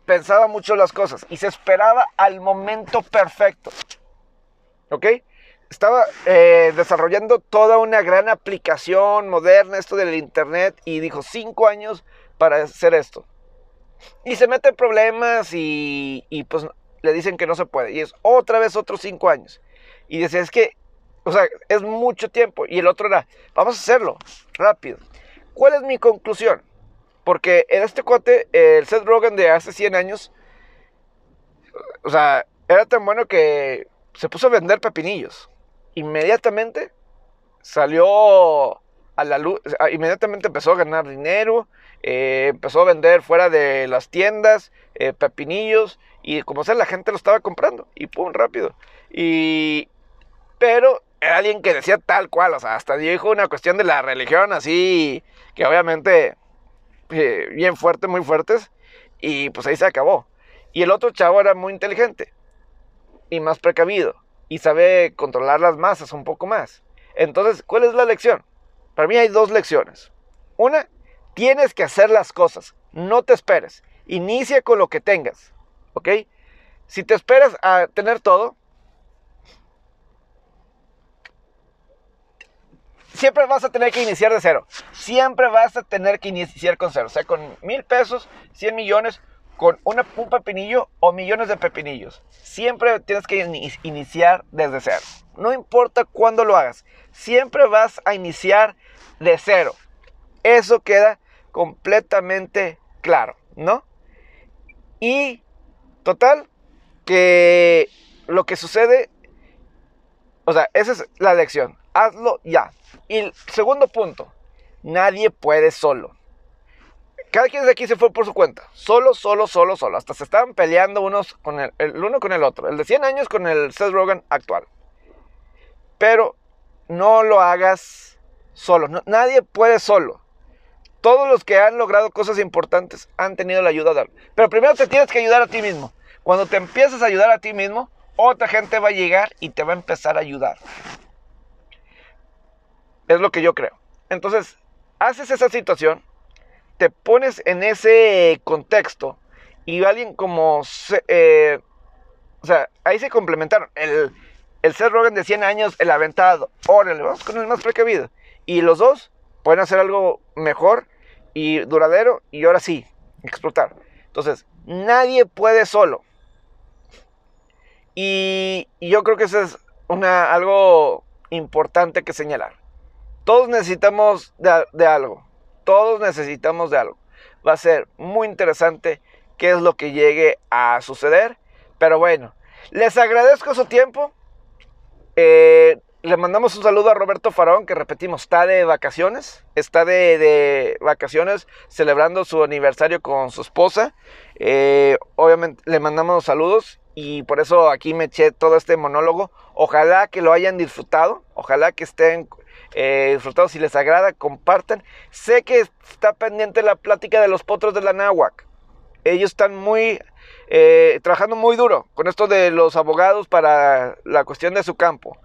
pensaba 0.06 0.48
mucho 0.48 0.76
las 0.76 0.94
cosas 0.94 1.26
y 1.30 1.38
se 1.38 1.48
esperaba 1.48 2.08
al 2.18 2.40
momento 2.42 3.02
perfecto. 3.02 3.72
¿Ok? 4.90 5.06
estaba 5.70 6.06
eh, 6.26 6.74
desarrollando 6.76 7.40
toda 7.40 7.78
una 7.78 8.02
gran 8.02 8.30
aplicación 8.30 9.30
moderna, 9.30 9.78
esto 9.78 9.96
del 9.96 10.16
Internet, 10.16 10.80
y 10.86 11.00
dijo 11.00 11.22
cinco 11.22 11.68
años 11.68 12.04
para 12.38 12.64
hacer 12.64 12.94
esto. 12.94 13.26
Y 14.24 14.36
se 14.36 14.48
mete 14.48 14.70
en 14.70 14.76
problemas 14.76 15.50
y, 15.54 16.24
pues 16.50 16.68
le 17.02 17.14
dicen 17.14 17.38
que 17.38 17.48
no 17.48 17.56
se 17.56 17.66
puede. 17.66 17.92
Y 17.92 18.00
es 18.00 18.14
otra 18.22 18.60
vez 18.60 18.76
otros 18.76 19.02
cinco 19.02 19.30
años. 19.30 19.62
Y 20.08 20.20
dice, 20.20 20.40
es 20.40 20.52
que, 20.52 20.72
o 21.24 21.32
sea, 21.32 21.48
es 21.70 21.82
mucho 21.82 22.30
tiempo. 22.30 22.66
Y 22.68 22.80
el 22.80 22.88
otro 22.88 23.08
era, 23.08 23.28
vamos 23.54 23.76
a 23.76 23.80
hacerlo 23.80 24.18
rápido. 24.54 24.98
¿Cuál 25.54 25.76
es 25.76 25.82
mi 25.82 25.98
conclusión? 25.98 26.62
Porque 27.26 27.66
en 27.68 27.84
este 27.84 28.04
cuate, 28.04 28.48
el 28.54 28.88
Seth 28.88 29.04
Rogen 29.04 29.36
de 29.36 29.50
hace 29.50 29.74
100 29.74 29.96
años, 29.96 30.32
o 32.04 32.10
sea, 32.10 32.46
era 32.70 32.86
tan 32.86 33.04
bueno 33.04 33.26
que 33.26 33.88
se 34.14 34.30
puso 34.30 34.48
a 34.48 34.52
vender 34.52 34.80
pepinillos 34.80 35.50
inmediatamente 35.96 36.92
salió 37.62 38.82
a 39.16 39.24
la 39.24 39.38
luz, 39.38 39.60
inmediatamente 39.92 40.48
empezó 40.48 40.74
a 40.74 40.76
ganar 40.76 41.08
dinero, 41.08 41.68
eh, 42.04 42.48
empezó 42.50 42.82
a 42.82 42.86
vender 42.86 43.22
fuera 43.22 43.50
de 43.50 43.88
las 43.88 44.10
tiendas, 44.10 44.72
eh, 44.94 45.14
pepinillos, 45.14 46.00
y 46.22 46.42
como 46.44 46.64
sea, 46.64 46.76
la 46.76 46.86
gente 46.86 47.12
lo 47.12 47.18
estaba 47.18 47.40
comprando, 47.40 47.88
y 47.96 48.08
pum, 48.08 48.34
rápido. 48.34 48.76
Y, 49.10 49.88
pero 50.60 51.02
era 51.22 51.38
alguien 51.38 51.62
que 51.62 51.74
decía 51.74 51.98
tal 51.98 52.30
cual, 52.30 52.54
o 52.54 52.60
sea, 52.60 52.76
hasta 52.76 52.98
dijo 52.98 53.32
una 53.32 53.48
cuestión 53.48 53.78
de 53.78 53.86
la 53.86 54.02
religión 54.02 54.52
así, 54.52 55.24
que 55.56 55.66
obviamente 55.66 56.36
eh, 57.10 57.50
bien 57.52 57.76
fuerte, 57.76 58.08
muy 58.08 58.24
fuertes, 58.24 58.72
y 59.20 59.50
pues 59.50 59.68
ahí 59.68 59.76
se 59.76 59.86
acabó. 59.86 60.28
Y 60.74 60.84
el 60.84 60.92
otro 60.92 61.12
chavo 61.12 61.40
era 61.40 61.54
muy 61.54 61.74
inteligente 61.74 62.34
y 63.30 63.40
más 63.40 63.60
precavido 63.60 64.16
y 64.50 64.60
sabe 64.60 65.14
controlar 65.16 65.60
las 65.60 65.78
masas 65.78 66.14
un 66.14 66.24
poco 66.24 66.46
más. 66.48 66.84
Entonces, 67.16 67.64
¿cuál 67.64 67.84
es 67.84 67.94
la 67.94 68.06
lección? 68.06 68.44
Para 68.94 69.08
mí 69.08 69.18
hay 69.18 69.28
dos 69.28 69.52
lecciones. 69.52 70.12
Una, 70.58 70.88
tienes 71.34 71.74
que 71.74 71.84
hacer 71.84 72.10
las 72.10 72.34
cosas, 72.34 72.76
no 72.92 73.24
te 73.24 73.34
esperes. 73.34 73.84
Inicia 74.08 74.62
con 74.62 74.80
lo 74.80 74.88
que 74.88 75.02
tengas, 75.02 75.54
¿ok? 75.94 76.10
Si 76.88 77.04
te 77.04 77.16
esperas 77.16 77.58
a 77.62 77.88
tener 77.94 78.20
todo, 78.20 78.56
siempre 83.16 83.46
vas 83.46 83.64
a 83.64 83.70
tener 83.70 83.92
que 83.92 84.04
iniciar 84.04 84.32
de 84.32 84.42
cero. 84.42 84.68
Siempre 84.92 85.48
vas 85.50 85.76
a 85.78 85.84
tener 85.84 86.20
que 86.20 86.30
iniciar 86.30 86.78
con 86.78 86.92
cero. 86.92 87.08
O 87.08 87.10
sea, 87.10 87.24
con 87.24 87.56
mil 87.62 87.84
pesos, 87.84 88.30
100 88.54 88.76
millones, 88.76 89.22
con 89.58 89.80
una, 89.84 90.06
un 90.16 90.30
pepinillo 90.30 90.90
o 91.00 91.12
millones 91.12 91.48
de 91.48 91.58
pepinillos. 91.58 92.24
Siempre 92.30 93.00
tienes 93.00 93.26
que 93.28 93.70
iniciar 93.84 94.44
desde 94.52 94.82
cero. 94.82 95.02
No 95.38 95.54
importa 95.54 96.06
cuándo 96.06 96.46
lo 96.46 96.56
hagas. 96.56 96.86
Siempre 97.12 97.68
vas 97.68 98.02
a 98.06 98.14
iniciar 98.14 98.76
de 99.20 99.38
cero. 99.38 99.76
Eso 100.44 100.82
queda 100.82 101.20
completamente 101.52 102.80
claro, 103.02 103.36
¿no? 103.56 103.86
Y 105.00 105.42
total, 106.04 106.48
que 107.06 107.90
lo 108.28 108.46
que 108.46 108.56
sucede, 108.56 109.10
o 110.46 110.54
sea, 110.54 110.70
esa 110.74 110.92
es 110.94 111.06
la 111.18 111.34
lección. 111.34 111.78
Hazlo 111.94 112.40
ya. 112.44 112.72
Y 113.08 113.18
el 113.18 113.34
segundo 113.52 113.88
punto, 113.88 114.32
nadie 114.84 115.32
puede 115.32 115.72
solo. 115.72 116.16
Cada 117.32 117.50
quien 117.50 117.66
de 117.66 117.72
aquí 117.72 117.88
se 117.88 117.98
fue 117.98 118.12
por 118.12 118.26
su 118.26 118.34
cuenta. 118.34 118.64
Solo, 118.74 119.14
solo, 119.14 119.48
solo, 119.48 119.76
solo. 119.76 119.98
Hasta 119.98 120.14
se 120.14 120.24
estaban 120.24 120.54
peleando 120.54 121.02
unos 121.02 121.34
con 121.42 121.60
el, 121.60 121.74
uno 121.96 122.20
con 122.20 122.32
el 122.32 122.44
otro. 122.44 122.70
El 122.70 122.78
de 122.78 122.86
100 122.86 123.04
años 123.04 123.28
con 123.28 123.46
el 123.48 123.74
Seth 123.74 123.92
Rogen 123.92 124.24
actual. 124.30 124.66
Pero 125.98 126.36
no 126.88 127.24
lo 127.24 127.42
hagas 127.42 128.18
solo. 128.54 128.88
nadie 129.06 129.42
puede 129.42 129.80
solo. 129.80 130.22
Todos 131.02 131.28
los 131.28 131.44
que 131.44 131.60
han 131.60 131.78
logrado 131.78 132.10
cosas 132.10 132.40
importantes 132.40 133.10
han 133.18 133.36
tenido 133.36 133.62
la 133.62 133.70
ayuda 133.70 133.94
de 133.94 134.02
alguien. 134.02 134.32
Pero 134.34 134.50
primero 134.50 134.74
te 134.76 134.88
tienes 134.88 135.12
que 135.12 135.20
ayudar 135.20 135.42
a 135.42 135.48
ti 135.48 135.62
mismo. 135.62 135.94
Cuando 136.24 136.46
te 136.46 136.58
empiezas 136.58 137.02
a 137.02 137.08
ayudar 137.08 137.32
a 137.32 137.40
ti 137.40 137.54
mismo, 137.54 137.92
otra 138.16 138.48
gente 138.48 138.80
va 138.80 138.90
a 138.90 138.92
llegar 138.92 139.36
y 139.40 139.50
te 139.50 139.64
va 139.64 139.74
a 139.74 139.76
empezar 139.76 140.18
a 140.18 140.22
ayudar. 140.22 140.58
Es 143.08 143.20
lo 143.20 143.32
que 143.32 143.42
yo 143.42 143.54
creo. 143.54 143.78
Entonces, 144.10 144.58
haces 145.00 145.30
esa 145.32 145.50
situación, 145.50 146.04
te 146.78 146.90
pones 146.90 147.42
en 147.46 147.64
ese 147.64 148.42
contexto 148.44 149.18
y 149.66 149.84
alguien 149.84 150.16
como... 150.16 150.62
Eh, 151.08 151.60
o 152.42 152.48
sea, 152.48 152.70
ahí 152.84 153.00
se 153.00 153.10
complementaron. 153.10 153.70
El, 153.76 154.14
el 154.62 154.74
Seth 154.74 154.92
Rogen 154.92 155.16
de 155.16 155.24
100 155.24 155.44
años, 155.44 155.76
el 155.80 155.90
aventado. 155.90 156.52
Órale, 156.68 157.02
vamos 157.02 157.24
con 157.24 157.38
el 157.38 157.48
más 157.48 157.62
precavido. 157.62 158.10
Y 158.46 158.62
los 158.62 158.78
dos 158.78 159.12
pueden 159.44 159.60
hacer 159.60 159.80
algo 159.80 160.22
mejor 160.36 160.88
y 161.34 161.60
duradero 161.60 162.22
y 162.32 162.46
ahora 162.46 162.60
sí, 162.60 162.86
explotar. 163.24 163.76
Entonces, 164.08 164.46
nadie 164.66 165.26
puede 165.26 165.66
solo. 165.66 166.05
Y, 167.96 168.68
yo 168.82 169.04
creo 169.04 169.16
que 169.16 169.24
eso 169.24 169.42
es 169.42 169.58
algo 169.88 171.04
importante 171.30 172.04
que 172.04 172.14
señalar. 172.14 172.54
Todos 173.24 173.48
necesitamos 173.48 174.34
de, 174.38 174.86
algo. 174.86 175.26
Todos 175.64 176.00
necesitamos 176.02 176.70
de 176.70 176.78
algo. 176.78 176.98
Va 177.48 177.54
a 177.54 177.58
ser 177.58 177.88
muy 177.98 178.28
interesante 178.28 179.02
qué 179.38 179.52
es 179.52 179.62
lo 179.62 179.76
que 179.76 179.94
llegue 179.94 180.38
a 180.52 180.80
suceder. 180.82 181.38
Pero 181.80 181.98
bueno, 181.98 182.36
les 182.70 182.98
agradezco 182.98 183.56
su 183.56 183.66
tiempo. 183.66 184.12
Eh, 185.16 185.80
le 186.04 186.18
mandamos 186.18 186.56
un 186.56 186.62
saludo 186.62 186.92
a 186.92 186.94
Roberto 186.94 187.32
Farón, 187.32 187.66
que 187.66 187.74
repetimos, 187.74 188.24
está 188.24 188.46
de 188.46 188.64
vacaciones. 188.66 189.44
Está 189.56 189.86
de, 189.86 190.78
vacaciones 190.82 191.48
celebrando 191.68 192.26
su 192.26 192.44
aniversario 192.44 193.02
con 193.02 193.32
su 193.32 193.42
esposa. 193.42 193.96
Eh, 194.36 194.98
obviamente 195.16 195.64
le 195.66 195.80
mandamos 195.80 196.26
saludos 196.26 196.80
y 196.96 197.24
por 197.24 197.42
eso 197.42 197.70
aquí 197.70 197.94
me 197.94 198.06
eché 198.06 198.32
todo 198.32 198.56
este 198.56 198.78
monólogo. 198.78 199.30
Ojalá 199.54 200.08
que 200.08 200.22
lo 200.22 200.32
hayan 200.32 200.58
disfrutado. 200.58 201.24
Ojalá 201.34 201.74
que 201.74 201.84
estén 201.84 202.30
eh, 202.74 203.12
disfrutados. 203.16 203.52
Si 203.52 203.60
les 203.60 203.76
agrada, 203.76 204.14
compartan. 204.14 204.82
Sé 205.12 205.44
que 205.44 205.60
está 205.60 206.14
pendiente 206.14 206.64
la 206.64 206.76
plática 206.76 207.22
de 207.22 207.28
los 207.28 207.44
potros 207.44 207.74
de 207.74 207.82
la 207.82 207.92
náhuac. 207.92 208.48
Ellos 209.04 209.32
están 209.32 209.56
muy 209.56 210.00
eh, 210.48 211.00
trabajando 211.04 211.36
muy 211.36 211.58
duro 211.58 211.88
con 211.94 212.08
esto 212.08 212.28
de 212.28 212.50
los 212.50 212.76
abogados 212.78 213.28
para 213.28 213.98
la 214.06 214.24
cuestión 214.24 214.54
de 214.54 214.64
su 214.64 214.76
campo. 214.76 215.18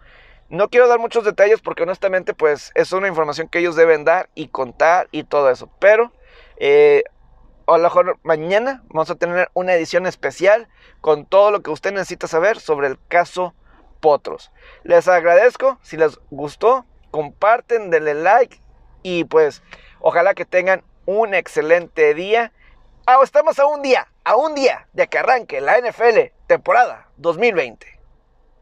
No 0.48 0.68
quiero 0.68 0.88
dar 0.88 0.98
muchos 0.98 1.24
detalles 1.24 1.60
porque 1.60 1.84
honestamente 1.84 2.34
pues 2.34 2.72
es 2.74 2.92
una 2.92 3.06
información 3.06 3.48
que 3.48 3.60
ellos 3.60 3.76
deben 3.76 4.04
dar 4.04 4.28
y 4.34 4.48
contar 4.48 5.08
y 5.12 5.22
todo 5.22 5.48
eso. 5.50 5.70
Pero 5.78 6.12
eh, 6.56 7.04
a 7.74 7.78
lo 7.78 7.84
mejor 7.84 8.18
mañana 8.22 8.82
vamos 8.88 9.10
a 9.10 9.14
tener 9.14 9.50
una 9.54 9.74
edición 9.74 10.06
especial 10.06 10.68
con 11.00 11.24
todo 11.24 11.50
lo 11.50 11.62
que 11.62 11.70
usted 11.70 11.92
necesita 11.92 12.26
saber 12.26 12.58
sobre 12.58 12.88
el 12.88 12.98
caso 13.08 13.54
Potros. 14.00 14.50
Les 14.82 15.06
agradezco, 15.08 15.78
si 15.82 15.96
les 15.96 16.18
gustó, 16.30 16.86
comparten, 17.10 17.90
denle 17.90 18.14
like 18.14 18.60
y 19.02 19.24
pues 19.24 19.62
ojalá 20.00 20.34
que 20.34 20.44
tengan 20.44 20.82
un 21.06 21.34
excelente 21.34 22.14
día. 22.14 22.52
Ah, 23.06 23.18
estamos 23.22 23.58
a 23.58 23.66
un 23.66 23.82
día, 23.82 24.08
a 24.24 24.36
un 24.36 24.54
día 24.54 24.88
de 24.92 25.08
que 25.08 25.18
arranque 25.18 25.60
la 25.60 25.78
NFL 25.78 26.32
temporada 26.46 27.08
2020. 27.18 27.99